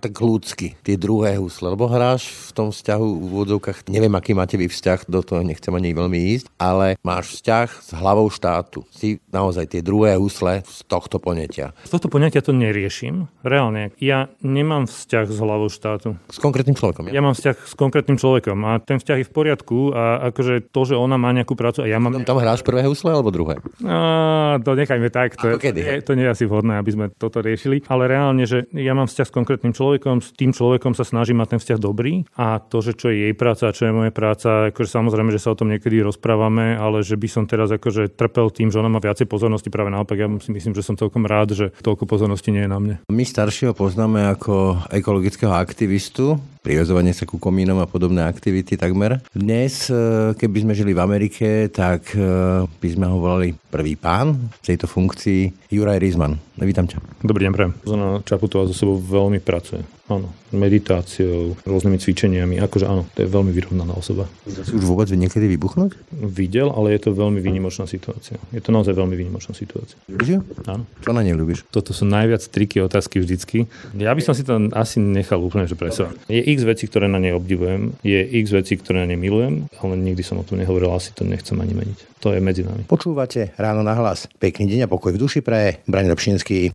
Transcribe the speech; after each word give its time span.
tak 0.00 0.16
ľudsky, 0.16 0.80
tie 0.80 0.96
druhé 0.96 1.36
husle, 1.36 1.76
lebo 1.76 1.84
hráš 1.84 2.32
v 2.48 2.50
tom 2.56 2.68
vzťahu 2.72 3.04
v 3.04 3.30
úvodzovkách, 3.30 3.92
neviem, 3.92 4.16
aký 4.16 4.32
máte 4.32 4.56
vy 4.56 4.72
vzťah, 4.72 5.04
do 5.06 5.20
toho 5.20 5.44
nechcem 5.44 5.70
ani 5.76 5.92
veľmi 5.92 6.18
ísť, 6.40 6.46
ale 6.56 6.96
máš 7.04 7.36
vzťah 7.36 7.68
s 7.68 7.90
hlavou 7.92 8.32
štátu. 8.32 8.88
Si 8.88 9.20
naozaj 9.28 9.76
tie 9.76 9.84
druhé 9.84 10.16
husle 10.16 10.64
z 10.64 10.78
tohto 10.88 11.20
poňatia. 11.20 11.76
Z 11.84 11.92
tohto 11.92 12.08
poňatia 12.08 12.40
to 12.40 12.56
neriešim. 12.56 13.28
Reálne, 13.44 13.92
ja 14.00 14.32
nemám 14.40 14.88
vzťah 14.88 15.26
s 15.28 15.38
hlavou 15.38 15.68
štátu. 15.68 16.16
S 16.32 16.40
konkrétnym 16.40 16.74
človekom. 16.74 17.12
Ja, 17.12 17.20
ja 17.20 17.22
mám 17.22 17.36
vzťah 17.36 17.56
s 17.60 17.74
konkrétnym 17.76 18.16
človekom 18.16 18.56
a 18.64 18.80
ten 18.80 18.96
vzťah 18.96 19.18
je 19.20 19.26
v 19.28 19.32
poriadku 19.36 19.92
a 19.92 20.32
akože 20.32 20.72
to, 20.72 20.80
že 20.88 20.94
ona 20.96 21.20
má 21.20 21.36
nejakú 21.36 21.52
prácu 21.52 21.84
a 21.84 21.86
ja 21.86 22.00
mám... 22.00 22.24
Tam 22.24 22.40
hráš 22.40 22.64
prvé 22.64 22.88
husle 22.88 23.12
alebo 23.12 23.28
druhé? 23.28 23.60
A, 23.84 24.56
to 24.64 24.72
nechajme 24.72 25.12
tak. 25.12 25.36
To? 25.36 25.60
Je, 25.60 26.00
to 26.00 26.16
nie 26.16 26.24
je 26.24 26.32
asi 26.32 26.44
vhodné, 26.48 26.80
aby 26.80 26.90
sme 26.96 27.06
toto 27.12 27.44
riešili. 27.44 27.84
Ale 27.84 28.08
reálne, 28.08 28.48
že 28.48 28.64
ja 28.72 28.96
mám 28.96 29.04
vzťah 29.04 29.26
s 29.28 29.34
konkrétnym 29.34 29.76
človekom 29.76 29.89
človekom, 29.90 30.22
s 30.22 30.30
tým 30.38 30.54
človekom 30.54 30.94
sa 30.94 31.02
snažím 31.02 31.42
mať 31.42 31.58
ten 31.58 31.60
vzťah 31.66 31.80
dobrý 31.82 32.22
a 32.38 32.62
to, 32.62 32.78
že 32.78 32.94
čo 32.94 33.10
je 33.10 33.26
jej 33.26 33.34
práca 33.34 33.66
a 33.66 33.74
čo 33.74 33.90
je 33.90 33.96
moja 33.96 34.14
práca, 34.14 34.70
akože 34.70 34.86
samozrejme, 34.86 35.34
že 35.34 35.42
sa 35.42 35.50
o 35.50 35.58
tom 35.58 35.66
niekedy 35.66 35.98
rozprávame, 35.98 36.78
ale 36.78 37.02
že 37.02 37.18
by 37.18 37.26
som 37.26 37.50
teraz 37.50 37.74
akože 37.74 38.14
trpel 38.14 38.54
tým, 38.54 38.70
že 38.70 38.78
ona 38.78 38.86
má 38.86 39.02
viacej 39.02 39.26
pozornosti, 39.26 39.66
práve 39.66 39.90
naopak 39.90 40.14
ja 40.14 40.30
si 40.38 40.54
myslím, 40.54 40.78
že 40.78 40.86
som 40.86 40.94
celkom 40.94 41.26
rád, 41.26 41.58
že 41.58 41.74
toľko 41.82 42.06
pozornosti 42.06 42.54
nie 42.54 42.62
je 42.62 42.70
na 42.70 42.78
mne. 42.78 42.94
My 43.10 43.26
staršieho 43.26 43.74
poznáme 43.74 44.30
ako 44.30 44.86
ekologického 44.94 45.50
aktivistu, 45.50 46.38
privezovanie 46.60 47.16
sa 47.16 47.24
ku 47.24 47.40
komínom 47.40 47.80
a 47.80 47.88
podobné 47.88 48.24
aktivity 48.24 48.76
takmer. 48.76 49.20
Dnes, 49.32 49.88
e, 49.88 50.32
keby 50.36 50.68
sme 50.68 50.72
žili 50.76 50.92
v 50.92 51.00
Amerike, 51.00 51.68
tak 51.72 52.12
e, 52.14 52.22
by 52.68 52.88
sme 52.88 53.06
ho 53.08 53.16
volali 53.20 53.56
prvý 53.56 53.96
pán 53.96 54.36
v 54.36 54.58
tejto 54.64 54.88
funkcii 54.88 55.72
Juraj 55.72 56.00
Rizman. 56.00 56.36
Vítam 56.60 56.84
ťa. 56.84 57.00
Dobrý 57.24 57.48
deň, 57.48 57.52
prajem. 57.56 57.72
Zona 57.84 58.20
Čaputová 58.24 58.68
so 58.68 58.76
sebou 58.76 59.00
veľmi 59.00 59.40
pracuje. 59.40 59.99
Áno, 60.10 60.34
meditáciou, 60.50 61.54
rôznymi 61.62 62.02
cvičeniami. 62.02 62.58
Akože 62.58 62.90
áno, 62.90 63.06
to 63.14 63.22
je 63.22 63.28
veľmi 63.30 63.54
vyrovnaná 63.54 63.94
osoba. 63.94 64.26
Si 64.42 64.74
už 64.74 64.82
vôbec 64.82 65.06
niekedy 65.06 65.46
vybuchnúť? 65.54 65.94
Videl, 66.10 66.66
ale 66.74 66.98
je 66.98 67.06
to 67.06 67.14
veľmi 67.14 67.38
výnimočná 67.38 67.86
situácia. 67.86 68.42
Je 68.50 68.58
to 68.58 68.74
naozaj 68.74 68.90
veľmi 68.98 69.14
výnimočná 69.14 69.54
situácia. 69.54 69.94
Ľubíš 70.10 70.42
Áno. 70.66 70.82
Čo 70.98 71.14
na 71.14 71.22
nej 71.22 71.38
ľubíš? 71.38 71.62
Toto 71.70 71.94
sú 71.94 72.10
najviac 72.10 72.42
triky 72.42 72.82
otázky 72.82 73.22
vždycky. 73.22 73.70
Ja 73.94 74.10
by 74.10 74.22
som 74.26 74.34
si 74.34 74.42
to 74.42 74.58
asi 74.74 74.98
nechal 74.98 75.38
úplne 75.38 75.70
že 75.70 75.78
presovať. 75.78 76.18
Je 76.26 76.42
x 76.42 76.66
vecí, 76.66 76.90
ktoré 76.90 77.06
na 77.06 77.22
nej 77.22 77.30
obdivujem, 77.30 77.94
je 78.02 78.18
x 78.18 78.50
vecí, 78.50 78.74
ktoré 78.82 79.06
na 79.06 79.14
nej 79.14 79.20
milujem, 79.22 79.70
ale 79.78 79.94
nikdy 79.94 80.26
som 80.26 80.42
o 80.42 80.44
tom 80.44 80.58
nehovoril, 80.58 80.90
asi 80.90 81.14
to 81.14 81.22
nechcem 81.22 81.54
ani 81.62 81.78
meniť. 81.78 81.98
To 82.26 82.34
je 82.34 82.42
medzi 82.42 82.66
nami. 82.66 82.84
Počúvate 82.90 83.54
ráno 83.54 83.86
na 83.86 83.94
hlas. 83.94 84.26
Pekný 84.42 84.66
deň 84.66 84.80
a 84.84 84.92
pokoj 84.92 85.14
v 85.14 85.22
duši 85.22 85.40
pre 85.40 85.80
Brani 85.86 86.10
Dobšinský. 86.10 86.74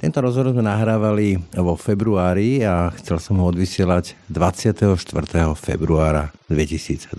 Tento 0.00 0.16
rozhovor 0.24 0.56
sme 0.56 0.64
nahrávali 0.64 1.36
vo 1.60 1.76
februári 1.76 2.64
a 2.64 2.88
chcel 2.96 3.20
som 3.20 3.36
ho 3.36 3.52
odvysielať 3.52 4.16
24. 4.32 4.96
februára 5.60 6.32
2022. 6.48 7.12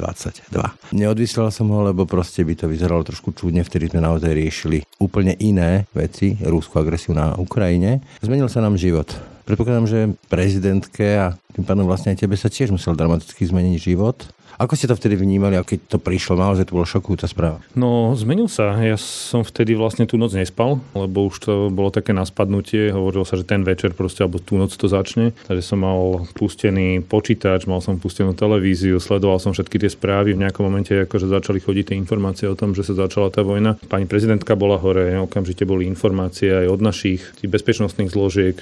Neodvysielal 0.90 1.54
som 1.54 1.70
ho, 1.70 1.86
lebo 1.86 2.10
proste 2.10 2.42
by 2.42 2.58
to 2.58 2.66
vyzeralo 2.66 3.06
trošku 3.06 3.38
čudne, 3.38 3.62
vtedy 3.62 3.94
sme 3.94 4.02
naozaj 4.02 4.34
riešili 4.34 4.82
úplne 4.98 5.38
iné 5.38 5.86
veci, 5.94 6.34
rúskú 6.42 6.82
agresiu 6.82 7.14
na 7.14 7.38
Ukrajine. 7.38 8.02
Zmenil 8.18 8.50
sa 8.50 8.66
nám 8.66 8.82
život. 8.82 9.14
Predpokladám, 9.46 9.86
že 9.86 10.18
prezidentke 10.26 11.22
a 11.22 11.38
tým 11.54 11.62
pádom 11.62 11.86
vlastne 11.86 12.18
aj 12.18 12.26
tebe 12.26 12.34
sa 12.34 12.50
tiež 12.50 12.74
musel 12.74 12.98
dramaticky 12.98 13.46
zmeniť 13.46 13.78
život. 13.78 14.26
Ako 14.62 14.78
ste 14.78 14.86
to 14.86 14.94
vtedy 14.94 15.18
vnímali 15.18 15.58
a 15.58 15.66
keď 15.66 15.90
to 15.90 15.98
prišlo? 15.98 16.38
Naozaj 16.38 16.70
to 16.70 16.78
bolo 16.78 16.86
šokujúca 16.86 17.26
správa. 17.26 17.66
No, 17.74 18.14
zmenil 18.14 18.46
sa. 18.46 18.78
Ja 18.78 18.94
som 18.94 19.42
vtedy 19.42 19.74
vlastne 19.74 20.06
tú 20.06 20.22
noc 20.22 20.38
nespal, 20.38 20.78
lebo 20.94 21.34
už 21.34 21.36
to 21.42 21.54
bolo 21.74 21.90
také 21.90 22.14
naspadnutie. 22.14 22.94
Hovorilo 22.94 23.26
sa, 23.26 23.42
že 23.42 23.50
ten 23.50 23.66
večer 23.66 23.98
proste, 23.98 24.22
alebo 24.22 24.38
tú 24.38 24.62
noc 24.62 24.70
to 24.78 24.86
začne. 24.86 25.34
Takže 25.50 25.66
som 25.66 25.82
mal 25.82 26.30
pustený 26.38 27.02
počítač, 27.02 27.66
mal 27.66 27.82
som 27.82 27.98
pustenú 27.98 28.38
televíziu, 28.38 29.02
sledoval 29.02 29.42
som 29.42 29.50
všetky 29.50 29.82
tie 29.82 29.90
správy. 29.90 30.38
V 30.38 30.46
nejakom 30.46 30.62
momente 30.70 30.94
akože 30.94 31.26
začali 31.26 31.58
chodiť 31.58 31.90
tie 31.90 31.98
informácie 31.98 32.46
o 32.46 32.54
tom, 32.54 32.78
že 32.78 32.86
sa 32.86 32.94
začala 32.94 33.34
tá 33.34 33.42
vojna. 33.42 33.82
Pani 33.90 34.06
prezidentka 34.06 34.54
bola 34.54 34.78
hore, 34.78 35.18
okamžite 35.26 35.66
boli 35.66 35.90
informácie 35.90 36.54
aj 36.54 36.68
od 36.70 36.86
našich 36.86 37.26
bezpečnostných 37.42 38.14
zložiek. 38.14 38.62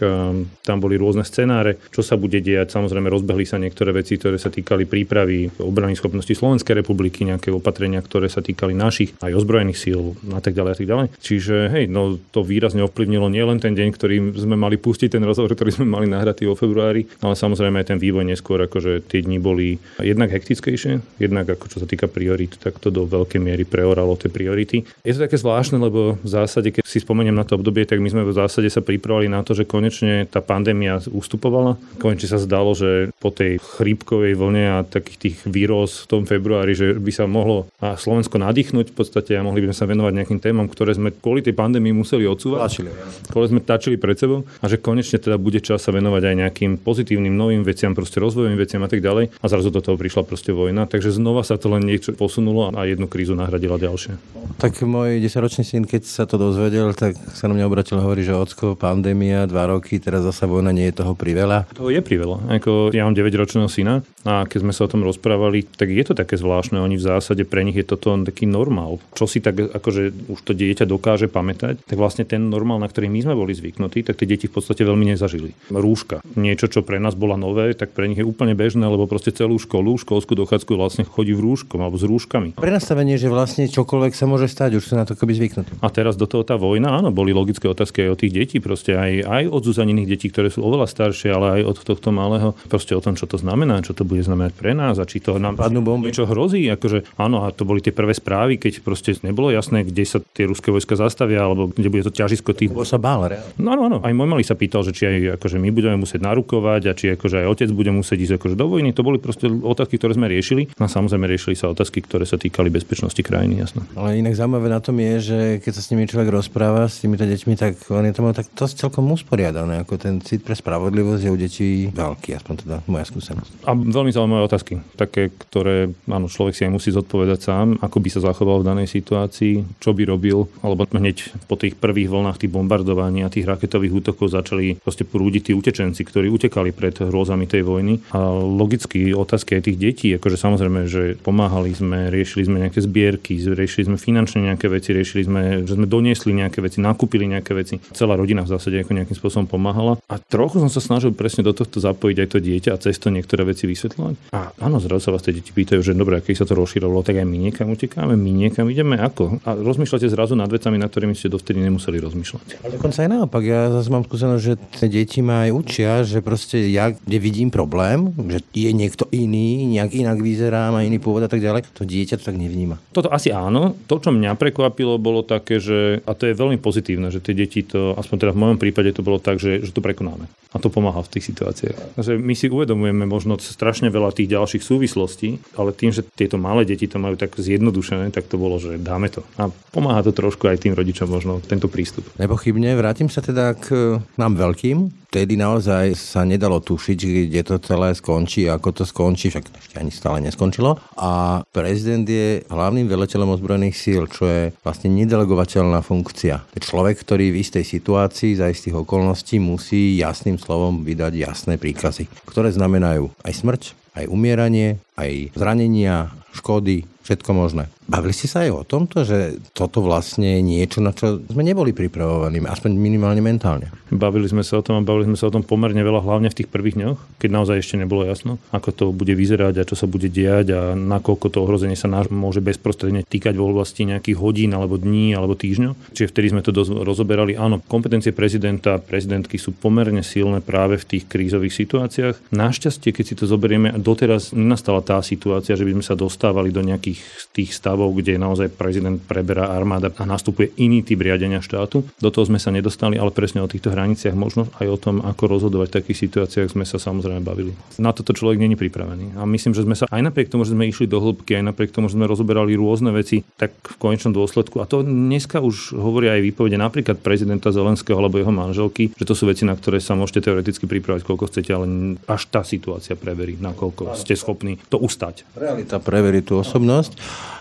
Tam 0.63 0.79
boli 0.79 0.95
rôzne 0.95 1.27
scenáre, 1.27 1.75
čo 1.91 1.99
sa 2.07 2.15
bude 2.15 2.39
diať. 2.39 2.71
Samozrejme, 2.71 3.11
rozbehli 3.11 3.43
sa 3.43 3.59
niektoré 3.59 3.91
veci, 3.91 4.15
ktoré 4.15 4.39
sa 4.39 4.47
týkali 4.47 4.87
prípravy 4.87 5.51
obrany 5.59 5.88
obrany 5.89 5.97
schopnosti 5.97 6.33
Slovenskej 6.37 6.77
republiky, 6.77 7.25
nejaké 7.25 7.49
opatrenia, 7.49 8.05
ktoré 8.05 8.29
sa 8.29 8.45
týkali 8.45 8.77
našich 8.77 9.17
aj 9.25 9.33
ozbrojených 9.33 9.79
síl 9.81 10.13
a 10.29 10.37
tak 10.37 10.53
ďalej 10.53 10.71
a 10.71 10.77
tak 10.77 10.87
ďalej. 10.87 11.07
Čiže 11.17 11.55
hej, 11.73 11.85
no 11.89 12.21
to 12.29 12.45
výrazne 12.45 12.85
ovplyvnilo 12.85 13.25
nielen 13.33 13.57
ten 13.57 13.73
deň, 13.73 13.89
ktorý 13.97 14.15
sme 14.37 14.53
mali 14.53 14.77
pustiť, 14.77 15.17
ten 15.17 15.25
rozhovor, 15.25 15.57
ktorý 15.57 15.81
sme 15.81 15.87
mali 15.89 16.05
nahratý 16.05 16.45
vo 16.45 16.53
februári, 16.53 17.09
ale 17.25 17.33
samozrejme 17.33 17.81
aj 17.81 17.87
ten 17.95 17.99
vývoj 17.99 18.29
neskôr, 18.29 18.61
akože 18.69 19.09
tie 19.09 19.25
dni 19.25 19.41
boli 19.41 19.81
jednak 19.97 20.29
hektickejšie, 20.29 21.17
jednak 21.17 21.49
ako 21.49 21.65
čo 21.65 21.77
sa 21.81 21.87
týka 21.89 22.05
priorít, 22.05 22.61
tak 22.61 22.77
to 22.77 22.93
do 22.93 23.09
veľkej 23.09 23.41
miery 23.41 23.65
preoralo 23.65 24.13
tie 24.13 24.29
priority. 24.29 24.85
Je 25.01 25.15
to 25.17 25.25
také 25.25 25.41
zvláštne, 25.41 25.81
lebo 25.81 26.21
v 26.21 26.29
zásade, 26.29 26.69
keď 26.69 26.85
si 26.85 27.01
spomeniem 27.01 27.33
na 27.33 27.47
to 27.47 27.57
obdobie, 27.57 27.89
tak 27.89 27.97
my 27.97 28.13
sme 28.13 28.23
v 28.27 28.35
zásade 28.35 28.69
sa 28.69 28.85
pripravovali 28.85 29.31
na 29.31 29.41
to, 29.41 29.57
že 29.57 29.65
konečne 29.65 30.29
tá 30.29 30.43
pandémia 30.43 31.01
ustupovala. 31.09 31.79
Konečne 31.97 32.29
sa 32.29 32.39
zdalo, 32.41 32.77
že 32.77 33.09
po 33.17 33.33
tej 33.33 33.57
chrípkovej 33.57 34.35
vlne 34.35 34.65
a 34.69 34.77
takých 34.85 35.17
tých 35.17 35.37
výrov 35.47 35.78
v 35.85 36.07
tom 36.09 36.23
februári, 36.25 36.73
že 36.73 36.97
by 36.97 37.11
sa 37.13 37.29
mohlo 37.29 37.69
Slovensko 37.79 38.41
nadýchnuť 38.41 38.91
v 38.91 38.95
podstate 38.95 39.37
a 39.37 39.45
mohli 39.45 39.63
by 39.63 39.71
sme 39.71 39.77
sa 39.77 39.85
venovať 39.85 40.13
nejakým 40.17 40.39
témam, 40.41 40.65
ktoré 40.65 40.97
sme 40.97 41.13
kvôli 41.13 41.45
tej 41.45 41.53
pandémii 41.53 41.93
museli 41.93 42.25
odsúvať, 42.25 42.59
Tlačili, 42.59 42.91
ktoré 43.29 43.45
sme 43.47 43.61
tačili 43.61 43.95
pred 43.95 44.17
sebou 44.17 44.43
a 44.59 44.65
že 44.65 44.81
konečne 44.81 45.21
teda 45.21 45.37
bude 45.37 45.61
čas 45.61 45.85
sa 45.85 45.93
venovať 45.93 46.23
aj 46.25 46.35
nejakým 46.41 46.71
pozitívnym 46.81 47.31
novým 47.35 47.61
veciam, 47.61 47.93
proste 47.93 48.17
rozvojovým 48.23 48.57
veciam 48.57 48.81
a 48.83 48.89
tak 48.89 49.03
ďalej. 49.03 49.31
A 49.39 49.45
zrazu 49.45 49.69
do 49.69 49.79
toho 49.83 49.95
prišla 49.95 50.25
proste 50.25 50.55
vojna, 50.55 50.89
takže 50.89 51.13
znova 51.13 51.45
sa 51.45 51.59
to 51.59 51.69
len 51.69 51.85
niečo 51.85 52.15
posunulo 52.15 52.71
a 52.73 52.87
jednu 52.87 53.05
krízu 53.05 53.37
nahradila 53.37 53.77
ďalšie. 53.77 54.17
Tak 54.59 54.81
môj 54.83 55.19
10-ročný 55.23 55.63
syn, 55.63 55.83
keď 55.85 56.03
sa 56.07 56.23
to 56.25 56.35
dozvedel, 56.35 56.91
tak 56.95 57.15
sa 57.15 57.47
na 57.47 57.55
mňa 57.55 57.65
obratil 57.67 57.99
a 57.99 58.03
hovorí, 58.03 58.23
že 58.23 58.35
ocko, 58.35 58.75
pandémia, 58.75 59.47
dva 59.47 59.71
roky, 59.71 59.99
teraz 59.99 60.23
zasa 60.23 60.47
vojna, 60.49 60.71
nie 60.75 60.89
je 60.91 61.03
toho 61.03 61.13
priveľa. 61.15 61.67
To 61.75 61.91
je 61.91 61.99
priveľa. 61.99 62.59
Ako 62.59 62.91
ja 62.91 63.07
mám 63.07 63.15
9-ročného 63.15 63.69
syna 63.71 64.03
a 64.25 64.43
keď 64.47 64.59
sme 64.67 64.73
sa 64.75 64.87
o 64.87 64.91
tom 64.91 65.03
rozprávali, 65.03 65.58
tak 65.65 65.89
je 65.91 66.03
to 66.05 66.13
také 66.13 66.35
zvláštne. 66.35 66.79
Oni 66.79 66.95
v 66.95 67.05
zásade 67.05 67.43
pre 67.47 67.65
nich 67.65 67.75
je 67.75 67.85
toto 67.87 68.13
taký 68.21 68.45
normál. 68.45 68.99
Čo 69.15 69.25
si 69.25 69.39
tak 69.39 69.59
akože 69.59 70.31
už 70.31 70.39
to 70.43 70.53
dieťa 70.53 70.85
dokáže 70.85 71.31
pamätať, 71.31 71.83
tak 71.85 71.97
vlastne 71.97 72.23
ten 72.27 72.49
normál, 72.49 72.81
na 72.81 72.89
ktorý 72.89 73.07
my 73.07 73.19
sme 73.25 73.35
boli 73.35 73.53
zvyknutí, 73.55 74.05
tak 74.05 74.19
tie 74.19 74.27
deti 74.29 74.45
v 74.49 74.55
podstate 74.55 74.85
veľmi 74.85 75.15
nezažili. 75.15 75.55
Rúška. 75.71 76.21
Niečo, 76.35 76.67
čo 76.71 76.81
pre 76.85 76.97
nás 76.97 77.13
bola 77.13 77.39
nové, 77.39 77.73
tak 77.73 77.93
pre 77.95 78.09
nich 78.09 78.19
je 78.19 78.25
úplne 78.27 78.53
bežné, 78.53 78.85
lebo 78.85 79.09
proste 79.09 79.33
celú 79.33 79.57
školu, 79.57 79.99
školskú 79.99 80.35
dochádzku 80.35 80.71
vlastne 80.75 81.03
chodí 81.05 81.33
v 81.33 81.43
rúškom 81.43 81.79
alebo 81.79 81.97
s 81.97 82.05
rúškami. 82.05 82.59
Prenastavenie, 82.59 83.15
že 83.15 83.31
vlastne 83.31 83.67
čokoľvek 83.69 84.13
sa 84.13 84.25
môže 84.25 84.51
stať, 84.51 84.79
už 84.79 84.83
sú 84.83 84.93
na 84.97 85.05
to 85.07 85.15
keby 85.15 85.35
zvyknutí. 85.35 85.79
A 85.79 85.87
teraz 85.89 86.15
do 86.19 86.25
toho 86.25 86.43
tá 86.43 86.55
vojna, 86.59 86.99
áno, 86.99 87.09
boli 87.13 87.31
logické 87.31 87.67
otázky 87.69 88.07
aj 88.07 88.09
od 88.13 88.19
tých 88.21 88.33
detí, 88.35 88.57
proste 88.59 88.95
aj, 88.95 89.25
aj 89.25 89.43
od 89.49 89.61
zúzanených 89.63 90.07
detí, 90.17 90.27
ktoré 90.29 90.51
sú 90.51 90.63
oveľa 90.65 90.87
staršie, 90.89 91.29
ale 91.31 91.61
aj 91.61 91.61
od 91.71 91.77
tohto 91.83 92.09
malého, 92.11 92.49
proste 92.67 92.93
o 92.93 93.01
tom, 93.01 93.15
čo 93.15 93.25
to 93.25 93.37
znamená, 93.39 93.81
čo 93.85 93.95
to 93.95 94.03
bude 94.03 94.21
znamenať 94.23 94.53
pre 94.55 94.71
nás 94.75 94.97
a 94.99 95.07
či 95.07 95.23
to 95.23 95.35
nám 95.49 95.57
Padnú 95.57 95.81
bomby. 95.81 96.13
niečo 96.13 96.29
hrozí. 96.29 96.69
Akože, 96.69 97.17
áno, 97.17 97.43
a 97.43 97.51
to 97.51 97.65
boli 97.65 97.81
tie 97.81 97.91
prvé 97.91 98.13
správy, 98.13 98.61
keď 98.61 98.85
proste 98.85 99.17
nebolo 99.25 99.49
jasné, 99.49 99.83
kde 99.83 100.03
sa 100.05 100.21
tie 100.21 100.45
ruské 100.45 100.69
vojska 100.69 100.95
zastavia, 100.95 101.43
alebo 101.43 101.73
kde 101.73 101.89
bude 101.89 102.05
to 102.05 102.13
ťažisko 102.13 102.53
tých. 102.53 102.69
Bo 102.69 102.85
sa 102.85 103.01
bál, 103.01 103.25
reálne. 103.25 103.51
No 103.57 103.73
áno, 103.73 103.81
áno. 103.89 103.97
Aj 104.05 104.13
môj 104.13 104.27
malý 104.29 104.43
sa 104.45 104.53
pýtal, 104.53 104.85
že 104.85 104.93
či 104.93 105.09
aj 105.09 105.41
akože 105.41 105.57
my 105.57 105.69
budeme 105.73 105.97
musieť 105.97 106.21
narukovať 106.23 106.81
a 106.87 106.91
či 106.93 107.05
akože 107.17 107.43
aj 107.43 107.47
otec 107.49 107.69
bude 107.73 107.91
musieť 107.91 108.17
ísť 108.29 108.33
akože 108.39 108.55
do 108.55 108.65
vojny. 108.69 108.93
To 108.93 109.01
boli 109.01 109.17
proste 109.17 109.49
otázky, 109.49 109.97
ktoré 109.97 110.13
sme 110.15 110.29
riešili. 110.29 110.69
No 110.77 110.85
a 110.85 110.89
samozrejme 110.89 111.25
riešili 111.25 111.55
sa 111.57 111.71
otázky, 111.73 112.05
ktoré 112.05 112.23
sa 112.29 112.37
týkali 112.37 112.69
bezpečnosti 112.69 113.19
krajiny, 113.19 113.59
jasno. 113.63 113.83
Ale 113.97 114.21
inak 114.21 114.37
zaujímavé 114.37 114.67
na 114.69 114.79
tom 114.79 114.95
je, 115.01 115.13
že 115.19 115.37
keď 115.63 115.71
sa 115.73 115.81
s 115.81 115.89
nimi 115.89 116.05
človek 116.05 116.29
rozpráva, 116.29 116.85
s 116.87 117.01
týmito 117.01 117.25
deťmi, 117.25 117.53
tak 117.57 117.73
oni 117.89 118.13
to 118.13 118.21
majú 118.21 118.33
tak 118.37 118.47
to 118.53 118.65
celkom 118.69 119.09
usporiadané. 119.09 119.81
Ako 119.83 119.97
ten 119.97 120.21
cit 120.21 120.45
pre 120.45 120.53
spravodlivosť 120.53 121.23
je 121.25 121.31
u 121.31 121.37
detí 121.37 121.69
veľký, 121.89 122.35
aspoň 122.37 122.53
teda 122.65 122.77
moja 122.85 123.05
skúsenosť. 123.07 123.65
A 123.65 123.73
veľmi 123.73 124.11
zaujímavé 124.13 124.43
otázky. 124.45 124.79
Také, 124.99 125.31
ktoré 125.39 125.91
áno, 126.11 126.27
človek 126.27 126.53
si 126.55 126.63
aj 126.67 126.71
musí 126.75 126.89
zodpovedať 126.91 127.39
sám, 127.39 127.67
ako 127.79 127.97
by 128.03 128.09
sa 128.11 128.21
zachoval 128.27 128.61
v 128.61 128.67
danej 128.67 128.87
situácii, 128.91 129.79
čo 129.79 129.95
by 129.95 130.03
robil, 130.03 130.51
alebo 130.59 130.83
hneď 130.89 131.47
po 131.47 131.55
tých 131.55 131.79
prvých 131.79 132.11
vlnách 132.11 132.43
tých 132.43 132.51
bombardovaní 132.51 133.23
a 133.23 133.31
tých 133.31 133.47
raketových 133.47 134.03
útokov 134.03 134.35
začali 134.35 134.77
proste 134.81 135.07
prúdiť 135.07 135.49
tí 135.49 135.51
utečenci, 135.55 136.01
ktorí 136.03 136.27
utekali 136.29 136.75
pred 136.75 136.95
hrôzami 136.99 137.47
tej 137.47 137.63
vojny. 137.63 138.03
A 138.11 138.31
logicky 138.35 139.15
otázky 139.15 139.59
aj 139.59 139.71
tých 139.71 139.77
detí, 139.79 140.07
akože 140.15 140.37
samozrejme, 140.37 140.85
že 140.85 141.15
pomáhali 141.21 141.71
sme, 141.71 142.11
riešili 142.11 142.43
sme 142.45 142.57
nejaké 142.67 142.83
zbierky, 142.83 143.39
riešili 143.39 143.93
sme 143.93 143.97
finančne 143.97 144.45
nejaké 144.49 144.67
veci, 144.67 144.91
riešili 144.91 145.23
sme, 145.25 145.41
že 145.63 145.73
sme 145.79 145.87
doniesli 145.87 146.35
nejaké 146.35 146.59
veci, 146.59 146.83
nakúpili 146.83 147.25
nejaké 147.29 147.51
veci. 147.55 147.79
Celá 147.95 148.19
rodina 148.19 148.43
v 148.43 148.51
zásade 148.51 148.81
ako 148.81 148.91
nejakým 148.95 149.17
spôsobom 149.17 149.47
pomáhala. 149.47 150.01
A 150.09 150.17
trochu 150.19 150.59
som 150.59 150.71
sa 150.71 150.81
snažil 150.83 151.15
presne 151.15 151.45
do 151.45 151.53
tohto 151.55 151.79
zapojiť 151.79 152.17
aj 152.19 152.29
to 152.29 152.39
dieťa 152.41 152.71
a 152.75 152.81
cez 152.81 152.97
to 152.99 153.13
niektoré 153.13 153.45
veci 153.47 153.69
vysvetľovať. 153.69 154.33
A 154.35 154.51
áno, 154.59 154.81
zrazu 154.81 155.09
sa 155.09 155.13
vás 155.15 155.23
tie 155.29 155.37
deti 155.37 155.53
pýtajú, 155.53 155.85
že 155.85 155.93
dobre, 155.93 156.17
keď 156.25 156.41
sa 156.41 156.45
to 156.49 156.57
rozširovalo, 156.57 157.05
tak 157.05 157.21
aj 157.21 157.27
my 157.29 157.37
niekam 157.37 157.69
utekáme, 157.69 158.17
my 158.17 158.31
niekam 158.33 158.65
ideme, 158.65 158.97
ako? 158.97 159.37
A 159.45 159.53
rozmýšľate 159.53 160.09
zrazu 160.09 160.33
nad 160.33 160.49
vecami, 160.49 160.81
nad 160.81 160.89
ktorými 160.89 161.13
ste 161.13 161.29
dovtedy 161.29 161.61
nemuseli 161.61 162.01
rozmýšľať. 162.01 162.65
Ale 162.65 162.81
dokonca 162.81 163.05
aj 163.05 163.09
naopak, 163.13 163.43
ja 163.45 163.69
zase 163.69 163.93
mám 163.93 164.09
skúsenosť, 164.09 164.41
že 164.41 164.53
tie 164.81 164.89
deti 164.89 165.21
ma 165.21 165.45
aj 165.45 165.51
učia, 165.53 165.91
že 166.01 166.25
proste 166.25 166.65
ja, 166.73 166.89
kde 166.89 167.17
vidím 167.21 167.53
problém, 167.53 168.09
že 168.17 168.41
je 168.57 168.71
niekto 168.73 169.05
iný, 169.13 169.69
nejak 169.69 169.93
inak 169.93 170.17
vyzerá, 170.17 170.73
má 170.73 170.81
iný 170.81 170.97
pôvod 170.97 171.21
a 171.21 171.29
tak 171.29 171.45
ďalej, 171.45 171.69
to 171.77 171.85
dieťa 171.85 172.17
to 172.17 172.25
tak 172.25 172.41
nevníma. 172.41 172.81
Toto 172.89 173.13
asi 173.13 173.29
áno. 173.29 173.77
To, 173.85 174.01
čo 174.01 174.09
mňa 174.09 174.33
prekvapilo, 174.39 174.97
bolo 174.97 175.21
také, 175.21 175.61
že, 175.61 176.01
a 176.09 176.17
to 176.17 176.25
je 176.25 176.33
veľmi 176.33 176.57
pozitívne, 176.57 177.13
že 177.13 177.21
tie 177.21 177.37
deti 177.37 177.61
to, 177.61 177.93
aspoň 177.99 178.25
teda 178.25 178.31
v 178.33 178.41
mojom 178.41 178.57
prípade 178.57 178.89
to 178.95 179.05
bolo 179.05 179.21
tak, 179.21 179.37
že, 179.37 179.61
že 179.61 179.75
to 179.75 179.83
prekonáme. 179.83 180.25
A 180.49 180.57
to 180.57 180.73
pomáha 180.73 181.05
v 181.05 181.11
tých 181.13 181.29
situáciách. 181.29 181.99
Takže 181.99 182.17
my 182.17 182.33
si 182.33 182.49
uvedomujeme 182.49 183.05
možno 183.05 183.37
strašne 183.37 183.91
veľa 183.91 184.15
tých 184.15 184.31
ďalších 184.31 184.63
súvislostí, 184.63 185.18
ale 185.59 185.75
tým, 185.75 185.91
že 185.91 186.05
tieto 186.15 186.39
malé 186.39 186.63
deti 186.63 186.87
to 186.87 186.97
majú 187.01 187.19
tak 187.19 187.35
zjednodušené, 187.35 188.13
tak 188.15 188.31
to 188.31 188.39
bolo, 188.39 188.55
že 188.61 188.79
dáme 188.79 189.11
to. 189.11 189.21
A 189.35 189.51
pomáha 189.75 190.01
to 190.05 190.15
trošku 190.15 190.47
aj 190.47 190.63
tým 190.63 190.73
rodičom 190.73 191.11
možno 191.11 191.43
tento 191.43 191.67
prístup. 191.67 192.07
Nepochybne, 192.15 192.73
vrátim 192.79 193.11
sa 193.11 193.19
teda 193.19 193.53
k 193.57 193.99
nám 194.15 194.39
veľkým. 194.39 194.99
Vtedy 195.09 195.41
naozaj 195.41 195.97
sa 195.97 196.21
nedalo 196.21 196.61
tušiť, 196.61 196.97
kde 197.33 197.41
to 197.41 197.57
celé 197.65 197.97
skončí, 197.97 198.45
ako 198.45 198.69
to 198.77 198.83
skončí, 198.85 199.33
však 199.33 199.49
ešte 199.57 199.75
ani 199.81 199.89
stále 199.89 200.21
neskončilo. 200.21 200.77
A 201.01 201.41
prezident 201.49 202.05
je 202.05 202.45
hlavným 202.45 202.85
veliteľom 202.85 203.33
ozbrojených 203.33 203.73
síl, 203.73 204.05
čo 204.05 204.29
je 204.29 204.53
vlastne 204.61 204.93
nedelegovateľná 204.93 205.81
funkcia. 205.81 206.45
Človek, 206.53 207.01
ktorý 207.01 207.33
v 207.33 207.41
istej 207.41 207.65
situácii 207.65 208.37
za 208.37 208.53
istých 208.53 208.85
okolností 208.85 209.41
musí 209.41 209.97
jasným 209.97 210.37
slovom 210.37 210.85
vydať 210.85 211.13
jasné 211.17 211.57
príkazy, 211.57 212.05
ktoré 212.29 212.53
znamenajú 212.53 213.09
aj 213.25 213.33
smrť, 213.33 213.61
aj 213.99 214.05
umieranie, 214.07 214.79
aj 214.95 215.35
zranenia, 215.35 216.13
škody, 216.31 216.87
všetko 217.03 217.31
možné. 217.35 217.67
Bavili 217.89 218.13
ste 218.13 218.29
sa 218.29 218.45
aj 218.45 218.51
o 218.53 218.61
tomto, 218.61 219.01
že 219.01 219.41
toto 219.57 219.81
vlastne 219.81 220.37
je 220.37 220.41
niečo, 220.45 220.77
na 220.77 220.93
čo 220.93 221.17
sme 221.25 221.41
neboli 221.41 221.73
pripravovaní, 221.73 222.37
aspoň 222.45 222.77
minimálne 222.77 223.17
mentálne? 223.17 223.73
Bavili 223.89 224.29
sme 224.29 224.45
sa 224.45 224.61
o 224.61 224.65
tom 224.65 224.77
a 224.77 224.85
bavili 224.85 225.09
sme 225.09 225.17
sa 225.17 225.25
o 225.25 225.33
tom 225.33 225.41
pomerne 225.41 225.81
veľa, 225.81 226.05
hlavne 226.05 226.29
v 226.29 226.37
tých 226.37 226.53
prvých 226.53 226.77
dňoch, 226.77 226.99
keď 227.17 227.29
naozaj 227.33 227.57
ešte 227.57 227.81
nebolo 227.81 228.05
jasno, 228.05 228.37
ako 228.53 228.69
to 228.69 228.85
bude 228.93 229.09
vyzerať 229.17 229.57
a 229.57 229.65
čo 229.65 229.73
sa 229.73 229.89
bude 229.89 230.05
diať 230.05 230.53
a 230.53 230.61
nakoľko 230.77 231.33
to 231.33 231.41
ohrozenie 231.41 231.73
sa 231.73 231.89
náš 231.89 232.13
môže 232.13 232.45
bezprostredne 232.45 233.01
týkať 233.01 233.33
v 233.33 233.41
oblasti 233.41 233.89
nejakých 233.89 234.21
hodín 234.21 234.53
alebo 234.53 234.77
dní 234.77 235.17
alebo 235.17 235.33
týždňov. 235.33 235.97
Čiže 235.97 236.13
vtedy 236.13 236.27
sme 236.29 236.45
to 236.45 236.53
dosť 236.53 236.85
rozoberali. 236.85 237.33
Áno, 237.41 237.57
kompetencie 237.65 238.13
prezidenta, 238.13 238.77
prezidentky 238.77 239.41
sú 239.41 239.57
pomerne 239.57 240.05
silné 240.05 240.45
práve 240.45 240.77
v 240.77 240.85
tých 240.85 241.09
krízových 241.09 241.57
situáciách. 241.57 242.29
Našťastie, 242.29 242.93
keď 242.93 243.05
si 243.09 243.17
to 243.17 243.25
zoberieme, 243.25 243.73
doteraz 243.81 244.37
nenastala 244.37 244.85
tá 244.85 245.01
situácia, 245.01 245.57
že 245.57 245.65
by 245.65 245.81
sme 245.81 245.85
sa 245.89 245.97
dostávali 245.97 246.53
do 246.53 246.61
nejakých 246.61 247.01
tých 247.33 247.57
stavov, 247.57 247.78
kde 247.95 248.19
naozaj 248.19 248.51
prezident 248.51 248.99
preberá 248.99 249.55
armáda 249.55 249.95
a 249.95 250.03
nastupuje 250.03 250.51
iný 250.59 250.83
typ 250.83 250.99
riadenia 250.99 251.39
štátu. 251.39 251.87
Do 252.03 252.09
toho 252.11 252.27
sme 252.27 252.41
sa 252.41 252.51
nedostali, 252.51 252.99
ale 252.99 253.15
presne 253.15 253.39
o 253.39 253.47
týchto 253.47 253.71
hraniciach, 253.71 254.11
možno 254.13 254.51
aj 254.59 254.67
o 254.67 254.77
tom, 254.77 254.95
ako 254.99 255.39
rozhodovať 255.39 255.67
v 255.71 255.77
takých 255.79 256.01
situáciách 256.09 256.51
sme 256.51 256.67
sa 256.67 256.75
samozrejme 256.75 257.23
bavili. 257.23 257.55
Na 257.79 257.95
toto 257.95 258.11
človek 258.11 258.41
není 258.41 258.59
pripravený. 258.59 259.15
A 259.15 259.23
myslím, 259.23 259.55
že 259.55 259.63
sme 259.63 259.79
sa 259.79 259.87
aj 259.87 260.01
napriek 260.03 260.27
tomu, 260.27 260.43
že 260.43 260.51
sme 260.51 260.67
išli 260.67 260.89
do 260.89 260.99
hĺbky, 260.99 261.39
aj 261.39 261.55
napriek 261.55 261.71
tomu, 261.71 261.87
že 261.87 261.95
sme 261.95 262.09
rozoberali 262.09 262.57
rôzne 262.59 262.91
veci, 262.91 263.23
tak 263.39 263.55
v 263.55 263.75
konečnom 263.79 264.11
dôsledku, 264.11 264.59
a 264.59 264.67
to 264.67 264.83
dneska 264.83 265.39
už 265.39 265.77
hovoria 265.77 266.17
aj 266.17 266.25
výpovede 266.25 266.57
napríklad 266.59 266.99
prezidenta 266.99 267.53
Zelenského 267.53 267.95
alebo 267.95 268.17
jeho 268.17 268.33
manželky, 268.33 268.91
že 268.97 269.05
to 269.05 269.13
sú 269.13 269.29
veci, 269.29 269.45
na 269.45 269.53
ktoré 269.53 269.77
sa 269.77 269.93
môžete 269.93 270.25
teoreticky 270.25 270.65
pripravať, 270.65 271.05
koľko 271.05 271.29
chcete, 271.29 271.51
ale 271.53 271.65
až 272.09 272.21
tá 272.27 272.41
situácia 272.41 272.97
preverí, 272.97 273.37
nakoľko 273.37 273.93
ste 273.93 274.17
schopní 274.17 274.57
to 274.67 274.81
ustať. 274.81 275.37
Realita 275.37 275.77
preverí 275.77 276.25
tú 276.25 276.41
osobnosť. 276.41 276.97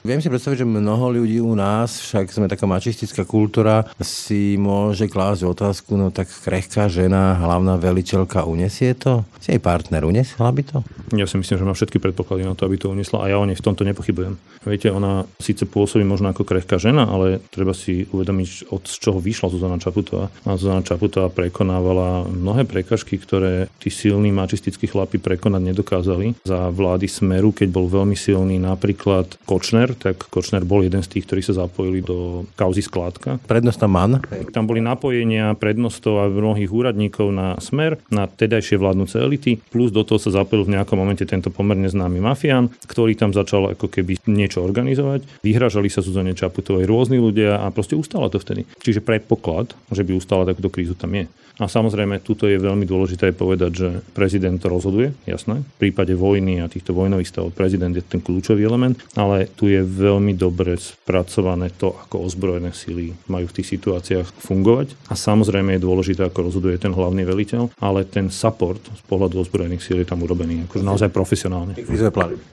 Viem 0.06 0.22
si 0.22 0.27
predstaviť, 0.28 0.62
že 0.62 0.68
mnoho 0.68 1.12
ľudí 1.20 1.40
u 1.40 1.52
nás, 1.52 2.00
však 2.04 2.32
sme 2.32 2.46
taká 2.46 2.64
mačistická 2.64 3.24
kultúra, 3.24 3.88
si 4.00 4.56
môže 4.60 5.08
klásť 5.08 5.48
otázku, 5.48 5.96
no 5.96 6.08
tak 6.12 6.28
krehká 6.30 6.88
žena, 6.88 7.36
hlavná 7.40 7.76
veliteľka, 7.76 8.48
unesie 8.48 8.96
to? 8.96 9.24
Si 9.40 9.52
jej 9.52 9.60
partner, 9.62 10.04
uniesla 10.04 10.48
by 10.52 10.62
to? 10.64 10.78
Ja 11.16 11.24
si 11.24 11.40
myslím, 11.40 11.56
že 11.60 11.68
má 11.68 11.74
všetky 11.74 12.00
predpoklady 12.02 12.44
na 12.44 12.52
to, 12.52 12.68
aby 12.68 12.76
to 12.76 12.92
uniesla 12.92 13.24
a 13.24 13.30
ja 13.30 13.36
o 13.40 13.48
nej 13.48 13.56
v 13.56 13.64
tomto 13.64 13.84
nepochybujem. 13.84 14.36
Viete, 14.66 14.90
ona 14.90 15.24
síce 15.38 15.64
pôsobí 15.64 16.02
možno 16.02 16.28
ako 16.34 16.42
krehká 16.42 16.76
žena, 16.76 17.06
ale 17.06 17.38
treba 17.54 17.72
si 17.72 18.04
uvedomiť, 18.10 18.74
od 18.74 18.84
čoho 18.84 19.22
vyšla 19.22 19.48
Zuzana 19.54 19.78
Čaputová. 19.78 20.28
A 20.44 20.58
Zuzana 20.58 20.82
Čaputová 20.82 21.30
prekonávala 21.30 22.26
mnohé 22.26 22.66
prekažky, 22.66 23.16
ktoré 23.16 23.70
tí 23.78 23.88
silní 23.88 24.34
mačistickí 24.34 24.90
chlapi 24.90 25.22
prekonať 25.22 25.62
nedokázali. 25.72 26.42
Za 26.42 26.68
vlády 26.74 27.06
Smeru, 27.06 27.54
keď 27.54 27.68
bol 27.70 27.86
veľmi 27.86 28.18
silný 28.18 28.58
napríklad 28.58 29.38
Kočner, 29.46 29.94
tak 29.94 30.17
Kočner 30.26 30.66
bol 30.66 30.82
jeden 30.82 30.98
z 31.04 31.14
tých, 31.14 31.24
ktorí 31.30 31.40
sa 31.46 31.54
zapojili 31.54 32.02
do 32.02 32.48
kauzy 32.58 32.82
skládka. 32.82 33.38
Prednostná 33.46 33.86
man. 33.86 34.18
Tam 34.50 34.66
boli 34.66 34.82
napojenia 34.82 35.54
prednostov 35.54 36.18
a 36.18 36.26
mnohých 36.26 36.74
úradníkov 36.74 37.30
na 37.30 37.54
Smer, 37.62 38.02
na 38.10 38.26
tedajšie 38.26 38.74
vládnúce 38.74 39.22
elity, 39.22 39.62
plus 39.70 39.94
do 39.94 40.02
toho 40.02 40.18
sa 40.18 40.42
zapojil 40.42 40.66
v 40.66 40.74
nejakom 40.74 40.98
momente 40.98 41.22
tento 41.22 41.54
pomerne 41.54 41.86
známy 41.86 42.18
mafián, 42.18 42.72
ktorý 42.90 43.14
tam 43.14 43.30
začal 43.30 43.78
ako 43.78 43.86
keby 43.86 44.18
niečo 44.26 44.64
organizovať. 44.64 45.44
Vyhražali 45.46 45.86
sa 45.92 46.02
Zuzane 46.02 46.34
Čaputovej 46.34 46.88
rôzni 46.88 47.22
ľudia 47.22 47.60
a 47.62 47.70
proste 47.70 47.94
ustala 47.94 48.32
to 48.32 48.42
vtedy. 48.42 48.66
Čiže 48.82 49.04
predpoklad, 49.04 49.76
že 49.92 50.02
by 50.02 50.12
ustala 50.16 50.48
takúto 50.48 50.72
krízu 50.72 50.96
tam 50.96 51.14
je. 51.14 51.28
A 51.58 51.66
samozrejme, 51.66 52.22
tuto 52.22 52.46
je 52.46 52.54
veľmi 52.54 52.86
dôležité 52.86 53.34
povedať, 53.34 53.70
že 53.74 53.88
prezident 54.14 54.58
rozhoduje, 54.62 55.10
jasné. 55.26 55.66
V 55.78 55.90
prípade 55.90 56.14
vojny 56.14 56.62
a 56.62 56.70
týchto 56.70 56.94
vojnových 56.94 57.34
stavov 57.34 57.50
prezident 57.50 57.90
je 57.90 58.06
ten 58.06 58.22
kľúčový 58.22 58.62
element, 58.62 58.94
ale 59.18 59.50
tu 59.58 59.66
je 59.66 59.82
veľmi 59.82 60.38
dobre 60.38 60.78
spracované 60.78 61.74
to, 61.74 61.98
ako 61.98 62.30
ozbrojené 62.30 62.70
síly 62.70 63.10
majú 63.26 63.50
v 63.50 63.56
tých 63.58 63.74
situáciách 63.74 64.38
fungovať. 64.38 64.94
A 65.10 65.18
samozrejme 65.18 65.74
je 65.74 65.82
dôležité, 65.82 66.22
ako 66.30 66.46
rozhoduje 66.46 66.78
ten 66.78 66.94
hlavný 66.94 67.26
veliteľ, 67.26 67.74
ale 67.82 68.06
ten 68.06 68.30
support 68.30 68.78
z 68.78 69.02
pohľadu 69.10 69.42
ozbrojených 69.42 69.82
síl 69.82 69.98
je 69.98 70.06
tam 70.06 70.22
urobený 70.22 70.70
akože 70.70 70.86
naozaj 70.86 71.10
profesionálne. 71.10 71.74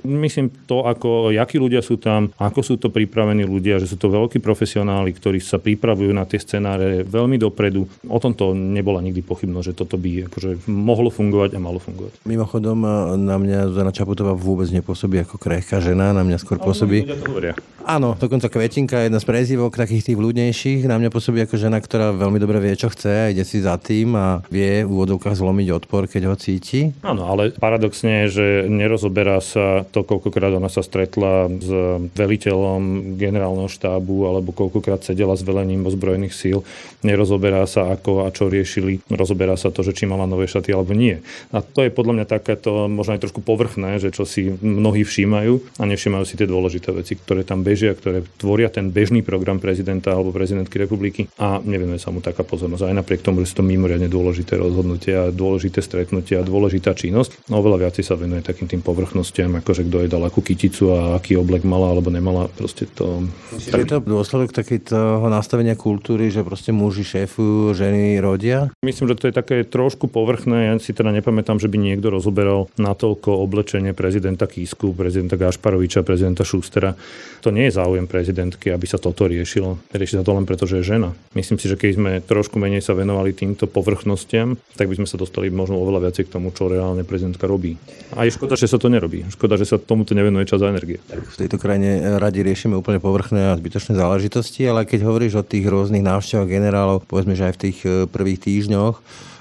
Myslím 0.02 0.50
to, 0.66 0.82
ako, 0.82 1.30
akí 1.30 1.62
ľudia 1.62 1.86
sú 1.86 2.02
tam, 2.02 2.34
ako 2.42 2.60
sú 2.66 2.82
to 2.82 2.90
pripravení 2.90 3.46
ľudia, 3.46 3.78
že 3.78 3.86
sú 3.86 4.02
to 4.02 4.10
veľkí 4.10 4.42
profesionáli, 4.42 5.14
ktorí 5.14 5.38
sa 5.38 5.62
pripravujú 5.62 6.10
na 6.10 6.26
tie 6.26 6.42
scenáre 6.42 7.06
veľmi 7.06 7.38
dopredu. 7.38 7.86
O 8.10 8.18
tomto 8.18 8.58
nebolo 8.58 8.95
nebola 8.96 9.12
nikdy 9.12 9.28
pochybnosť, 9.28 9.68
že 9.68 9.76
toto 9.76 10.00
by 10.00 10.32
akože 10.32 10.72
mohlo 10.72 11.12
fungovať 11.12 11.52
a 11.56 11.60
malo 11.60 11.84
fungovať. 11.84 12.24
Mimochodom, 12.24 12.80
na 13.20 13.36
mňa 13.36 13.76
Zuzana 13.76 13.92
Čaputová 13.92 14.32
vôbec 14.32 14.72
nepôsobí 14.72 15.20
ako 15.20 15.36
krehká 15.36 15.84
žena, 15.84 16.16
na 16.16 16.24
mňa 16.24 16.40
skôr 16.40 16.56
pôsobí... 16.64 17.04
Áno, 17.86 18.18
dokonca 18.18 18.50
Kvetinka, 18.50 19.06
jedna 19.06 19.22
z 19.22 19.30
prezivok 19.30 19.78
takých 19.78 20.10
tých 20.10 20.18
ľudnejších, 20.18 20.90
na 20.90 20.98
mňa 20.98 21.14
pôsobí 21.14 21.46
ako 21.46 21.54
žena, 21.54 21.78
ktorá 21.78 22.18
veľmi 22.18 22.42
dobre 22.42 22.58
vie, 22.58 22.74
čo 22.74 22.90
chce 22.90 23.30
a 23.30 23.30
ide 23.30 23.46
si 23.46 23.62
za 23.62 23.78
tým 23.78 24.18
a 24.18 24.42
vie 24.50 24.82
v 24.82 24.90
úvodovkách 24.90 25.38
zlomiť 25.38 25.68
odpor, 25.70 26.10
keď 26.10 26.34
ho 26.34 26.36
cíti. 26.40 26.90
Áno, 27.06 27.30
ale 27.30 27.54
paradoxne 27.54 28.26
je, 28.26 28.42
že 28.42 28.46
nerozoberá 28.74 29.38
sa 29.38 29.86
to, 29.86 30.02
koľkokrát 30.02 30.58
ona 30.58 30.66
sa 30.66 30.82
stretla 30.82 31.46
s 31.46 31.70
veliteľom 32.18 33.14
generálneho 33.22 33.70
štábu 33.70 34.34
alebo 34.34 34.50
koľkokrát 34.50 35.06
sedela 35.06 35.38
s 35.38 35.46
velením 35.46 35.86
ozbrojených 35.86 36.34
síl. 36.34 36.66
Nerozoberá 37.06 37.70
sa 37.70 37.94
ako 37.94 38.26
a 38.26 38.34
čo 38.34 38.50
riešili 38.50 38.85
riešili, 38.86 39.14
rozoberá 39.14 39.54
sa 39.56 39.70
to, 39.70 39.86
že 39.86 39.94
či 39.94 40.10
mala 40.10 40.26
nové 40.26 40.50
šaty 40.50 40.74
alebo 40.74 40.98
nie. 40.98 41.22
A 41.54 41.62
to 41.62 41.86
je 41.86 41.94
podľa 41.94 42.22
mňa 42.22 42.26
takéto 42.26 42.90
možno 42.90 43.18
aj 43.18 43.24
trošku 43.30 43.42
povrchné, 43.46 44.02
že 44.02 44.10
čo 44.10 44.26
si 44.26 44.50
mnohí 44.50 45.06
všímajú 45.06 45.82
a 45.82 45.84
nevšímajú 45.86 46.24
si 46.26 46.36
tie 46.38 46.50
dôležité 46.50 46.90
veci, 46.96 47.14
ktoré 47.18 47.46
tam 47.46 47.62
bežia 47.62 47.76
bežia, 47.76 47.92
ktoré 47.92 48.24
tvoria 48.40 48.72
ten 48.72 48.90
bežný 48.90 49.22
program 49.22 49.62
prezidenta 49.62 50.16
alebo 50.16 50.34
prezidentky 50.34 50.80
republiky 50.82 51.28
a 51.38 51.62
nevenuje 51.62 52.00
sa 52.00 52.10
mu 52.10 52.24
taká 52.24 52.42
pozornosť. 52.42 52.88
Aj 52.88 52.96
napriek 52.96 53.22
tomu, 53.22 53.44
že 53.44 53.54
sú 53.54 53.62
to 53.62 53.66
mimoriadne 53.68 54.08
dôležité 54.08 54.58
rozhodnutia, 54.58 55.30
dôležité 55.30 55.84
stretnutia, 55.84 56.42
dôležitá 56.42 56.98
činnosť, 56.98 57.52
no 57.52 57.62
oveľa 57.62 57.86
viac 57.86 57.96
sa 58.00 58.16
venuje 58.16 58.42
takým 58.42 58.72
tým 58.72 58.82
povrchnostiam, 58.82 59.54
ako 59.60 59.72
že 59.76 59.84
kto 59.86 59.98
je 60.06 60.12
dal 60.12 60.24
akú 60.26 60.40
kyticu 60.42 60.96
a 60.96 61.20
aký 61.20 61.38
oblek 61.38 61.68
mala 61.68 61.94
alebo 61.94 62.10
nemala. 62.10 62.50
Proste 62.50 62.90
to... 62.90 63.28
Je 63.56 63.86
to 63.86 64.00
dôsledok 64.00 64.56
takého 64.56 65.28
nastavenia 65.28 65.76
kultúry, 65.76 66.32
že 66.32 66.48
proste 66.48 66.72
muži 66.72 67.04
šéfujú, 67.04 67.76
ženy 67.76 68.18
rodia? 68.24 68.72
Myslím, 68.84 69.10
že 69.10 69.18
to 69.18 69.28
je 69.32 69.34
také 69.34 69.58
trošku 69.66 70.06
povrchné. 70.06 70.70
Ja 70.70 70.74
si 70.78 70.94
teda 70.94 71.10
nepamätám, 71.10 71.58
že 71.58 71.66
by 71.66 71.78
niekto 71.80 72.14
rozoberal 72.14 72.70
natoľko 72.78 73.34
oblečenie 73.42 73.98
prezidenta 73.98 74.46
Kísku, 74.46 74.94
prezidenta 74.94 75.40
Gašparoviča, 75.40 76.06
prezidenta 76.06 76.46
Šustera. 76.46 76.94
To 77.42 77.50
nie 77.50 77.66
je 77.66 77.78
záujem 77.82 78.06
prezidentky, 78.06 78.70
aby 78.70 78.86
sa 78.86 79.02
toto 79.02 79.26
riešilo. 79.26 79.82
Rieši 79.90 80.22
sa 80.22 80.26
to 80.28 80.38
len 80.38 80.46
preto, 80.46 80.70
že 80.70 80.86
je 80.86 80.92
žena. 80.98 81.18
Myslím 81.34 81.58
si, 81.58 81.66
že 81.66 81.82
keď 81.82 81.92
sme 81.98 82.12
trošku 82.22 82.62
menej 82.62 82.86
sa 82.86 82.94
venovali 82.94 83.34
týmto 83.34 83.66
povrchnostiam, 83.66 84.54
tak 84.78 84.86
by 84.86 85.02
sme 85.02 85.10
sa 85.10 85.18
dostali 85.18 85.50
možno 85.50 85.82
oveľa 85.82 86.10
viacej 86.10 86.30
k 86.30 86.34
tomu, 86.38 86.54
čo 86.54 86.70
reálne 86.70 87.02
prezidentka 87.02 87.50
robí. 87.50 87.82
A 88.14 88.30
je 88.30 88.38
škoda, 88.38 88.54
že 88.54 88.70
sa 88.70 88.78
to 88.78 88.94
nerobí. 88.94 89.26
Škoda, 89.34 89.58
že 89.58 89.66
sa 89.66 89.82
tomuto 89.82 90.14
nevenuje 90.14 90.46
čas 90.46 90.62
a 90.62 90.70
energie. 90.70 91.02
V 91.10 91.38
tejto 91.42 91.58
krajine 91.58 92.22
radi 92.22 92.46
riešime 92.46 92.78
úplne 92.78 93.02
povrchné 93.02 93.50
a 93.50 93.58
zbytočné 93.58 93.98
záležitosti, 93.98 94.62
ale 94.70 94.86
keď 94.86 95.10
hovoríš 95.10 95.42
o 95.42 95.48
tých 95.48 95.66
rôznych 95.66 96.06
návštevách 96.06 96.50
generálov, 96.50 97.10
povedzme, 97.10 97.34
že 97.34 97.50
aj 97.50 97.54
v 97.58 97.62
tých 97.66 97.78
eh, 97.82 98.06
prvých 98.06 98.46
týždňoch, 98.46 98.65
týždňoch 98.66 98.98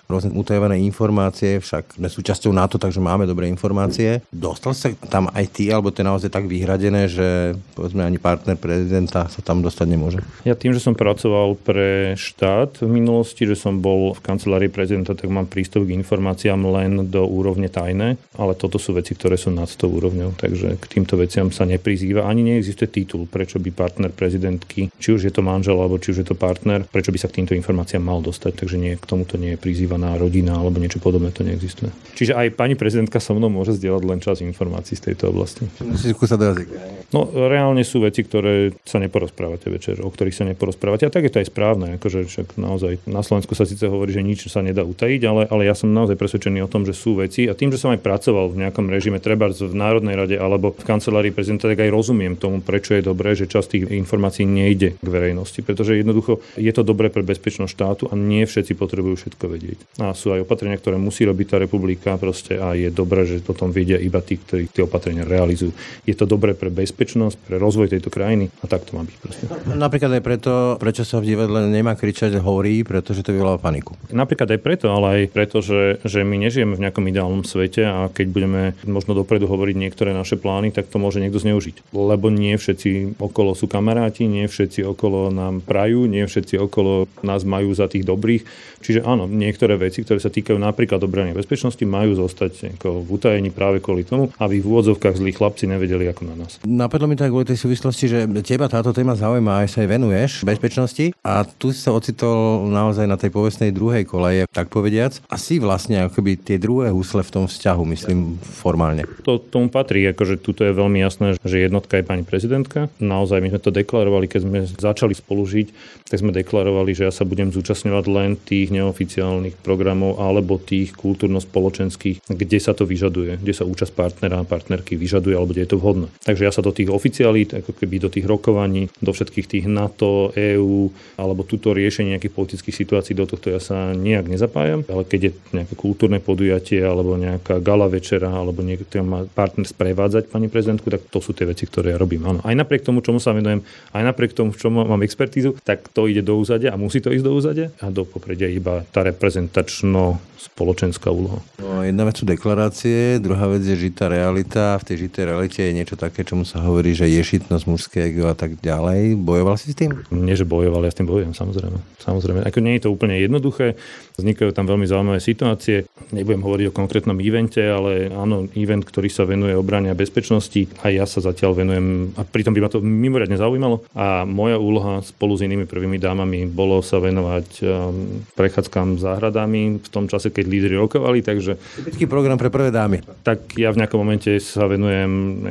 rôzne 0.08 0.36
utajované 0.36 0.80
informácie, 0.84 1.58
však 1.58 1.96
sme 1.96 2.08
súčasťou 2.12 2.52
NATO, 2.52 2.76
takže 2.76 3.00
máme 3.00 3.24
dobré 3.24 3.48
informácie. 3.48 4.20
Dostal 4.28 4.76
sa 4.76 4.92
tam 5.08 5.32
aj 5.32 5.44
ty, 5.50 5.72
alebo 5.72 5.88
to 5.88 6.04
je 6.04 6.10
naozaj 6.10 6.30
tak 6.30 6.44
vyhradené, 6.44 7.08
že 7.08 7.56
povedzme 7.72 8.04
ani 8.04 8.20
partner 8.20 8.56
prezidenta 8.60 9.26
sa 9.28 9.40
tam 9.40 9.64
dostať 9.64 9.86
nemôže? 9.88 10.20
Ja 10.44 10.52
tým, 10.54 10.76
že 10.76 10.84
som 10.84 10.92
pracoval 10.92 11.56
pre 11.56 12.14
štát 12.14 12.84
v 12.84 12.90
minulosti, 12.90 13.48
že 13.48 13.56
som 13.56 13.80
bol 13.80 14.12
v 14.12 14.20
kancelárii 14.20 14.68
prezidenta, 14.68 15.16
tak 15.16 15.32
mám 15.32 15.48
prístup 15.48 15.88
k 15.88 15.96
informáciám 15.96 16.60
len 16.68 17.08
do 17.08 17.24
úrovne 17.24 17.72
tajné, 17.72 18.20
ale 18.36 18.52
toto 18.54 18.76
sú 18.76 18.92
veci, 18.92 19.16
ktoré 19.16 19.40
sú 19.40 19.48
nad 19.50 19.68
tou 19.74 19.88
úrovňou, 19.88 20.36
takže 20.36 20.76
k 20.78 20.84
týmto 20.86 21.16
veciam 21.16 21.48
sa 21.48 21.64
neprizýva. 21.64 22.28
Ani 22.28 22.44
neexistuje 22.44 22.88
titul, 22.92 23.24
prečo 23.24 23.56
by 23.56 23.70
partner 23.72 24.10
prezidentky, 24.12 24.92
či 25.00 25.08
už 25.16 25.26
je 25.26 25.32
to 25.32 25.40
manžel 25.40 25.80
alebo 25.80 25.98
či 25.98 26.12
už 26.12 26.22
je 26.22 26.28
to 26.28 26.36
partner, 26.36 26.84
prečo 26.84 27.10
by 27.10 27.18
sa 27.18 27.28
k 27.32 27.42
týmto 27.42 27.56
informáciám 27.56 28.04
mal 28.04 28.20
dostať, 28.20 28.52
takže 28.64 28.76
nie, 28.76 28.94
k 28.94 29.08
tomuto 29.08 29.40
nie 29.40 29.56
je 29.56 29.62
prizýva 29.62 29.93
nazývaná 29.94 30.18
rodina 30.18 30.58
alebo 30.58 30.82
niečo 30.82 30.98
podobné, 30.98 31.30
to 31.30 31.46
neexistuje. 31.46 31.90
Čiže 32.14 32.34
aj 32.34 32.46
pani 32.58 32.74
prezidentka 32.74 33.22
so 33.22 33.34
mnou 33.34 33.50
môže 33.50 33.78
zdieľať 33.78 34.02
len 34.06 34.18
čas 34.18 34.42
informácií 34.42 34.98
z 34.98 35.10
tejto 35.10 35.30
oblasti. 35.30 35.66
Musí 35.82 36.10
skúsať 36.10 36.38
do 36.38 36.46
jazyka. 36.50 36.74
No 37.14 37.30
reálne 37.30 37.86
sú 37.86 38.02
veci, 38.02 38.26
ktoré 38.26 38.74
sa 38.82 38.98
neporozprávate 38.98 39.70
večer, 39.70 40.02
o 40.02 40.10
ktorých 40.10 40.34
sa 40.34 40.44
neporozprávate. 40.46 41.06
A 41.06 41.14
tak 41.14 41.26
je 41.26 41.32
to 41.32 41.40
aj 41.42 41.48
správne, 41.50 41.98
akože 41.98 42.26
však 42.26 42.58
naozaj 42.58 43.06
na 43.06 43.22
Slovensku 43.22 43.54
sa 43.54 43.66
síce 43.66 43.86
hovorí, 43.86 44.10
že 44.10 44.26
nič 44.26 44.50
sa 44.50 44.62
nedá 44.62 44.82
utajiť, 44.82 45.22
ale, 45.26 45.42
ale 45.46 45.62
ja 45.66 45.74
som 45.78 45.90
naozaj 45.90 46.18
presvedčený 46.18 46.66
o 46.66 46.70
tom, 46.70 46.82
že 46.82 46.94
sú 46.94 47.18
veci 47.18 47.46
a 47.46 47.54
tým, 47.54 47.70
že 47.70 47.78
som 47.78 47.94
aj 47.94 48.02
pracoval 48.02 48.50
v 48.50 48.66
nejakom 48.66 48.90
režime, 48.90 49.22
treba 49.22 49.46
v 49.50 49.74
Národnej 49.74 50.18
rade 50.18 50.36
alebo 50.38 50.74
v 50.74 50.82
kancelárii 50.82 51.30
prezidenta, 51.30 51.70
tak 51.70 51.86
aj 51.86 51.94
rozumiem 51.94 52.34
tomu, 52.34 52.58
prečo 52.58 52.98
je 52.98 53.06
dobré, 53.06 53.38
že 53.38 53.46
časť 53.46 53.66
tých 53.70 53.84
informácií 53.94 54.42
nejde 54.42 54.98
k 54.98 55.06
verejnosti, 55.06 55.62
pretože 55.62 55.98
jednoducho 55.98 56.42
je 56.58 56.72
to 56.74 56.82
dobré 56.82 57.10
pre 57.10 57.22
bezpečnosť 57.22 57.70
štátu 57.70 58.02
a 58.10 58.14
nie 58.18 58.42
všetci 58.42 58.74
potrebujú 58.74 59.14
všetko 59.20 59.44
vedieť 59.46 59.78
a 60.00 60.10
sú 60.10 60.34
aj 60.34 60.42
opatrenia, 60.42 60.74
ktoré 60.74 60.98
musí 60.98 61.22
robiť 61.22 61.46
tá 61.46 61.56
republika 61.62 62.18
proste 62.18 62.58
a 62.58 62.74
je 62.74 62.90
dobré, 62.90 63.22
že 63.28 63.38
potom 63.38 63.70
vedia 63.70 63.94
iba 64.00 64.18
tí, 64.18 64.38
ktorí 64.38 64.66
tie 64.66 64.82
opatrenia 64.82 65.22
realizujú. 65.22 65.70
Je 66.02 66.14
to 66.18 66.26
dobré 66.26 66.58
pre 66.58 66.72
bezpečnosť, 66.74 67.46
pre 67.46 67.56
rozvoj 67.62 67.94
tejto 67.94 68.10
krajiny 68.10 68.50
a 68.62 68.66
tak 68.66 68.90
to 68.90 68.98
má 68.98 69.06
byť 69.06 69.16
proste. 69.22 69.44
Napríklad 69.70 70.18
aj 70.18 70.22
preto, 70.22 70.52
prečo 70.82 71.06
sa 71.06 71.22
v 71.22 71.30
divadle 71.30 71.70
nemá 71.70 71.94
kričať 71.94 72.34
horí, 72.42 72.82
pretože 72.82 73.22
to 73.22 73.30
vyvoláva 73.30 73.62
paniku. 73.62 73.94
Napríklad 74.10 74.50
aj 74.50 74.60
preto, 74.60 74.90
ale 74.90 75.06
aj 75.06 75.22
preto, 75.30 75.62
že, 75.62 76.02
že 76.02 76.26
my 76.26 76.42
nežijeme 76.42 76.74
v 76.74 76.82
nejakom 76.82 77.06
ideálnom 77.06 77.46
svete 77.46 77.86
a 77.86 78.10
keď 78.10 78.26
budeme 78.34 78.62
možno 78.82 79.14
dopredu 79.14 79.46
hovoriť 79.46 79.76
niektoré 79.78 80.10
naše 80.10 80.34
plány, 80.34 80.74
tak 80.74 80.90
to 80.90 80.98
môže 80.98 81.22
niekto 81.22 81.38
zneužiť. 81.38 81.94
Lebo 81.94 82.34
nie 82.34 82.58
všetci 82.58 83.14
okolo 83.22 83.54
sú 83.54 83.70
kamaráti, 83.70 84.26
nie 84.26 84.50
všetci 84.50 84.82
okolo 84.82 85.30
nám 85.30 85.62
prajú, 85.62 86.10
nie 86.10 86.26
všetci 86.26 86.58
okolo 86.58 87.06
nás 87.22 87.46
majú 87.46 87.70
za 87.70 87.86
tých 87.86 88.02
dobrých. 88.02 88.42
Čiže 88.84 89.00
áno, 89.00 89.24
niektoré 89.24 89.80
veci, 89.80 90.04
ktoré 90.04 90.20
sa 90.20 90.28
týkajú 90.28 90.60
napríklad 90.60 91.00
obrany 91.00 91.32
bezpečnosti, 91.32 91.80
majú 91.88 92.20
zostať 92.20 92.76
ako 92.76 93.00
v 93.00 93.08
utajení 93.16 93.48
práve 93.48 93.80
kvôli 93.80 94.04
tomu, 94.04 94.28
aby 94.36 94.60
v 94.60 94.68
úvodzovkách 94.68 95.16
zlí 95.16 95.32
chlapci 95.32 95.64
nevedeli 95.64 96.04
ako 96.12 96.22
na 96.28 96.34
nás. 96.44 96.60
Napadlo 96.68 97.08
mi 97.08 97.16
tak 97.16 97.32
kvôli 97.32 97.48
tej 97.48 97.64
súvislosti, 97.64 98.04
že 98.04 98.18
teba 98.44 98.68
táto 98.68 98.92
téma 98.92 99.16
zaujíma, 99.16 99.64
aj 99.64 99.68
sa 99.72 99.78
aj 99.80 99.88
venuješ 99.88 100.30
bezpečnosti 100.44 101.16
a 101.24 101.48
tu 101.48 101.72
si 101.72 101.80
sa 101.80 101.96
ocitol 101.96 102.68
naozaj 102.68 103.08
na 103.08 103.16
tej 103.16 103.32
povestnej 103.32 103.72
druhej 103.72 104.04
koleje, 104.04 104.44
tak 104.52 104.68
povediac, 104.68 105.16
a 105.32 105.40
si 105.40 105.56
vlastne 105.56 106.04
akoby 106.04 106.36
tie 106.36 106.60
druhé 106.60 106.92
husle 106.92 107.24
v 107.24 107.32
tom 107.32 107.44
vzťahu, 107.48 107.82
myslím 107.96 108.36
formálne. 108.36 109.08
To 109.24 109.40
tomu 109.40 109.72
patrí, 109.72 110.04
akože 110.12 110.44
tuto 110.44 110.68
je 110.68 110.76
veľmi 110.76 111.00
jasné, 111.00 111.40
že 111.40 111.56
jednotka 111.64 111.96
je 111.96 112.04
pani 112.04 112.28
prezidentka. 112.28 112.92
Naozaj 113.00 113.40
my 113.40 113.48
sme 113.48 113.60
to 113.64 113.72
deklarovali, 113.72 114.28
keď 114.28 114.40
sme 114.44 114.58
začali 114.68 115.16
spolu 115.16 115.48
žiť, 115.48 115.66
tak 116.04 116.20
sme 116.20 116.36
deklarovali, 116.36 116.92
že 116.92 117.08
ja 117.08 117.12
sa 117.14 117.24
budem 117.24 117.48
zúčastňovať 117.48 118.04
len 118.12 118.36
tých 118.36 118.73
neoficiálnych 118.74 119.60
programov 119.62 120.18
alebo 120.18 120.58
tých 120.58 120.92
kultúrno-spoločenských, 120.98 122.26
kde 122.26 122.58
sa 122.58 122.74
to 122.74 122.84
vyžaduje, 122.84 123.38
kde 123.38 123.54
sa 123.54 123.68
účasť 123.68 123.92
partnera 123.94 124.42
a 124.42 124.48
partnerky 124.48 124.98
vyžaduje 124.98 125.34
alebo 125.38 125.54
kde 125.54 125.64
je 125.64 125.70
to 125.70 125.80
vhodné. 125.80 126.08
Takže 126.26 126.42
ja 126.42 126.52
sa 126.52 126.64
do 126.64 126.74
tých 126.74 126.90
oficialít, 126.90 127.54
ako 127.54 127.70
keby 127.76 128.02
do 128.02 128.10
tých 128.10 128.26
rokovaní, 128.26 128.90
do 128.98 129.14
všetkých 129.14 129.46
tých 129.46 129.64
NATO, 129.70 130.34
EÚ 130.34 130.90
alebo 131.20 131.46
túto 131.46 131.70
riešenie 131.70 132.18
nejakých 132.18 132.34
politických 132.34 132.76
situácií, 132.76 133.14
do 133.14 133.28
tohto 133.28 133.54
ja 133.54 133.60
sa 133.62 133.94
nejak 133.94 134.26
nezapájam, 134.26 134.82
ale 134.90 135.06
keď 135.06 135.20
je 135.20 135.30
nejaké 135.54 135.74
kultúrne 135.78 136.18
podujatie 136.18 136.82
alebo 136.82 137.14
nejaká 137.14 137.62
gala 137.62 137.86
večera 137.86 138.28
alebo 138.28 138.60
niekto 138.64 139.00
má 139.04 139.26
partner 139.30 139.66
sprevádzať 139.68 140.30
pani 140.30 140.50
prezidentku, 140.50 140.90
tak 140.90 141.06
to 141.10 141.18
sú 141.22 141.36
tie 141.36 141.46
veci, 141.46 141.66
ktoré 141.68 141.94
ja 141.94 141.98
robím. 142.00 142.24
Áno. 142.26 142.40
Aj 142.42 142.54
napriek 142.54 142.82
tomu, 142.82 143.04
čomu 143.04 143.22
sa 143.22 143.36
venujem, 143.36 143.62
aj 143.92 144.02
napriek 144.02 144.32
tomu, 144.34 144.50
v 144.50 144.58
čom 144.58 144.72
mám 144.74 145.02
expertízu, 145.04 145.54
tak 145.62 145.86
to 145.92 146.06
ide 146.10 146.24
do 146.24 146.38
úzadia 146.38 146.72
a 146.72 146.80
musí 146.80 146.98
to 146.98 147.12
ísť 147.12 147.24
do 147.24 147.32
úzadia 147.34 147.68
a 147.78 147.90
do 147.92 148.02
popredia 148.06 148.48
iba 148.64 148.80
tá 148.88 149.04
reprezentačno 149.04 150.16
spoločenská 150.44 151.08
úloha. 151.08 151.40
No, 151.56 151.80
jedna 151.80 152.04
vec 152.04 152.20
sú 152.20 152.24
deklarácie, 152.28 153.16
druhá 153.18 153.48
vec 153.48 153.64
je 153.64 153.76
žitá 153.76 154.12
realita. 154.12 154.76
V 154.80 154.86
tej 154.92 155.08
žitej 155.08 155.24
realite 155.32 155.60
je 155.64 155.72
niečo 155.72 155.96
také, 155.96 156.20
čomu 156.22 156.44
sa 156.44 156.60
hovorí, 156.60 156.92
že 156.92 157.08
je 157.08 157.20
šitnosť 157.24 157.64
mužské 157.64 157.98
ego 158.12 158.28
a 158.28 158.36
tak 158.36 158.60
ďalej. 158.60 159.16
Bojoval 159.16 159.56
si 159.56 159.72
s 159.72 159.76
tým? 159.76 160.04
Nie, 160.12 160.36
že 160.36 160.44
bojoval, 160.44 160.84
ja 160.84 160.92
s 160.92 160.98
tým 161.00 161.08
bojujem, 161.08 161.32
samozrejme. 161.32 161.80
Samozrejme. 162.04 162.40
Ako 162.44 162.60
nie 162.60 162.76
je 162.76 162.84
to 162.84 162.92
úplne 162.92 163.16
jednoduché, 163.16 163.80
vznikajú 164.20 164.52
tam 164.52 164.68
veľmi 164.68 164.84
zaujímavé 164.84 165.18
situácie. 165.24 165.88
Nebudem 166.12 166.44
hovoriť 166.44 166.66
o 166.68 166.76
konkrétnom 166.76 167.16
evente, 167.24 167.64
ale 167.64 168.12
áno, 168.12 168.44
event, 168.52 168.84
ktorý 168.84 169.08
sa 169.08 169.24
venuje 169.24 169.56
obrane 169.56 169.88
a 169.88 169.96
bezpečnosti, 169.96 170.68
a 170.84 170.92
ja 170.92 171.08
sa 171.08 171.24
zatiaľ 171.24 171.56
venujem, 171.64 172.12
a 172.20 172.22
pritom 172.28 172.52
by 172.52 172.60
ma 172.60 172.68
to 172.68 172.84
mimoriadne 172.84 173.40
zaujímalo. 173.40 173.80
A 173.96 174.28
moja 174.28 174.60
úloha 174.60 175.00
spolu 175.00 175.34
s 175.34 175.42
inými 175.42 175.64
prvými 175.64 175.96
dámami 175.96 176.44
bolo 176.44 176.84
sa 176.84 177.00
venovať 177.00 177.48
um, 177.64 178.22
prechádzkam 178.54 179.02
záhradami 179.02 179.82
v 179.82 179.88
tom 179.90 180.06
čase, 180.06 180.30
keď 180.30 180.46
lídry 180.46 180.78
rokovali, 180.78 181.26
takže... 181.26 181.58
Typický 181.58 182.06
program 182.06 182.38
pre 182.38 182.54
prvé 182.54 182.70
dámy. 182.70 183.02
Tak 183.26 183.58
ja 183.58 183.74
v 183.74 183.82
nejakom 183.82 183.98
momente 183.98 184.30
sa 184.38 184.70
venujem 184.70 185.42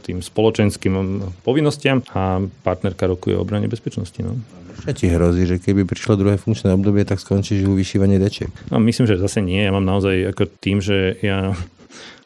tým 0.00 0.24
spoločenským 0.24 1.20
povinnostiam 1.44 2.00
a 2.16 2.40
partnerka 2.64 3.04
rokuje 3.04 3.36
o 3.36 3.44
obrane 3.44 3.68
bezpečnosti. 3.68 4.16
No. 4.24 4.40
Čo 4.88 4.96
ti 4.96 5.12
hrozí, 5.12 5.44
že 5.44 5.60
keby 5.60 5.84
prišlo 5.84 6.16
druhé 6.16 6.40
funkčné 6.40 6.72
obdobie, 6.72 7.04
tak 7.04 7.20
skončíš 7.20 7.68
u 7.68 7.76
vyšívanie 7.76 8.16
dečiek? 8.16 8.48
No, 8.72 8.80
myslím, 8.80 9.04
že 9.04 9.20
zase 9.20 9.44
nie. 9.44 9.60
Ja 9.60 9.76
mám 9.76 9.84
naozaj 9.84 10.32
ako 10.32 10.48
tým, 10.56 10.80
že 10.80 11.20
ja 11.20 11.52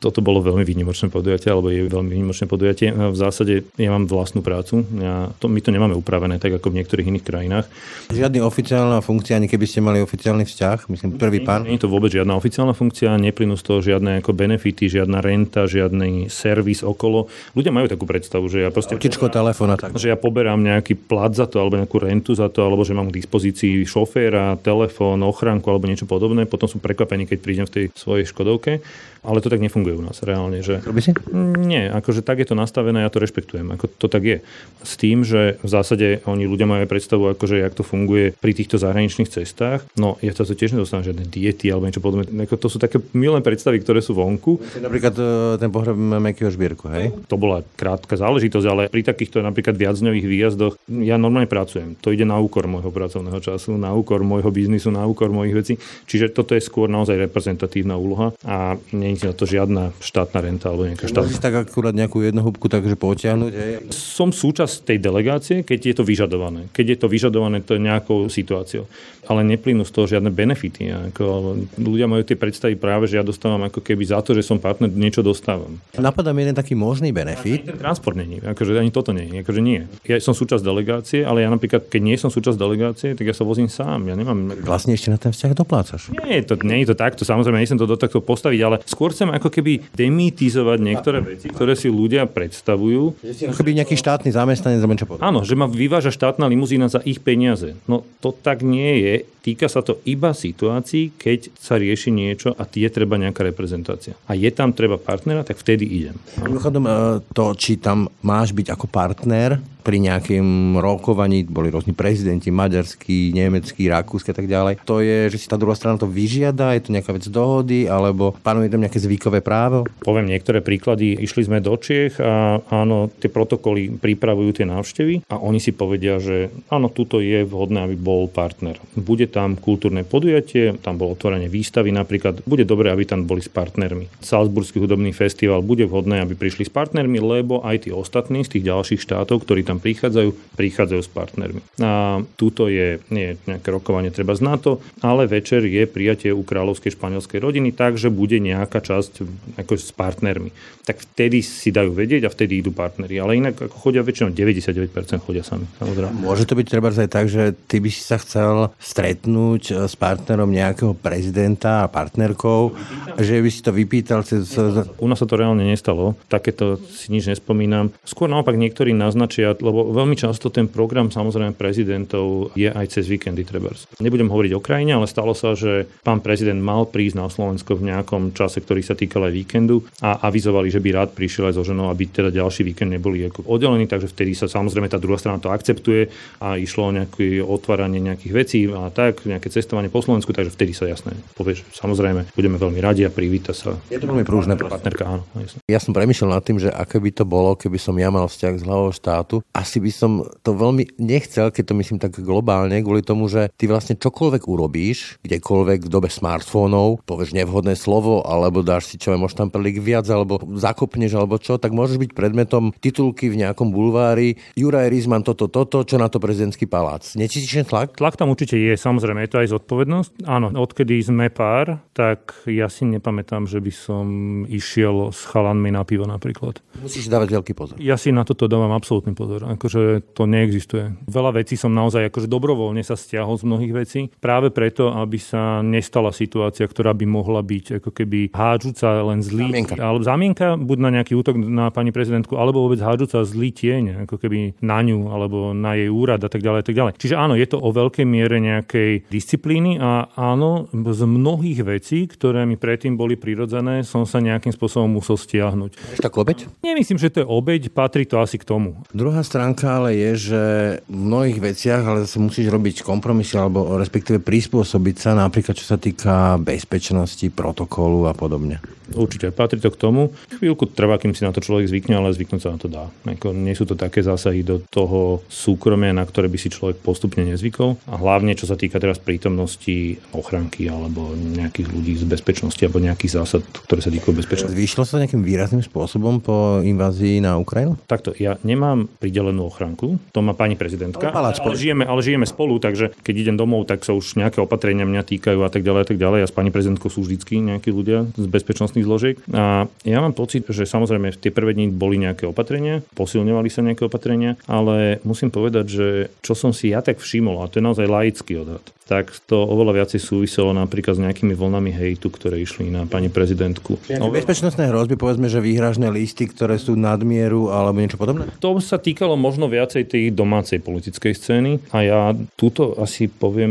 toto 0.01 0.25
bolo 0.25 0.41
veľmi 0.41 0.65
výnimočné 0.65 1.13
podujatie, 1.13 1.53
alebo 1.53 1.69
je 1.69 1.85
veľmi 1.85 2.09
výnimočné 2.09 2.49
podujatie. 2.49 2.89
V 2.89 3.13
zásade 3.13 3.69
ja 3.77 3.93
mám 3.93 4.09
vlastnú 4.09 4.41
prácu. 4.41 4.81
Ja, 4.97 5.29
to, 5.37 5.53
my 5.53 5.61
to 5.61 5.69
nemáme 5.69 5.93
upravené 5.93 6.41
tak 6.41 6.57
ako 6.57 6.73
v 6.73 6.81
niektorých 6.81 7.13
iných 7.13 7.25
krajinách. 7.29 7.69
Žiadny 8.09 8.41
oficiálna 8.41 9.05
funkcia, 9.05 9.37
ani 9.37 9.45
keby 9.45 9.67
ste 9.69 9.85
mali 9.85 10.01
oficiálny 10.01 10.49
vzťah, 10.49 10.89
myslím, 10.89 11.21
prvý 11.21 11.45
pán. 11.45 11.69
Nie 11.69 11.77
je 11.77 11.85
to 11.85 11.93
vôbec 11.93 12.09
žiadna 12.09 12.33
oficiálna 12.33 12.73
funkcia, 12.73 13.21
neplynú 13.21 13.61
z 13.61 13.65
toho 13.69 13.85
žiadne 13.85 14.25
ako 14.25 14.33
benefity, 14.33 14.89
žiadna 14.89 15.21
renta, 15.21 15.69
žiadny 15.69 16.33
servis 16.33 16.81
okolo. 16.81 17.29
Ľudia 17.53 17.69
majú 17.69 17.85
takú 17.93 18.09
predstavu, 18.09 18.49
že 18.49 18.65
ja 18.65 18.73
proste... 18.73 18.97
Otičko 18.97 19.29
telefóna. 19.29 19.77
Tak. 19.77 20.01
Že 20.01 20.11
ja 20.11 20.17
poberám 20.17 20.65
nejaký 20.65 20.97
plat 20.97 21.37
za 21.37 21.45
to, 21.45 21.61
alebo 21.61 21.77
nejakú 21.77 22.01
rentu 22.01 22.33
za 22.33 22.49
to, 22.49 22.65
alebo 22.65 22.89
že 22.89 22.97
mám 22.97 23.13
k 23.13 23.21
dispozícii 23.21 23.85
šoféra, 23.85 24.57
telefón, 24.65 25.21
ochránku 25.29 25.69
alebo 25.69 25.85
niečo 25.85 26.09
podobné. 26.09 26.49
Potom 26.49 26.73
sú 26.73 26.81
prekvapení, 26.81 27.29
keď 27.29 27.39
prídem 27.45 27.67
v 27.69 27.75
tej 27.77 27.85
svojej 27.93 28.25
Škodovke. 28.25 28.81
Ale 29.21 29.45
to 29.45 29.53
tak 29.53 29.61
nefunguje 29.61 29.90
u 29.95 30.03
nás 30.03 30.23
reálne. 30.23 30.63
Že... 30.63 30.85
Robí 30.85 31.01
si? 31.03 31.11
Nie, 31.59 31.91
akože 31.91 32.23
tak 32.23 32.43
je 32.43 32.49
to 32.51 32.57
nastavené, 32.59 33.03
ja 33.03 33.11
to 33.13 33.23
rešpektujem, 33.23 33.67
ako 33.75 33.87
to 33.87 34.07
tak 34.07 34.23
je. 34.23 34.39
S 34.85 34.95
tým, 34.97 35.23
že 35.27 35.61
v 35.61 35.69
zásade 35.69 36.25
oni 36.25 36.45
ľudia 36.47 36.69
majú 36.69 36.85
aj 36.85 36.91
predstavu, 36.91 37.25
akože 37.35 37.61
jak 37.61 37.75
to 37.77 37.85
funguje 37.85 38.33
pri 38.37 38.53
týchto 38.53 38.77
zahraničných 38.81 39.31
cestách. 39.31 39.85
No 39.97 40.17
ja 40.21 40.33
sa 40.37 40.45
to 40.45 40.57
tiež 40.57 40.77
nedostanú 40.77 41.07
žiadne 41.07 41.25
diety 41.27 41.71
alebo 41.71 41.87
niečo 41.89 42.05
podobné. 42.05 42.27
Ako 42.45 42.57
to 42.57 42.69
sú 42.69 42.77
také 42.77 43.01
milé 43.17 43.39
predstavy, 43.41 43.81
ktoré 43.81 44.05
sú 44.05 44.17
vonku. 44.17 44.61
Napríklad 44.81 45.15
e, 45.17 45.23
ten 45.57 45.71
pohreb 45.73 45.97
Mekio 45.97 46.53
Žbírku, 46.53 46.87
hej? 46.93 47.15
To 47.33 47.41
bola 47.41 47.65
krátka 47.77 48.19
záležitosť, 48.21 48.67
ale 48.69 48.83
pri 48.93 49.03
takýchto 49.07 49.41
napríklad 49.41 49.79
viacdňových 49.79 50.27
výjazdoch 50.27 50.75
ja 51.01 51.17
normálne 51.17 51.49
pracujem. 51.49 51.97
To 52.05 52.13
ide 52.13 52.29
na 52.29 52.37
úkor 52.37 52.69
môjho 52.69 52.93
pracovného 52.93 53.41
času, 53.41 53.81
na 53.81 53.97
úkor 53.97 54.21
môjho 54.21 54.53
biznisu, 54.53 54.93
na 54.93 55.09
úkor 55.09 55.33
mojich 55.33 55.57
vecí. 55.57 55.75
Čiže 56.05 56.37
toto 56.37 56.53
je 56.53 56.61
skôr 56.61 56.93
naozaj 56.93 57.17
reprezentatívna 57.17 57.97
úloha 57.97 58.37
a 58.45 58.77
nie 58.93 59.17
je 59.17 59.31
na 59.31 59.35
to 59.35 59.49
žiadna 59.49 59.80
štátna 60.05 60.39
renta 60.45 60.69
alebo 60.69 60.85
nejaká 60.85 61.09
štátna. 61.09 61.27
Musíš 61.27 61.41
tak 61.41 61.55
akurát 61.57 61.97
nejakú 61.97 62.21
jednu 62.21 62.45
húbku 62.45 62.69
takže 62.69 62.95
potiahnuť, 62.95 63.53
hej? 63.53 63.73
Som 63.95 64.31
súčasť 64.31 64.85
tej 64.85 64.99
delegácie, 65.01 65.57
keď 65.65 65.79
je 65.81 65.95
to 65.97 66.05
vyžadované. 66.05 66.69
Keď 66.77 66.87
je 66.93 66.97
to 67.01 67.07
vyžadované 67.09 67.65
to 67.65 67.81
nejakou 67.81 68.29
situáciou. 68.29 68.85
Ale 69.31 69.47
neplynú 69.47 69.87
z 69.87 69.93
toho 69.95 70.11
žiadne 70.11 70.35
benefity. 70.35 70.91
Ako, 70.91 71.55
ľudia 71.79 72.11
majú 72.11 72.27
tie 72.27 72.35
predstavy 72.35 72.75
práve, 72.75 73.07
že 73.07 73.15
ja 73.15 73.23
dostávam 73.23 73.63
ako 73.63 73.79
keby 73.79 74.03
za 74.03 74.19
to, 74.27 74.35
že 74.35 74.43
som 74.43 74.59
partner, 74.59 74.91
niečo 74.91 75.23
dostávam. 75.23 75.79
Napadá 75.95 76.35
mi 76.35 76.43
jeden 76.43 76.59
taký 76.59 76.75
možný 76.75 77.15
benefit. 77.15 77.63
Ten 77.63 77.79
transport 77.79 78.19
není, 78.19 78.43
akože 78.43 78.75
ani 78.75 78.91
toto 78.91 79.15
nie 79.15 79.31
je. 79.31 79.47
Akože 79.47 79.63
nie. 79.63 79.87
Ja 80.03 80.19
som 80.19 80.35
súčasť 80.35 80.67
delegácie, 80.67 81.23
ale 81.23 81.47
ja 81.47 81.49
napríklad, 81.53 81.87
keď 81.87 82.01
nie 82.03 82.19
som 82.19 82.27
súčasť 82.27 82.59
delegácie, 82.59 83.15
tak 83.15 83.23
ja 83.23 83.35
sa 83.37 83.47
vozím 83.47 83.71
sám. 83.71 84.11
Ja 84.11 84.19
nemám... 84.19 84.51
Vlastne 84.67 84.99
ešte 84.99 85.15
na 85.15 85.19
ten 85.21 85.31
vzťah 85.31 85.55
doplácaš. 85.55 86.11
Nie 86.11 86.43
je 86.43 86.51
to, 86.51 86.59
nie 86.67 86.83
je 86.83 86.91
to 86.91 86.97
takto, 86.99 87.23
samozrejme, 87.23 87.63
nechcem 87.63 87.79
to 87.79 87.87
do 87.87 87.95
takto 87.95 88.19
postaviť, 88.19 88.61
ale 88.67 88.83
skôr 88.83 89.15
chcem 89.15 89.31
ako 89.31 89.47
keby 89.47 89.70
demitizovať 89.95 90.79
niektoré 90.83 91.19
veci, 91.23 91.47
ktoré 91.47 91.79
si 91.79 91.87
ľudia 91.87 92.27
predstavujú. 92.27 93.23
Ako 93.23 93.55
keby 93.55 93.79
nejaký 93.79 93.95
štátny 93.95 94.35
zamestnanec, 94.35 94.83
čo 94.99 95.07
povedal. 95.07 95.31
Áno, 95.31 95.47
že 95.47 95.55
ma 95.55 95.71
vyváža 95.71 96.11
štátna 96.11 96.51
limuzína 96.51 96.91
za 96.91 96.99
ich 97.07 97.23
peniaze. 97.23 97.79
No 97.87 98.03
to 98.19 98.35
tak 98.35 98.67
nie 98.67 98.99
je. 98.99 99.15
Týka 99.41 99.73
sa 99.73 99.81
to 99.81 100.05
iba 100.05 100.37
situácií, 100.37 101.17
keď 101.17 101.49
sa 101.57 101.81
rieši 101.81 102.13
niečo 102.13 102.53
a 102.61 102.69
je 102.69 102.89
treba 102.93 103.17
nejaká 103.17 103.41
reprezentácia. 103.41 104.13
A 104.29 104.37
je 104.37 104.49
tam 104.53 104.77
treba 104.77 105.01
partnera, 105.01 105.45
tak 105.45 105.57
vtedy 105.61 105.89
idem. 105.89 106.17
Mimochodom, 106.45 106.85
e, 106.85 106.91
to, 107.33 107.57
či 107.57 107.81
tam 107.81 108.09
máš 108.21 108.53
byť 108.53 108.73
ako 108.73 108.87
partner 108.89 109.61
pri 109.81 109.97
nejakým 109.97 110.77
rokovaní, 110.77 111.49
boli 111.49 111.73
rôzni 111.73 111.97
prezidenti, 111.97 112.53
maďarský, 112.53 113.33
nemecký, 113.33 113.89
rakúsky 113.89 114.31
a 114.31 114.37
tak 114.37 114.47
ďalej, 114.47 114.85
to 114.85 115.01
je, 115.01 115.33
že 115.33 115.41
si 115.41 115.47
tá 115.49 115.57
druhá 115.57 115.73
strana 115.73 115.97
to 115.97 116.05
vyžiada, 116.05 116.77
je 116.77 116.85
to 116.85 116.95
nejaká 116.95 117.17
vec 117.17 117.25
dohody, 117.27 117.89
alebo 117.89 118.37
panuje 118.45 118.69
tam 118.69 118.85
nejaké 118.85 119.01
zvykové 119.01 119.41
právo? 119.41 119.89
Poviem 120.05 120.29
niektoré 120.29 120.61
príklady. 120.61 121.17
Išli 121.17 121.49
sme 121.49 121.65
do 121.65 121.73
Čiech 121.81 122.21
a 122.21 122.61
áno, 122.69 123.09
tie 123.09 123.33
protokoly 123.33 123.97
pripravujú 123.97 124.61
tie 124.61 124.69
návštevy 124.69 125.25
a 125.33 125.41
oni 125.41 125.59
si 125.59 125.73
povedia, 125.73 126.21
že 126.21 126.53
áno, 126.69 126.93
tuto 126.93 127.25
je 127.25 127.43
vhodné, 127.49 127.89
aby 127.89 127.97
bol 127.97 128.29
partner. 128.29 128.77
Bude 128.93 129.30
tam 129.31 129.57
kultúrne 129.57 130.03
podujatie, 130.03 130.77
tam 130.83 130.99
bolo 130.99 131.15
otvorenie 131.15 131.47
výstavy 131.47 131.95
napríklad, 131.95 132.43
bude 132.45 132.67
dobré, 132.67 132.91
aby 132.91 133.07
tam 133.07 133.25
boli 133.25 133.41
s 133.41 133.49
partnermi. 133.49 134.11
Salzburský 134.21 134.83
hudobný 134.83 135.15
festival 135.15 135.63
bude 135.63 135.87
vhodné, 135.87 136.21
aby 136.21 136.35
prišli 136.35 136.67
s 136.67 136.73
partnermi, 136.73 137.23
lebo 137.23 137.63
aj 137.63 137.87
tí 137.87 137.91
ostatní 137.95 138.43
z 138.43 138.59
tých 138.59 138.67
ďalších 138.67 139.01
štátov, 139.07 139.47
ktorí 139.47 139.63
tam 139.63 139.79
prichádzajú, 139.79 140.59
prichádzajú 140.59 141.01
s 141.01 141.11
partnermi. 141.11 141.61
A 141.81 142.21
túto 142.35 142.67
je 142.67 142.99
nie 143.15 143.39
nejaké 143.47 143.71
rokovanie 143.71 144.11
treba 144.11 144.35
z 144.35 144.43
NATO, 144.43 144.83
ale 145.05 145.31
večer 145.31 145.63
je 145.63 145.87
prijatie 145.87 146.35
u 146.35 146.43
kráľovskej 146.43 146.99
španielskej 146.99 147.39
rodiny, 147.39 147.71
takže 147.71 148.11
bude 148.11 148.43
nejaká 148.43 148.83
časť 148.83 149.23
ako 149.61 149.73
s 149.79 149.95
partnermi. 149.95 150.51
Tak 150.83 150.97
vtedy 151.15 151.45
si 151.45 151.71
dajú 151.71 151.95
vedieť 151.95 152.27
a 152.27 152.33
vtedy 152.33 152.65
idú 152.65 152.75
partneri. 152.75 153.21
Ale 153.21 153.39
inak 153.39 153.55
ako 153.61 153.77
chodia 153.79 154.03
väčšinou 154.03 154.35
99% 154.35 155.23
chodia 155.23 155.45
sami. 155.47 155.69
Samozrejme. 155.79 156.25
Môže 156.25 156.49
to 156.49 156.59
byť 156.59 156.67
treba 156.67 156.91
aj 156.91 157.11
tak, 157.13 157.31
že 157.31 157.55
ty 157.69 157.79
by 157.79 157.91
si 157.93 158.03
sa 158.03 158.19
chcel 158.19 158.75
stretnúť 158.81 159.20
e, 159.27 159.89
s 159.89 159.95
partnerom 159.99 160.49
nejakého 160.53 160.97
prezidenta 160.97 161.85
a 161.85 161.91
partnerkou, 161.91 162.73
že 163.19 163.41
by 163.41 163.51
si 163.51 163.61
to 163.61 163.73
vypýtal 163.75 164.25
cez... 164.25 164.57
U 165.01 165.07
nás 165.09 165.19
sa 165.21 165.27
to 165.27 165.37
reálne 165.37 165.65
nestalo. 165.67 166.17
Takéto 166.31 166.79
si 166.89 167.11
nič 167.11 167.27
nespomínam. 167.29 167.91
Skôr 168.07 168.31
naopak 168.31 168.55
niektorí 168.55 168.95
naznačia, 168.95 169.57
lebo 169.59 169.91
veľmi 169.91 170.15
často 170.15 170.53
ten 170.53 170.71
program 170.71 171.11
samozrejme 171.11 171.57
prezidentov 171.59 172.55
je 172.55 172.71
aj 172.71 172.87
cez 172.95 173.11
víkendy 173.11 173.43
trebárs. 173.43 173.91
Nebudem 173.99 174.31
hovoriť 174.31 174.53
o 174.55 174.63
krajine, 174.63 174.97
ale 174.97 175.11
stalo 175.11 175.35
sa, 175.35 175.59
že 175.59 175.91
pán 176.07 176.23
prezident 176.23 176.63
mal 176.63 176.87
prísť 176.87 177.17
na 177.19 177.27
Slovensko 177.27 177.75
v 177.75 177.91
nejakom 177.91 178.31
čase, 178.31 178.63
ktorý 178.63 178.87
sa 178.87 178.95
týkal 178.95 179.27
aj 179.27 179.35
víkendu 179.35 179.83
a 179.99 180.31
avizovali, 180.31 180.71
že 180.71 180.79
by 180.79 180.89
rád 180.95 181.11
prišiel 181.19 181.51
aj 181.51 181.59
so 181.59 181.67
ženou, 181.67 181.91
aby 181.91 182.07
teda 182.07 182.31
ďalší 182.31 182.63
víkend 182.63 182.95
neboli 182.95 183.27
ako 183.27 183.51
oddelení, 183.51 183.91
takže 183.91 184.13
vtedy 184.13 184.39
sa 184.39 184.47
samozrejme 184.47 184.87
tá 184.87 185.03
druhá 185.03 185.19
strana 185.19 185.43
to 185.43 185.51
akceptuje 185.51 186.07
a 186.39 186.55
išlo 186.55 186.87
o 186.87 186.95
nejaké 186.95 187.43
otváranie 187.43 187.99
nejakých 187.99 188.33
vecí 188.33 188.61
a 188.71 188.87
tak, 188.95 189.10
nejaké 189.13 189.53
cestovanie 189.53 189.93
po 189.93 190.01
Slovensku, 190.01 190.33
takže 190.33 190.55
vtedy 190.55 190.73
sa 190.73 190.89
jasné 190.89 191.15
povieš, 191.37 191.67
samozrejme 191.73 192.33
budeme 192.35 192.57
veľmi 192.57 192.81
radi 192.83 193.05
a 193.07 193.11
privíta 193.11 193.53
sa. 193.53 193.77
Je 193.93 193.99
to 194.01 194.09
veľmi 194.09 194.25
prúžne. 194.27 194.57
Partnerka, 194.61 195.05
áno. 195.07 195.23
Jasné. 195.35 195.59
Ja 195.67 195.81
som 195.81 195.97
premyšľal 195.97 196.37
nad 196.37 196.45
tým, 196.45 196.59
že 196.61 196.69
aké 196.71 197.01
by 197.01 197.11
to 197.15 197.25
bolo, 197.25 197.57
keby 197.57 197.79
som 197.81 197.97
ja 197.97 198.13
mal 198.13 198.29
vzťah 198.29 198.55
s 198.61 198.67
hlavou 198.67 198.93
štátu 198.93 199.41
asi 199.51 199.77
by 199.83 199.93
som 199.93 200.25
to 200.41 200.57
veľmi 200.57 200.97
nechcel, 200.97 201.53
keď 201.53 201.65
to 201.71 201.75
myslím 201.79 201.99
tak 202.01 202.17
globálne, 202.17 202.81
kvôli 202.81 203.05
tomu, 203.05 203.29
že 203.29 203.53
ty 203.59 203.69
vlastne 203.69 203.99
čokoľvek 203.99 204.43
urobíš, 204.49 205.21
kdekoľvek 205.21 205.87
v 205.87 205.93
dobe 205.93 206.09
smartfónov, 206.09 207.05
povieš 207.05 207.37
nevhodné 207.37 207.77
slovo, 207.77 208.25
alebo 208.25 208.65
dáš 208.65 208.89
si 208.89 208.97
čo 208.97 209.13
možno 209.19 209.47
tam 209.47 209.51
prlik 209.53 209.83
viac, 209.83 210.09
alebo 210.09 210.41
zakopneš, 210.57 211.13
alebo 211.19 211.37
čo, 211.37 211.61
tak 211.61 211.75
môžeš 211.75 212.01
byť 212.01 212.11
predmetom 212.17 212.73
titulky 212.79 213.29
v 213.29 213.45
nejakom 213.45 213.69
bulvári 213.75 214.41
Juraj 214.57 214.89
Rizman 214.89 215.27
toto, 215.27 215.51
toto, 215.51 215.85
čo 215.85 216.01
na 216.01 216.09
to 216.09 216.23
prezidentský 216.23 216.65
palác. 216.65 217.05
Necítiš 217.19 217.61
ten 217.61 217.69
tlak? 217.69 217.99
Tlak 217.99 218.17
tam 218.17 218.33
určite 218.33 218.57
je, 218.57 218.75
samozrejme, 219.01 219.25
je 219.25 219.33
to 219.33 219.41
aj 219.41 219.49
zodpovednosť. 219.57 220.13
Áno, 220.29 220.53
odkedy 220.53 221.01
sme 221.01 221.33
pár, 221.33 221.81
tak 221.97 222.45
ja 222.45 222.69
si 222.69 222.85
nepamätám, 222.85 223.49
že 223.49 223.59
by 223.59 223.73
som 223.73 224.05
išiel 224.45 225.09
s 225.09 225.25
chalanmi 225.25 225.73
na 225.73 225.83
pivo 225.89 226.05
napríklad. 226.05 226.61
Musíš 226.85 227.09
dávať 227.09 227.41
veľký 227.41 227.53
pozor. 227.57 227.77
Ja 227.81 227.97
si 227.97 228.13
na 228.13 228.29
toto 228.29 228.45
dávam 228.45 228.71
absolútny 228.77 229.17
pozor. 229.17 229.49
Akože 229.49 230.05
to 230.13 230.29
neexistuje. 230.29 230.93
Veľa 231.09 231.41
vecí 231.41 231.57
som 231.57 231.73
naozaj 231.73 232.13
akože 232.13 232.29
dobrovoľne 232.29 232.85
sa 232.85 232.95
stiahol 232.95 233.41
z 233.41 233.49
mnohých 233.49 233.73
vecí. 233.73 234.01
Práve 234.21 234.53
preto, 234.53 234.93
aby 234.93 235.17
sa 235.17 235.65
nestala 235.65 236.13
situácia, 236.13 236.69
ktorá 236.69 236.93
by 236.93 237.07
mohla 237.09 237.41
byť 237.41 237.81
ako 237.81 237.91
keby 237.91 238.31
hádžuca 238.37 239.01
len 239.09 239.25
zlý. 239.25 239.49
Zámienka. 239.49 239.75
Alebo 239.81 240.05
zámienka, 240.05 240.47
buď 240.61 240.79
na 240.79 240.91
nejaký 241.01 241.13
útok 241.17 241.41
na 241.41 241.73
pani 241.73 241.95
prezidentku, 241.95 242.37
alebo 242.37 242.67
vôbec 242.69 242.83
hádžuca 242.83 243.25
zlý 243.25 243.55
tieň, 243.55 244.05
ako 244.05 244.21
keby 244.21 244.61
na 244.61 244.85
ňu, 244.85 245.09
alebo 245.09 245.57
na 245.57 245.79
jej 245.79 245.89
úrad 245.89 246.21
a 246.21 246.29
tak 246.29 246.45
ďalej, 246.45 246.61
a 246.61 246.67
tak 246.67 246.77
ďalej. 246.77 246.93
Čiže 246.99 247.15
áno, 247.15 247.39
je 247.39 247.47
to 247.47 247.57
o 247.63 247.71
veľkej 247.71 248.05
miere 248.05 248.43
nejakej 248.43 248.90
disciplíny 249.07 249.79
a 249.79 250.11
áno, 250.19 250.67
z 250.75 251.03
mnohých 251.07 251.61
vecí, 251.63 252.11
ktoré 252.11 252.43
mi 252.45 252.59
predtým 252.59 252.99
boli 252.99 253.15
prirodzené, 253.15 253.87
som 253.87 254.03
sa 254.03 254.19
nejakým 254.19 254.51
spôsobom 254.51 254.91
musel 254.91 255.15
stiahnuť. 255.15 256.03
Tak 256.03 256.13
obeď? 256.19 256.51
Nemyslím, 256.67 256.99
že 256.99 257.15
to 257.15 257.23
je 257.23 257.27
obeď, 257.31 257.71
patrí 257.71 258.03
to 258.05 258.19
asi 258.19 258.37
k 258.41 258.49
tomu. 258.49 258.83
Druhá 258.91 259.23
stránka 259.23 259.79
ale 259.79 259.95
je, 259.95 260.11
že 260.33 260.43
v 260.91 261.01
mnohých 261.07 261.39
veciach 261.39 261.83
ale 261.87 262.09
zase 262.09 262.19
musíš 262.19 262.51
robiť 262.51 262.83
kompromisy 262.83 263.39
alebo 263.39 263.79
respektíve 263.79 264.19
prispôsobiť 264.19 264.97
sa 264.99 265.15
napríklad 265.15 265.55
čo 265.55 265.67
sa 265.67 265.79
týka 265.79 266.41
bezpečnosti, 266.43 267.23
protokolu 267.31 268.11
a 268.11 268.17
podobne. 268.17 268.59
Určite, 268.91 269.31
patrí 269.31 269.63
to 269.63 269.71
k 269.71 269.79
tomu. 269.79 270.11
Chvíľku 270.43 270.67
trvá, 270.67 270.99
kým 270.99 271.15
si 271.15 271.23
na 271.23 271.31
to 271.31 271.39
človek 271.39 271.71
zvykne, 271.71 271.95
ale 271.95 272.11
zvyknúť 272.11 272.43
sa 272.43 272.51
na 272.51 272.59
to 272.59 272.67
dá. 272.67 272.91
Nie 273.31 273.55
sú 273.55 273.63
to 273.63 273.79
také 273.79 274.03
zásahy 274.03 274.43
do 274.43 274.59
toho 274.67 275.23
súkromia, 275.31 275.95
na 275.95 276.03
ktoré 276.03 276.27
by 276.27 276.35
si 276.35 276.51
človek 276.51 276.83
postupne 276.83 277.23
nezvykol. 277.23 277.79
A 277.87 277.95
hlavne, 277.95 278.35
čo 278.35 278.51
sa 278.51 278.59
týka 278.59 278.80
teraz 278.81 278.97
prítomnosti 278.97 280.01
ochranky 280.17 280.67
alebo 280.67 281.13
nejakých 281.13 281.69
ľudí 281.71 281.93
z 282.01 282.09
bezpečnosti 282.09 282.61
alebo 282.65 282.81
nejakých 282.81 283.13
zásad, 283.21 283.45
ktoré 283.69 283.85
sa 283.85 283.93
týkajú 283.93 284.17
bezpečnosti. 284.17 284.57
Zvýšilo 284.57 284.85
sa 284.89 284.99
nejakým 284.99 285.21
výrazným 285.21 285.63
spôsobom 285.63 286.25
po 286.25 286.65
invázii 286.65 287.21
na 287.21 287.37
Ukrajinu? 287.37 287.77
Takto, 287.85 288.17
ja 288.17 288.41
nemám 288.43 288.89
pridelenú 288.99 289.53
ochranku, 289.53 290.01
to 290.11 290.21
má 290.25 290.33
pani 290.33 290.57
prezidentka, 290.57 291.13
Ale 291.13 291.37
ale, 291.37 291.57
žijeme, 291.57 291.85
ale 291.85 292.01
žijeme 292.01 292.27
spolu, 292.27 292.57
takže 292.59 292.97
keď 293.05 293.15
idem 293.15 293.37
domov, 293.37 293.69
tak 293.69 293.85
sa 293.85 293.93
už 293.93 294.17
nejaké 294.17 294.41
opatrenia 294.41 294.89
mňa 294.89 295.03
týkajú 295.05 295.45
a 295.45 295.51
tak 295.53 295.63
ďalej 295.67 295.81
a 295.85 295.87
tak 295.87 295.99
ďalej. 295.99 296.21
A 296.25 296.31
s 296.31 296.35
pani 296.35 296.51
prezidentkou 296.55 296.89
sú 296.89 297.05
vždycky 297.05 297.43
nejakí 297.43 297.75
ľudia 297.75 298.09
z 298.15 298.27
bezpečnostných 298.27 298.87
zložiek. 298.87 299.17
A 299.35 299.67
ja 299.85 299.99
mám 300.01 300.17
pocit, 300.17 300.47
že 300.49 300.65
samozrejme 300.65 301.13
v 301.13 301.21
tie 301.21 301.35
prvé 301.35 301.53
dni 301.55 301.69
boli 301.71 301.99
nejaké 302.01 302.25
opatrenia, 302.25 302.83
posilňovali 302.95 303.49
sa 303.51 303.61
nejaké 303.67 303.87
opatrenia, 303.87 304.39
ale 304.47 305.03
musím 305.03 305.29
povedať, 305.35 305.67
že 305.69 305.87
čo 306.23 306.33
som 306.39 306.55
si 306.55 306.73
ja 306.73 306.81
tak 306.81 307.03
všimol, 307.03 307.43
a 307.43 307.51
to 307.51 307.59
je 307.59 307.67
naozaj 307.67 307.87
laický 307.91 308.41
odhad, 308.41 308.63
tak 308.87 309.13
to 309.29 309.37
oveľa 309.37 309.85
viacej 309.85 310.01
súviselo 310.01 310.51
napríklad 310.55 310.99
s 310.99 311.03
nejakými 311.03 311.35
vlnami 311.37 311.71
hejtu, 311.75 312.09
ktoré 312.11 312.41
išli 312.41 312.73
na 312.73 312.87
pani 312.87 313.13
prezidentku. 313.13 313.79
No, 314.01 314.11
bezpečnostné 314.11 314.71
hrozby, 314.71 314.99
povedzme, 314.99 315.31
že 315.31 315.43
výhražné 315.43 315.93
listy, 315.93 316.27
ktoré 316.27 316.59
sú 316.59 316.75
nadmieru 316.75 317.51
alebo 317.51 317.79
niečo 317.79 318.01
podobné? 318.01 318.27
To 318.43 318.59
sa 318.59 318.79
týkalo 318.79 319.11
týkalo 319.11 319.17
možno 319.17 319.51
viacej 319.51 319.91
tej 319.91 320.05
domácej 320.15 320.63
politickej 320.63 321.13
scény 321.17 321.53
a 321.75 321.79
ja 321.83 322.01
túto 322.39 322.79
asi 322.79 323.11
poviem 323.11 323.51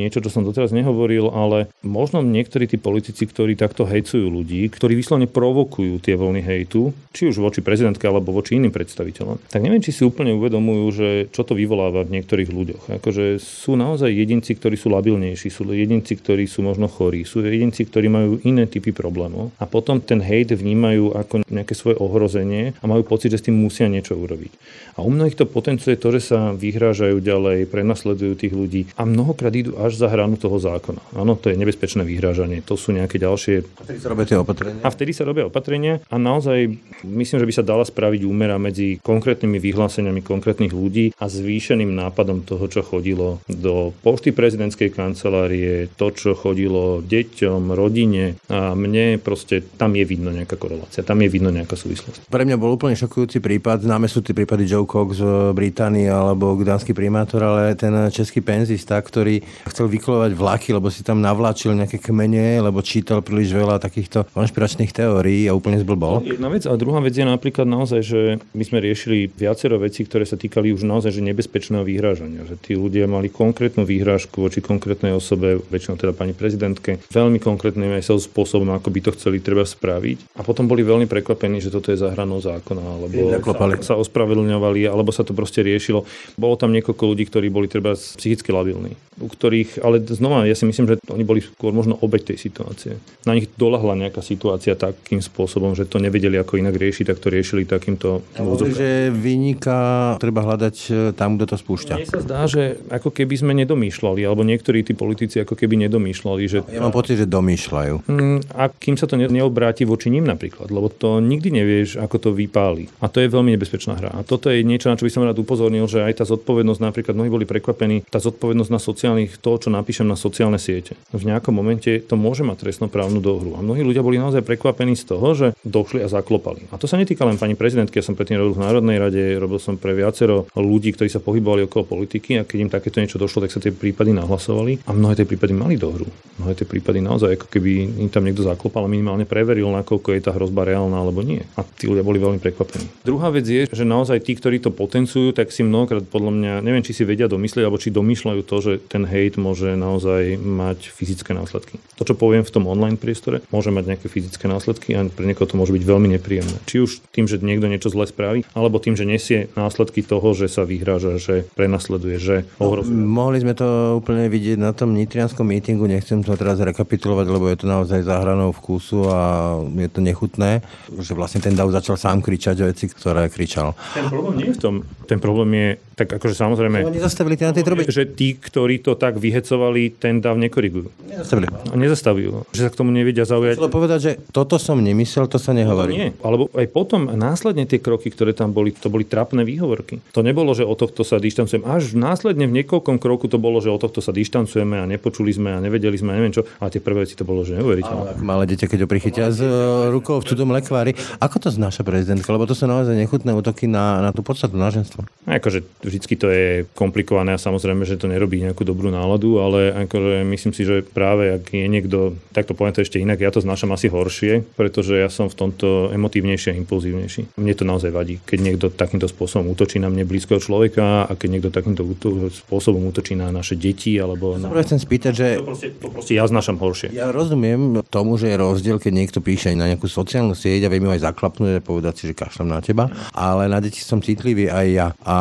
niečo, 0.00 0.22
čo 0.24 0.30
som 0.32 0.46
doteraz 0.46 0.72
nehovoril, 0.72 1.28
ale 1.28 1.68
možno 1.84 2.24
niektorí 2.24 2.64
tí 2.64 2.80
politici, 2.80 3.28
ktorí 3.28 3.58
takto 3.58 3.84
hejcujú 3.84 4.30
ľudí, 4.30 4.70
ktorí 4.72 4.96
vyslovene 4.96 5.28
provokujú 5.28 6.00
tie 6.00 6.16
vlny 6.16 6.40
hejtu, 6.40 6.94
či 7.12 7.28
už 7.28 7.42
voči 7.42 7.60
prezidentke 7.60 8.06
alebo 8.06 8.32
voči 8.32 8.56
iným 8.56 8.72
predstaviteľom, 8.72 9.50
tak 9.50 9.60
neviem, 9.60 9.82
či 9.82 9.92
si 9.92 10.06
úplne 10.06 10.32
uvedomujú, 10.38 10.84
že 10.94 11.08
čo 11.34 11.42
to 11.44 11.58
vyvoláva 11.58 12.06
v 12.06 12.14
niektorých 12.16 12.48
ľuďoch. 12.54 12.82
Akože 13.02 13.42
sú 13.42 13.76
naozaj 13.76 14.08
jedinci, 14.08 14.53
ktorí 14.56 14.78
sú 14.78 14.90
labilnejší, 14.90 15.50
sú 15.50 15.66
jedinci, 15.68 16.16
ktorí 16.18 16.46
sú 16.46 16.62
možno 16.64 16.86
chorí, 16.86 17.26
sú 17.26 17.42
jedinci, 17.42 17.86
ktorí 17.86 18.06
majú 18.08 18.30
iné 18.46 18.66
typy 18.70 18.94
problémov 18.94 19.54
a 19.58 19.64
potom 19.66 20.00
ten 20.00 20.22
hejt 20.22 20.54
vnímajú 20.54 21.14
ako 21.14 21.34
nejaké 21.48 21.74
svoje 21.74 21.96
ohrozenie 21.98 22.74
a 22.78 22.84
majú 22.86 23.02
pocit, 23.06 23.34
že 23.34 23.40
s 23.40 23.46
tým 23.50 23.56
musia 23.58 23.90
niečo 23.90 24.14
urobiť. 24.14 24.52
A 24.94 25.02
u 25.02 25.10
mnohých 25.10 25.34
to 25.34 25.50
potenciuje 25.50 25.98
to, 25.98 26.14
že 26.14 26.30
sa 26.30 26.54
vyhrážajú 26.54 27.18
ďalej, 27.18 27.66
prenasledujú 27.66 28.32
tých 28.38 28.54
ľudí 28.54 28.82
a 28.94 29.02
mnohokrát 29.02 29.50
idú 29.50 29.74
až 29.78 29.98
za 29.98 30.06
hranu 30.06 30.38
toho 30.38 30.58
zákona. 30.60 31.02
Áno, 31.18 31.34
to 31.34 31.50
je 31.50 31.58
nebezpečné 31.58 32.06
vyhrážanie, 32.06 32.62
to 32.62 32.78
sú 32.78 32.94
nejaké 32.94 33.18
ďalšie... 33.18 33.66
A 33.80 33.82
vtedy 33.82 33.98
sa 33.98 34.08
robia 34.12 34.26
tie 34.28 34.38
opatrenia? 34.38 34.80
A 34.84 34.88
vtedy 34.90 35.10
sa 35.10 35.24
robia 35.26 35.48
opatrenia 35.48 35.94
a 36.06 36.16
naozaj 36.20 36.70
myslím, 37.02 37.38
že 37.42 37.48
by 37.48 37.54
sa 37.54 37.64
dala 37.66 37.82
spraviť 37.82 38.22
úmera 38.22 38.60
medzi 38.60 38.98
konkrétnymi 39.02 39.58
vyhláseniami 39.58 40.20
konkrétnych 40.20 40.74
ľudí 40.74 41.10
a 41.18 41.26
zvýšeným 41.26 41.90
nápadom 41.94 42.44
toho, 42.44 42.66
čo 42.68 42.84
chodilo 42.84 43.40
do 43.48 43.94
pošty 44.04 44.33
prezidentskej 44.34 44.90
kancelárie, 44.92 45.88
to, 45.94 46.10
čo 46.10 46.34
chodilo 46.34 47.00
deťom, 47.00 47.72
rodine 47.72 48.36
a 48.50 48.74
mne 48.74 49.22
proste 49.22 49.62
tam 49.62 49.94
je 49.94 50.04
vidno 50.04 50.34
nejaká 50.34 50.58
korelácia, 50.58 51.06
tam 51.06 51.22
je 51.22 51.30
vidno 51.30 51.54
nejaká 51.54 51.78
súvislosť. 51.78 52.26
Pre 52.28 52.44
mňa 52.44 52.58
bol 52.58 52.74
úplne 52.74 52.98
šokujúci 52.98 53.38
prípad, 53.38 53.86
známe 53.86 54.10
sú 54.10 54.20
tie 54.20 54.34
prípady 54.34 54.66
Joe 54.66 54.84
Cox 54.84 55.22
z 55.22 55.54
Británie 55.54 56.10
alebo 56.10 56.58
gdanský 56.58 56.92
primátor, 56.92 57.40
ale 57.46 57.78
ten 57.78 57.94
český 58.10 58.42
penzista, 58.42 58.98
ktorý 58.98 59.40
chcel 59.70 59.86
vyklovať 59.86 60.34
vlaky, 60.34 60.74
lebo 60.74 60.90
si 60.90 61.06
tam 61.06 61.22
navláčil 61.22 61.72
nejaké 61.78 62.02
kmene, 62.02 62.58
lebo 62.58 62.82
čítal 62.82 63.22
príliš 63.22 63.54
veľa 63.54 63.78
takýchto 63.78 64.26
konšpiračných 64.34 64.90
teórií 64.90 65.46
a 65.46 65.54
úplne 65.54 65.78
zblbol. 65.78 66.26
Jedna 66.26 66.50
vec 66.50 66.66
a 66.66 66.74
druhá 66.74 66.98
vec 66.98 67.14
je 67.14 67.22
napríklad 67.22 67.64
naozaj, 67.68 68.00
že 68.02 68.20
my 68.52 68.64
sme 68.66 68.82
riešili 68.82 69.30
viacero 69.30 69.78
vecí, 69.78 70.02
ktoré 70.02 70.26
sa 70.26 70.34
týkali 70.34 70.74
už 70.74 70.82
naozaj 70.82 71.14
že 71.14 71.22
nebezpečného 71.22 71.86
vyhrážania. 71.86 72.42
Že 72.48 72.56
tí 72.58 72.72
ľudia 72.74 73.06
mali 73.06 73.30
konkrétnu 73.30 73.86
výhrážku 74.24 74.40
voči 74.40 74.60
konkrétnej 74.64 75.12
osobe, 75.12 75.60
väčšinou 75.68 76.00
teda 76.00 76.16
pani 76.16 76.32
prezidentke, 76.32 77.04
veľmi 77.12 77.36
konkrétnym 77.36 78.00
aj 78.00 78.08
spôsobom, 78.08 78.72
ako 78.72 78.88
by 78.88 79.00
to 79.04 79.10
chceli 79.12 79.44
treba 79.44 79.68
spraviť. 79.68 80.40
A 80.40 80.40
potom 80.40 80.64
boli 80.64 80.80
veľmi 80.80 81.04
prekvapení, 81.04 81.60
že 81.60 81.68
toto 81.68 81.92
je 81.92 82.00
za 82.00 82.08
hranou 82.16 82.40
zákona, 82.40 82.82
alebo 82.82 83.20
sa, 83.44 83.92
sa 83.92 83.94
ospravedlňovali, 84.00 84.88
alebo 84.88 85.12
sa 85.12 85.26
to 85.26 85.36
proste 85.36 85.60
riešilo. 85.60 86.08
Bolo 86.40 86.56
tam 86.56 86.72
niekoľko 86.72 87.04
ľudí, 87.04 87.28
ktorí 87.28 87.52
boli 87.52 87.68
treba 87.68 87.92
psychicky 87.92 88.48
labilní, 88.48 88.96
u 89.20 89.28
ktorých, 89.28 89.84
ale 89.84 90.00
znova, 90.00 90.48
ja 90.48 90.56
si 90.56 90.64
myslím, 90.64 90.88
že 90.88 90.94
oni 91.12 91.24
boli 91.26 91.44
skôr 91.44 91.76
možno 91.76 92.00
obeť 92.00 92.34
tej 92.34 92.38
situácie. 92.48 92.96
Na 93.28 93.36
nich 93.36 93.50
dolahla 93.54 93.98
nejaká 93.98 94.24
situácia 94.24 94.78
takým 94.78 95.20
spôsobom, 95.20 95.76
že 95.76 95.84
to 95.84 96.00
nevedeli 96.00 96.40
ako 96.40 96.56
inak 96.56 96.74
riešiť, 96.74 97.12
tak 97.12 97.20
to 97.20 97.28
riešili 97.28 97.68
takýmto 97.68 98.24
že 98.64 99.12
vyniká, 99.12 100.14
treba 100.18 100.42
hľadať 100.42 100.76
e, 100.88 100.92
tam, 101.14 101.36
kto 101.36 101.44
to 101.54 101.56
spúšťa. 101.58 101.94
Mne 102.00 102.08
sa 102.08 102.20
zdá, 102.22 102.40
že 102.48 102.78
ako 102.90 103.10
keby 103.10 103.34
sme 103.34 103.52
nedomýšľali, 103.64 104.13
alebo 104.22 104.46
niektorí 104.46 104.86
tí 104.86 104.94
politici 104.94 105.42
ako 105.42 105.58
keby 105.58 105.74
nedomýšľali. 105.88 106.42
Že... 106.46 106.58
Ja 106.70 106.84
mám 106.84 106.94
pocit, 106.94 107.18
že 107.18 107.26
domýšľajú. 107.26 108.06
Mm, 108.06 108.38
a 108.54 108.70
kým 108.70 108.94
sa 108.94 109.10
to 109.10 109.18
neobráti 109.18 109.82
voči 109.82 110.14
ním 110.14 110.28
napríklad, 110.30 110.70
lebo 110.70 110.86
to 110.92 111.18
nikdy 111.18 111.50
nevieš, 111.50 111.98
ako 111.98 112.16
to 112.22 112.30
vypáli. 112.30 112.86
A 113.02 113.10
to 113.10 113.18
je 113.18 113.32
veľmi 113.32 113.50
nebezpečná 113.58 113.98
hra. 113.98 114.14
A 114.14 114.22
toto 114.22 114.52
je 114.52 114.62
niečo, 114.62 114.92
na 114.92 114.94
čo 114.94 115.08
by 115.08 115.12
som 115.12 115.26
rád 115.26 115.40
upozornil, 115.40 115.90
že 115.90 116.04
aj 116.04 116.22
tá 116.22 116.24
zodpovednosť, 116.28 116.80
napríklad 116.80 117.14
mnohí 117.18 117.30
boli 117.32 117.46
prekvapení, 117.48 118.06
tá 118.06 118.22
zodpovednosť 118.22 118.70
na 118.70 118.80
sociálnych, 118.80 119.40
to, 119.40 119.56
čo 119.58 119.68
napíšem 119.72 120.06
na 120.06 120.14
sociálne 120.14 120.60
siete. 120.60 120.94
V 121.10 121.24
nejakom 121.24 121.56
momente 121.56 122.04
to 122.04 122.14
môže 122.20 122.44
mať 122.44 122.68
trestnoprávnu 122.68 123.24
dohru. 123.24 123.56
A 123.56 123.64
mnohí 123.64 123.80
ľudia 123.80 124.04
boli 124.04 124.20
naozaj 124.20 124.44
prekvapení 124.44 124.92
z 124.94 125.04
toho, 125.08 125.28
že 125.32 125.46
došli 125.64 126.04
a 126.04 126.08
zaklopali. 126.12 126.68
A 126.70 126.76
to 126.76 126.84
sa 126.84 127.00
netýka 127.00 127.24
len 127.24 127.40
pani 127.40 127.56
prezidentky, 127.56 127.98
ja 127.98 128.04
som 128.04 128.18
predtým 128.18 128.36
robil 128.36 128.60
v 128.60 128.62
Národnej 128.62 128.96
rade, 129.00 129.22
robil 129.40 129.56
som 129.62 129.80
pre 129.80 129.96
viacero 129.96 130.44
ľudí, 130.52 130.92
ktorí 130.92 131.08
sa 131.08 131.22
pohybovali 131.24 131.64
okolo 131.64 131.88
politiky 131.88 132.42
a 132.42 132.46
keď 132.46 132.58
im 132.60 132.70
takéto 132.72 133.00
niečo 133.00 133.16
došlo, 133.16 133.46
tak 133.46 133.54
sa 133.54 133.62
tie 133.62 133.72
prípady 134.04 134.20
nahlasovali 134.20 134.72
a 134.84 134.92
mnohé 134.92 135.16
tie 135.16 135.24
prípady 135.24 135.56
mali 135.56 135.80
dohru. 135.80 136.04
Mnohé 136.36 136.52
tie 136.60 136.66
prípady 136.68 137.00
naozaj, 137.00 137.40
ako 137.40 137.46
keby 137.46 138.04
im 138.04 138.10
tam 138.12 138.26
niekto 138.26 138.44
zaklopal 138.44 138.84
a 138.84 138.90
minimálne 138.90 139.24
preveril, 139.24 139.70
nakoľko 139.70 140.12
je 140.12 140.20
tá 140.20 140.34
hrozba 140.34 140.66
reálna 140.66 141.00
alebo 141.00 141.22
nie. 141.22 141.40
A 141.54 141.62
tí 141.62 141.86
ľudia 141.86 142.02
boli 142.04 142.18
veľmi 142.18 142.42
prekvapení. 142.42 142.84
Druhá 143.06 143.30
vec 143.30 143.46
je, 143.46 143.70
že 143.70 143.86
naozaj 143.86 144.20
tí, 144.26 144.34
ktorí 144.34 144.58
to 144.60 144.74
potenciujú, 144.74 145.32
tak 145.32 145.54
si 145.54 145.62
mnohokrát 145.62 146.04
podľa 146.04 146.32
mňa, 146.34 146.52
neviem, 146.66 146.82
či 146.82 146.92
si 146.92 147.06
vedia 147.06 147.30
domyslieť, 147.30 147.64
alebo 147.64 147.78
či 147.78 147.94
domýšľajú 147.94 148.42
to, 148.44 148.56
že 148.60 148.72
ten 148.82 149.06
hate 149.06 149.38
môže 149.38 149.78
naozaj 149.78 150.36
mať 150.36 150.90
fyzické 150.90 151.32
následky. 151.32 151.78
To, 151.96 152.02
čo 152.02 152.18
poviem 152.18 152.42
v 152.42 152.50
tom 152.50 152.66
online 152.66 152.98
priestore, 152.98 153.46
môže 153.54 153.70
mať 153.70 153.94
nejaké 153.94 154.10
fyzické 154.10 154.50
následky 154.50 154.98
a 154.98 155.06
pre 155.06 155.30
niekoho 155.30 155.46
to 155.46 155.54
môže 155.54 155.70
byť 155.70 155.84
veľmi 155.86 156.10
nepríjemné. 156.18 156.58
Či 156.66 156.82
už 156.82 156.90
tým, 157.14 157.30
že 157.30 157.38
niekto 157.38 157.70
niečo 157.70 157.94
zle 157.94 158.10
spraví, 158.10 158.42
alebo 158.58 158.82
tým, 158.82 158.98
že 158.98 159.06
nesie 159.06 159.54
následky 159.54 160.02
toho, 160.02 160.34
že 160.34 160.50
sa 160.50 160.66
vyhráža, 160.66 161.22
že 161.22 161.46
prenasleduje, 161.54 162.18
že 162.18 162.36
ohrozuje. 162.58 162.98
Mohli 162.98 163.38
sme 163.46 163.54
to 163.54 163.93
úplne 163.96 164.26
vidieť 164.28 164.58
na 164.58 164.74
tom 164.74 164.92
nitrianskom 164.92 165.46
mítingu, 165.46 165.86
nechcem 165.86 166.20
to 166.20 166.34
teraz 166.34 166.58
rekapitulovať, 166.58 167.26
lebo 167.30 167.46
je 167.48 167.58
to 167.62 167.66
naozaj 167.70 168.00
za 168.02 168.20
hranou 168.20 168.50
vkusu 168.52 169.08
a 169.08 169.20
je 169.64 169.90
to 169.90 170.00
nechutné, 170.02 170.60
že 170.98 171.14
vlastne 171.14 171.40
ten 171.40 171.54
Dav 171.54 171.70
začal 171.70 171.94
sám 171.94 172.18
kričať 172.20 172.66
veci, 172.66 172.90
ktoré 172.90 173.30
kričal. 173.30 173.78
Ten 173.94 174.10
problém 174.10 174.34
nie 174.42 174.48
je 174.50 174.56
v 174.56 174.60
tom. 174.60 174.74
Ten 175.06 175.18
problém 175.22 175.50
je, 175.54 175.68
tak 175.94 176.10
akože 176.10 176.34
samozrejme... 176.34 176.82
Oni 176.90 176.98
zastavili 176.98 177.38
na 177.38 177.54
tej 177.54 177.62
trobe. 177.62 177.86
Že 177.86 178.18
tí, 178.18 178.34
ktorí 178.34 178.82
to 178.82 178.98
tak 178.98 179.16
vyhecovali, 179.22 179.94
ten 179.94 180.18
Dav 180.18 180.34
nekorigujú. 180.34 180.90
Nezastavili. 181.06 181.46
A 181.50 181.74
nezastavujú. 181.78 182.50
Že 182.50 182.60
sa 182.66 182.70
k 182.70 182.76
tomu 182.76 182.90
nevedia 182.90 183.22
zaujať. 183.22 183.56
Chcelo 183.56 183.70
povedať, 183.70 183.98
že 184.02 184.12
toto 184.34 184.58
som 184.58 184.82
nemyslel, 184.82 185.30
to 185.30 185.38
sa 185.38 185.54
nehovorí. 185.54 185.94
No, 185.94 185.98
nie. 185.98 186.10
Alebo 186.26 186.50
aj 186.50 186.66
potom 186.74 187.14
následne 187.14 187.62
tie 187.70 187.78
kroky, 187.78 188.10
ktoré 188.10 188.34
tam 188.34 188.50
boli, 188.50 188.74
to 188.74 188.90
boli 188.90 189.06
trapné 189.06 189.46
výhovorky. 189.46 190.02
To 190.10 190.26
nebolo, 190.26 190.50
že 190.52 190.66
o 190.66 190.74
tohto 190.74 191.06
sa 191.06 191.22
dištancujem. 191.22 191.62
Až 191.62 191.94
následne 191.94 192.50
v 192.50 192.62
niekoľkom 192.62 192.98
kroku 192.98 193.30
to 193.30 193.38
bolo, 193.38 193.62
že 193.62 193.70
o 193.70 193.78
tohto 193.78 194.02
sa 194.02 194.10
dištancujeme 194.10 194.82
a 194.82 194.84
nepočuli 194.90 195.30
sme 195.30 195.54
a 195.54 195.58
nevedeli 195.62 195.94
sme 195.94 196.10
a 196.10 196.18
neviem 196.18 196.34
čo. 196.34 196.42
A 196.58 196.66
tie 196.66 196.82
prvé 196.82 197.06
veci 197.06 197.14
to 197.14 197.22
bolo, 197.22 197.46
že 197.46 197.54
neuveriteľné. 197.54 198.18
Malé 198.18 198.50
dieťa, 198.50 198.66
keď 198.66 198.78
ho 198.82 198.88
prichytia 198.90 199.30
s 199.30 199.38
e, 199.38 199.46
rukou 199.94 200.18
v 200.18 200.26
cudom 200.26 200.50
lekvári. 200.50 200.96
Ako 201.22 201.38
to 201.38 201.48
znáša 201.54 201.86
prezidentka? 201.86 202.26
Lebo 202.34 202.48
to 202.50 202.56
sú 202.58 202.66
naozaj 202.66 202.96
nechutné 202.98 203.30
útoky 203.30 203.70
na, 203.70 204.02
na 204.02 204.10
tú 204.10 204.26
podstatu 204.26 204.58
náženstva. 204.58 205.06
Akože 205.28 205.62
vždycky 205.84 206.16
to 206.16 206.32
je 206.32 206.64
komplikované 206.72 207.36
a 207.36 207.40
samozrejme, 207.40 207.84
že 207.84 208.00
to 208.00 208.08
nerobí 208.08 208.40
nejakú 208.40 208.64
dobrú 208.64 208.88
náladu, 208.88 209.38
ale 209.38 209.86
akože 209.86 210.24
myslím 210.24 210.52
si, 210.56 210.62
že 210.64 210.80
práve 210.80 211.36
ak 211.36 211.52
je 211.52 211.66
niekto, 211.68 212.16
tak 212.32 212.48
to 212.48 212.56
poviem 212.56 212.72
to 212.72 212.82
ešte 212.82 212.98
inak, 212.98 213.20
ja 213.20 213.30
to 213.30 213.44
znášam 213.44 213.70
asi 213.76 213.92
horšie, 213.92 214.56
pretože 214.56 214.96
ja 214.96 215.12
som 215.12 215.28
v 215.28 215.36
tomto 215.36 215.92
emotívnejší 215.92 216.56
a 216.56 216.58
impulzívnejší. 216.58 217.36
Mne 217.36 217.54
to 217.54 217.64
naozaj 217.68 217.90
vadí, 217.92 218.18
keď 218.24 218.38
niekto 218.40 218.66
takýmto 218.72 219.06
spôsobom 219.06 219.52
útočí 219.52 219.76
na 219.78 219.92
mne 219.92 220.08
blízkeho 220.08 220.40
človeka 220.40 221.06
a 221.06 221.12
keď 221.12 221.28
niekto 221.28 221.50
takýmto 221.52 221.84
spôsobom 222.32 222.88
útočí 222.88 223.14
na 223.14 223.28
naše 223.28 223.54
deti 223.54 224.00
alebo 224.00 224.40
na... 224.40 224.50
chcem 224.64 224.80
spýtať, 224.80 225.12
že... 225.12 225.26
To 225.38 225.46
proste, 225.46 225.68
to 225.76 225.88
proste 225.92 226.12
ja 226.16 226.24
znášam 226.24 226.56
horšie. 226.56 226.94
Ja 226.96 227.12
rozumiem 227.12 227.84
tomu, 227.92 228.16
že 228.16 228.32
je 228.32 228.36
rozdiel, 228.40 228.76
keď 228.80 228.92
niekto 228.94 229.18
píše 229.20 229.52
na 229.54 229.68
nejakú 229.68 229.86
sociálnu 229.86 230.32
sieť 230.32 230.66
a 230.66 230.72
vie 230.72 230.80
mi 230.80 230.88
aj 230.88 231.04
zaklapnúť 231.04 231.60
a 231.60 231.64
povedať 231.64 231.94
si, 232.00 232.02
že 232.10 232.14
kašľam 232.16 232.48
na 232.48 232.60
teba, 232.64 232.88
ale 233.12 233.50
na 233.50 233.58
deti 233.60 233.82
som 233.82 234.00
citlivý 234.00 234.48
aj 234.48 234.66
ja. 234.70 234.88
A 235.04 235.16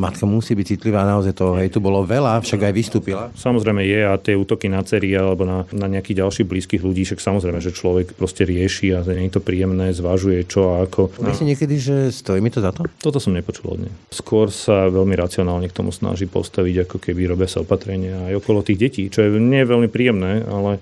matka 0.00 0.24
musí 0.24 0.56
byť 0.56 0.66
citlivá, 0.80 1.04
naozaj 1.04 1.36
toho 1.36 1.60
hejtu 1.60 1.76
bolo 1.84 2.00
veľa, 2.08 2.40
však 2.40 2.60
aj 2.64 2.72
vystúpila. 2.72 3.28
Samozrejme 3.36 3.84
je 3.84 4.00
a 4.00 4.16
tie 4.16 4.32
útoky 4.32 4.72
na 4.72 4.80
cery 4.80 5.12
alebo 5.12 5.44
na, 5.44 5.68
na 5.76 5.86
nejakých 5.92 6.24
ďalších 6.24 6.48
blízkych 6.48 6.80
ľudí, 6.80 7.04
však 7.04 7.20
samozrejme, 7.20 7.60
že 7.60 7.76
človek 7.76 8.16
proste 8.16 8.48
rieši 8.48 8.96
a 8.96 9.04
nie 9.04 9.28
je 9.28 9.36
to 9.36 9.44
príjemné, 9.44 9.92
zvažuje 9.92 10.48
čo 10.48 10.80
a 10.80 10.88
ako. 10.88 11.12
Myslíte 11.20 11.52
niekedy, 11.52 11.76
že 11.76 11.96
stojí 12.08 12.40
mi 12.40 12.48
to 12.48 12.64
za 12.64 12.72
to? 12.72 12.88
Toto 13.04 13.20
som 13.20 13.36
nepočul 13.36 13.76
od 13.76 13.78
nej. 13.84 13.92
Skôr 14.08 14.48
sa 14.48 14.88
veľmi 14.88 15.12
racionálne 15.12 15.68
k 15.68 15.76
tomu 15.76 15.92
snaží 15.92 16.24
postaviť, 16.24 16.88
ako 16.88 16.96
keby 16.96 17.36
robia 17.36 17.50
sa 17.50 17.60
opatrenia 17.60 18.30
aj 18.32 18.40
okolo 18.40 18.64
tých 18.64 18.80
detí, 18.80 19.02
čo 19.12 19.26
je 19.26 19.36
nie 19.36 19.60
veľmi 19.66 19.92
príjemné, 19.92 20.46
ale, 20.48 20.80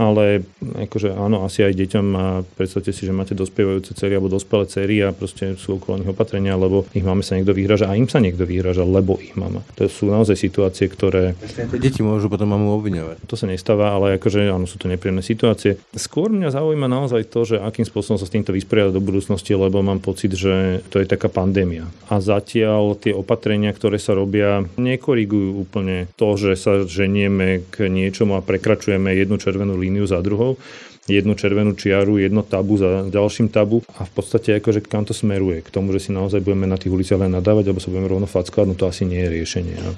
ale 0.00 0.42
akože 0.88 1.14
áno, 1.14 1.46
asi 1.46 1.62
aj 1.62 1.76
deťom 1.76 2.06
a 2.16 2.26
predstavte 2.56 2.90
si, 2.90 3.06
že 3.06 3.14
máte 3.14 3.36
dospievajúce 3.36 3.92
cery 3.92 4.16
alebo 4.16 4.32
dospelé 4.32 4.64
cery 4.66 5.04
a 5.04 5.12
proste 5.12 5.54
sú 5.60 5.78
okolo 5.78 6.00
nich 6.00 6.10
opatrenia, 6.10 6.56
lebo 6.56 6.88
ich 6.96 7.04
máme 7.04 7.20
sa 7.20 7.36
niekto 7.36 7.52
vyhraža 7.52 7.92
a 7.92 7.94
im 7.94 8.08
sa 8.08 8.18
niekto 8.18 8.42
vyhraža, 8.42 8.55
lebo 8.64 9.18
ich 9.20 9.34
mama. 9.34 9.60
To 9.76 9.88
sú 9.90 10.08
naozaj 10.08 10.36
situácie, 10.38 10.86
ktoré... 10.86 11.36
Deti 11.76 12.00
môžu 12.00 12.30
potom 12.30 12.52
mamu 12.52 12.72
obviňovať. 12.78 13.26
To 13.26 13.34
sa 13.34 13.50
nestáva, 13.50 13.92
ale 13.92 14.16
akože 14.16 14.48
áno, 14.48 14.64
sú 14.64 14.80
to 14.80 14.86
nepríjemné 14.86 15.20
situácie. 15.20 15.80
Skôr 15.92 16.32
mňa 16.32 16.54
zaujíma 16.54 16.86
naozaj 16.86 17.28
to, 17.28 17.44
že 17.44 17.56
akým 17.60 17.84
spôsobom 17.84 18.16
sa 18.16 18.28
s 18.28 18.32
týmto 18.32 18.54
vysporiadať 18.54 18.92
do 18.94 19.02
budúcnosti, 19.02 19.52
lebo 19.52 19.82
mám 19.82 20.00
pocit, 20.00 20.32
že 20.32 20.80
to 20.88 21.02
je 21.02 21.06
taká 21.08 21.28
pandémia. 21.28 21.88
A 22.08 22.22
zatiaľ 22.22 22.96
tie 22.96 23.12
opatrenia, 23.12 23.74
ktoré 23.74 23.98
sa 24.00 24.14
robia, 24.14 24.64
nekorigujú 24.78 25.66
úplne 25.66 26.08
to, 26.14 26.38
že 26.38 26.54
sa 26.56 26.84
ženieme 26.86 27.66
k 27.72 27.90
niečomu 27.90 28.38
a 28.38 28.44
prekračujeme 28.44 29.12
jednu 29.12 29.36
červenú 29.40 29.74
líniu 29.76 30.06
za 30.06 30.22
druhou 30.22 30.60
jednu 31.06 31.38
červenú 31.38 31.74
čiaru, 31.78 32.18
jedno 32.18 32.42
tabu 32.42 32.78
za 32.78 33.06
ďalším 33.06 33.48
tabu 33.50 33.82
a 33.98 34.04
v 34.06 34.12
podstate 34.12 34.58
akože 34.58 34.84
kam 34.86 35.06
to 35.06 35.14
smeruje? 35.14 35.62
K 35.62 35.70
tomu, 35.70 35.94
že 35.94 36.06
si 36.06 36.10
naozaj 36.10 36.42
budeme 36.42 36.66
na 36.66 36.76
tých 36.78 36.92
uliciach 36.92 37.22
len 37.22 37.32
nadávať, 37.34 37.70
alebo 37.70 37.82
sa 37.82 37.90
budeme 37.90 38.10
rovno 38.10 38.26
fackovať, 38.26 38.66
no 38.66 38.74
to 38.74 38.90
asi 38.90 39.06
nie 39.06 39.22
je 39.22 39.28
riešenie. 39.38 39.74
No. 39.78 39.92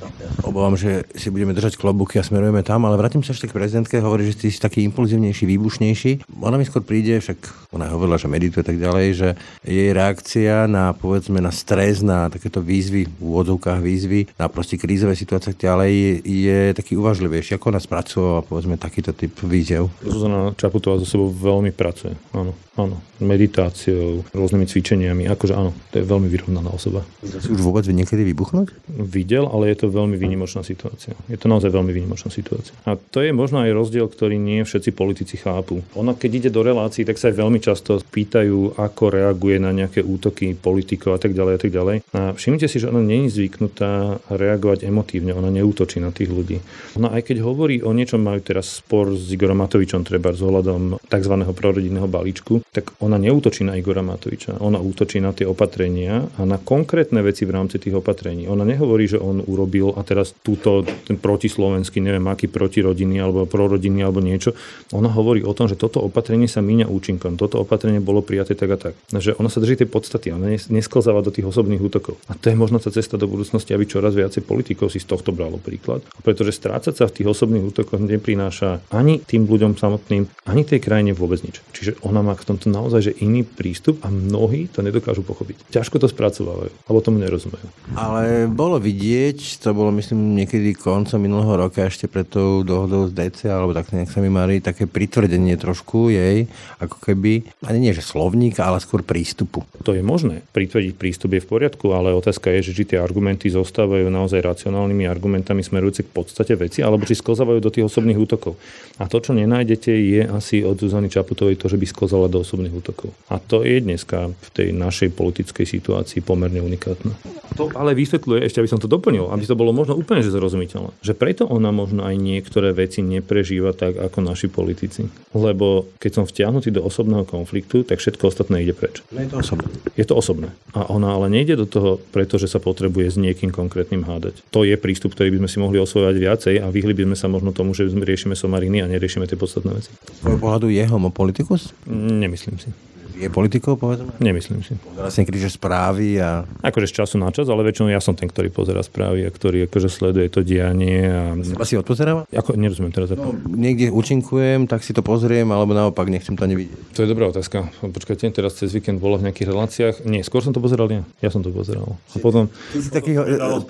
Obávam, 0.44 0.76
že 0.76 1.08
si 1.16 1.32
budeme 1.32 1.56
držať 1.56 1.80
klobúky 1.80 2.20
a 2.20 2.24
smerujeme 2.24 2.60
tam, 2.60 2.84
ale 2.84 3.00
vrátim 3.00 3.24
sa 3.24 3.32
ešte 3.32 3.48
k 3.48 3.56
prezidentke, 3.56 3.98
hovorí, 4.04 4.28
že 4.28 4.36
ty 4.36 4.46
si 4.52 4.60
taký 4.60 4.84
impulzívnejší, 4.92 5.48
výbušnejší. 5.48 6.28
Ona 6.44 6.60
mi 6.60 6.68
skôr 6.68 6.84
príde, 6.84 7.16
však 7.18 7.72
ona 7.72 7.88
hovorila, 7.88 8.20
že 8.20 8.28
medituje 8.28 8.64
tak 8.64 8.76
ďalej, 8.76 9.06
že 9.16 9.28
jej 9.64 9.90
reakcia 9.96 10.68
na 10.68 10.92
povedzme 10.92 11.40
na 11.40 11.52
stres, 11.52 12.04
na 12.04 12.28
takéto 12.28 12.60
výzvy, 12.60 13.08
v 13.08 13.22
úvodzovkách 13.22 13.80
výzvy, 13.80 14.20
na 14.36 14.52
proste 14.52 14.76
krízové 14.76 15.16
situácie 15.16 15.56
ďalej 15.56 16.22
je, 16.24 16.60
taký 16.76 16.98
uvažlivejší. 16.98 17.56
Ako 17.56 17.72
ona 17.72 17.80
spracovala 17.80 18.44
povedzme 18.44 18.76
takýto 18.76 19.16
typ 19.16 19.32
výziev? 19.46 19.88
Zuzana 20.04 20.52
Čaputová 20.58 20.97
so 20.98 21.06
sebou 21.06 21.30
veľmi 21.30 21.70
pracuje. 21.74 22.14
Áno, 22.34 22.52
áno. 22.74 22.98
Meditáciou, 23.18 24.22
rôznymi 24.30 24.66
cvičeniami. 24.70 25.26
Akože 25.26 25.54
áno, 25.54 25.74
to 25.90 25.98
je 25.98 26.04
veľmi 26.06 26.30
vyrovnaná 26.30 26.70
osoba. 26.70 27.02
Si 27.22 27.50
už 27.50 27.58
vôbec 27.58 27.82
niekedy 27.90 28.22
vybuchnúť? 28.30 28.70
Videl, 28.87 29.50
ale 29.50 29.74
je 29.74 29.82
to 29.82 29.87
veľmi 29.90 30.14
výnimočná 30.14 30.62
situácia. 30.62 31.18
Je 31.26 31.34
to 31.34 31.50
naozaj 31.50 31.74
veľmi 31.74 31.90
výnimočná 31.90 32.30
situácia. 32.30 32.78
A 32.87 32.94
to 32.94 33.22
je 33.22 33.34
možno 33.34 33.66
aj 33.66 33.74
rozdiel, 33.74 34.06
ktorý 34.06 34.38
nie 34.38 34.62
všetci 34.62 34.94
politici 34.94 35.34
chápu. 35.34 35.82
Ona, 35.98 36.14
keď 36.14 36.30
ide 36.46 36.50
do 36.54 36.62
relácií, 36.62 37.02
tak 37.02 37.18
sa 37.18 37.30
aj 37.30 37.42
veľmi 37.42 37.58
často 37.58 37.98
pýtajú, 37.98 38.78
ako 38.78 39.04
reaguje 39.11 39.58
na 39.58 39.74
nejaké 39.74 40.06
útoky 40.06 40.54
politikov 40.54 41.18
a 41.18 41.20
tak 41.20 41.34
ďalej 41.34 41.52
a 41.54 41.61
tak 41.61 41.70
ďalej. 41.74 41.96
A 42.14 42.20
všimnite 42.38 42.70
si, 42.70 42.78
že 42.78 42.88
ona 42.90 43.02
je 43.02 43.28
zvyknutá 43.28 44.22
reagovať 44.30 44.87
emotívne, 44.87 45.34
ona 45.34 45.50
neútočí 45.50 45.98
na 45.98 46.14
tých 46.14 46.30
ľudí. 46.30 46.62
Ona 46.96 47.12
aj 47.12 47.28
keď 47.28 47.42
hovorí 47.44 47.82
o 47.82 47.90
niečom, 47.92 48.22
majú 48.22 48.40
teraz 48.40 48.80
spor 48.80 49.12
s 49.12 49.28
Igorom 49.34 49.61
Matovičom, 49.61 50.06
treba 50.06 50.32
s 50.32 50.40
ohľadom 50.40 50.88
tzv. 50.96 51.35
prorodinného 51.53 52.09
balíčku, 52.09 52.64
tak 52.72 52.96
ona 53.05 53.20
neútočí 53.20 53.68
na 53.68 53.77
Igora 53.77 54.01
Matoviča, 54.01 54.57
ona 54.64 54.81
útočí 54.81 55.20
na 55.20 55.37
tie 55.37 55.44
opatrenia 55.44 56.24
a 56.40 56.48
na 56.48 56.57
konkrétne 56.57 57.20
veci 57.20 57.44
v 57.44 57.53
rámci 57.53 57.77
tých 57.77 58.01
opatrení. 58.01 58.48
Ona 58.48 58.64
nehovorí, 58.64 59.05
že 59.05 59.20
on 59.20 59.44
urobil 59.44 59.92
a 59.92 60.01
teraz 60.07 60.33
túto 60.40 60.88
ten 61.05 61.20
protislovenský, 61.20 62.01
neviem 62.01 62.24
aký 62.33 62.48
protirodinný 62.48 63.20
alebo 63.20 63.44
prorodinný 63.44 64.07
alebo 64.07 64.24
niečo. 64.24 64.57
Ona 64.96 65.12
hovorí 65.12 65.44
o 65.44 65.53
tom, 65.53 65.68
že 65.68 65.77
toto 65.77 66.01
opatrenie 66.01 66.48
sa 66.48 66.64
míňa 66.64 66.88
účinkom, 66.88 67.37
toto 67.37 67.61
opatrenie 67.61 68.01
bolo 68.01 68.24
prijaté 68.24 68.57
tak 68.57 68.70
a 68.72 68.79
tak. 68.79 68.94
Že 69.12 69.37
ona 69.37 69.51
sa 69.51 69.61
drží 69.61 69.85
tej 69.85 69.90
podstaty, 69.90 70.33
ona 70.33 70.55
nesklzáva 70.70 71.20
do 71.20 71.35
tých 71.35 71.51
osobných 71.51 71.83
útokov. 71.83 72.16
A 72.31 72.38
to 72.38 72.48
je 72.48 72.57
možno 72.57 72.79
tá 72.79 72.88
cesta 72.94 73.18
do 73.18 73.27
budúcnosti, 73.27 73.74
aby 73.74 73.85
čoraz 73.85 74.14
viacej 74.14 74.46
politikov 74.46 74.94
si 74.94 75.03
z 75.03 75.11
tohto 75.11 75.35
bralo 75.35 75.59
príklad. 75.59 76.07
Pretože 76.22 76.55
strácať 76.55 76.94
sa 76.94 77.05
v 77.11 77.14
tých 77.20 77.29
osobných 77.29 77.64
útokoch 77.74 77.98
neprináša 77.98 78.87
ani 78.94 79.18
tým 79.24 79.48
ľuďom 79.48 79.74
samotným, 79.74 80.31
ani 80.46 80.62
tej 80.62 80.77
krajine 80.82 81.12
vôbec 81.14 81.42
nič. 81.42 81.60
Čiže 81.74 82.00
ona 82.02 82.24
má 82.24 82.34
v 82.34 82.46
tomto 82.46 82.72
naozaj 82.72 83.10
že 83.10 83.12
iný 83.22 83.46
prístup 83.46 84.02
a 84.02 84.10
mnohí 84.10 84.70
to 84.70 84.82
nedokážu 84.82 85.22
pochopiť. 85.22 85.70
Ťažko 85.70 86.02
to 86.02 86.08
spracovávajú, 86.10 86.72
alebo 86.88 86.98
tomu 87.04 87.22
nerozumejú. 87.22 87.68
Ale 87.94 88.50
bolo 88.50 88.82
vidieť, 88.82 89.62
to 89.62 89.70
bolo 89.74 89.94
myslím 89.98 90.38
niekedy 90.38 90.74
koncom 90.74 91.18
minulého 91.22 91.68
roka 91.68 91.86
ešte 91.86 92.10
pred 92.10 92.26
tou 92.26 92.62
dohodou 92.66 93.10
z 93.10 93.14
DC, 93.14 93.46
alebo 93.46 93.74
tak 93.74 93.94
nejak 93.94 94.10
sa 94.10 94.22
mi 94.22 94.30
marí, 94.30 94.58
také 94.58 94.86
pritvrdenie 94.86 95.54
trošku 95.58 96.10
jej, 96.10 96.50
ako 96.78 96.98
keby, 97.02 97.46
ani 97.66 97.78
nie 97.78 97.92
že 97.94 98.04
slovník, 98.04 98.58
ale 98.58 98.82
skôr 98.82 99.02
prístupu. 99.02 99.64
To 99.82 99.94
je 99.94 100.02
možné. 100.04 100.44
Pritvrdiť 100.54 100.94
prístup 100.94 101.34
je 101.34 101.42
v 101.42 101.50
poriadku, 101.50 101.94
ale 101.94 102.14
otázka 102.14 102.50
je, 102.58 102.70
že 102.70 102.76
či 102.76 102.84
tie 102.94 102.98
argumenty 102.98 103.50
zostávajú 103.50 104.06
naozaj 104.10 104.44
racionálnymi 104.44 105.04
argumentami 105.08 105.64
smerujúci 105.64 106.06
k 106.06 106.14
podstate 106.14 106.54
veci, 106.54 106.84
alebo 106.84 107.08
či 107.08 107.18
sklzávajú 107.18 107.58
do 107.58 107.72
tých 107.72 107.88
osobných 107.88 108.18
útokov. 108.18 108.60
A 108.98 109.06
to, 109.06 109.22
čo 109.22 109.32
nenájdete, 109.34 109.90
je 109.90 110.22
asi 110.26 110.62
od 110.68 110.78
Zuzany 110.78 111.09
Čaputovej 111.09 111.57
to, 111.57 111.66
že 111.66 111.81
by 111.81 111.87
sklzala 111.88 112.28
do 112.28 112.44
osobných 112.44 112.72
útokov. 112.72 113.11
A 113.33 113.40
to 113.40 113.64
je 113.64 113.81
dneska 113.81 114.31
v 114.31 114.48
tej 114.52 114.68
našej 114.76 115.16
politickej 115.16 115.66
situácii 115.66 116.20
pomerne 116.20 116.61
unikátne. 116.61 117.16
To 117.57 117.72
ale 117.74 117.96
vysvetľuje, 117.96 118.44
ešte 118.44 118.61
aby 118.61 118.70
som 118.70 118.78
to 118.78 118.87
doplnil, 118.87 119.33
aby 119.33 119.44
to 119.48 119.59
bolo 119.59 119.72
možno 119.72 119.96
úplne 119.96 120.20
že 120.20 120.31
zrozumiteľné, 120.31 120.94
že 121.00 121.16
preto 121.16 121.48
ona 121.48 121.72
možno 121.72 122.04
aj 122.04 122.14
niektoré 122.14 122.70
veci 122.76 123.00
neprežíva 123.00 123.72
tak 123.72 123.96
ako 123.96 124.18
naši 124.20 124.46
politici. 124.52 125.09
Lebo 125.33 125.88
keď 125.98 126.11
som 126.12 126.24
vtiahnutý 126.28 126.70
do 126.70 126.85
osobného 126.85 127.24
konfliktu, 127.24 127.83
tak 127.83 127.98
všetko 127.98 128.28
ostatné 128.28 128.62
ide 128.62 128.76
preč. 128.76 129.00
No 129.11 129.24
je 129.24 129.28
to 129.33 129.37
osobné. 129.40 129.68
Je 129.96 130.04
to 130.04 130.14
osobné. 130.14 130.48
A 130.76 130.87
ona 130.92 131.16
ale 131.16 131.33
nejde 131.33 131.59
do 131.59 131.66
toho, 131.66 131.90
pretože 132.12 132.46
sa 132.46 132.61
potrebuje 132.61 133.07
s 133.11 133.16
niekým 133.16 133.50
konkrétnym 133.50 134.04
hádať. 134.04 134.44
To 134.52 134.62
je 134.62 134.76
prístup, 134.76 135.16
ktorý 135.16 135.35
by 135.35 135.38
sme 135.46 135.50
si 135.50 135.59
mohli 135.59 135.78
osvojať 135.81 136.14
viacej 136.14 136.54
a 136.62 136.66
vyhli 136.68 136.92
by 136.92 137.02
sme 137.09 137.16
sa 137.16 137.26
možno 137.26 137.50
tomu, 137.57 137.72
že 137.72 137.88
riešime 137.88 138.37
somariny 138.37 138.85
a 138.85 138.90
neriešime 138.90 139.26
tie 139.26 139.38
podstatné 139.38 139.72
veci. 139.72 139.90
Z 140.22 140.38
pohľadu 140.58 140.74
je 140.74 140.84
homopolitikus? 140.90 141.70
Nemyslím 141.86 142.58
si 142.58 142.74
je 143.18 143.28
politikou, 143.28 143.74
povedzme? 143.74 144.14
Nemyslím 144.22 144.62
si. 144.62 144.78
Vlastne 144.94 145.26
kríže 145.26 145.50
správy 145.50 146.22
a... 146.22 146.46
Akože 146.62 146.87
z 146.87 147.02
času 147.02 147.18
na 147.18 147.35
čas, 147.35 147.50
ale 147.50 147.66
väčšinou 147.66 147.90
ja 147.90 147.98
som 147.98 148.14
ten, 148.14 148.31
ktorý 148.31 148.54
pozera 148.54 148.78
správy 148.81 149.26
a 149.26 149.31
ktorý 149.31 149.66
akože 149.66 149.90
sleduje 149.90 150.31
to 150.31 150.46
dianie. 150.46 151.11
A... 151.11 151.35
Seba 151.42 151.66
si 151.66 151.74
odpozeráva? 151.74 152.31
Ako, 152.31 152.54
nerozumiem 152.54 152.94
teraz. 152.94 153.11
No, 153.18 153.35
niekde 153.50 153.90
účinkujem, 153.90 154.70
tak 154.70 154.87
si 154.87 154.94
to 154.94 155.02
pozriem, 155.02 155.50
alebo 155.50 155.74
naopak 155.74 156.07
nechcem 156.07 156.38
to 156.38 156.46
ani 156.46 156.54
vidieť. 156.54 156.78
To 156.94 157.00
je 157.02 157.09
dobrá 157.09 157.26
otázka. 157.26 157.72
Počkajte, 157.83 158.31
teraz 158.31 158.54
cez 158.54 158.70
víkend 158.70 159.02
bola 159.02 159.18
v 159.18 159.31
nejakých 159.31 159.48
reláciách. 159.50 159.94
Nie, 160.07 160.22
skôr 160.22 160.44
som 160.44 160.54
to 160.54 160.62
pozeral 160.62 160.87
ja. 160.92 161.02
Ja 161.18 161.35
som 161.35 161.42
to 161.42 161.50
pozeral. 161.50 161.98
A 162.14 162.16
potom... 162.22 162.46
Ty 162.70 162.78
si 162.78 162.90
taký, 162.92 163.18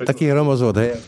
taký 0.04 0.28
hromozvod, 0.28 0.76
hej? 0.76 0.98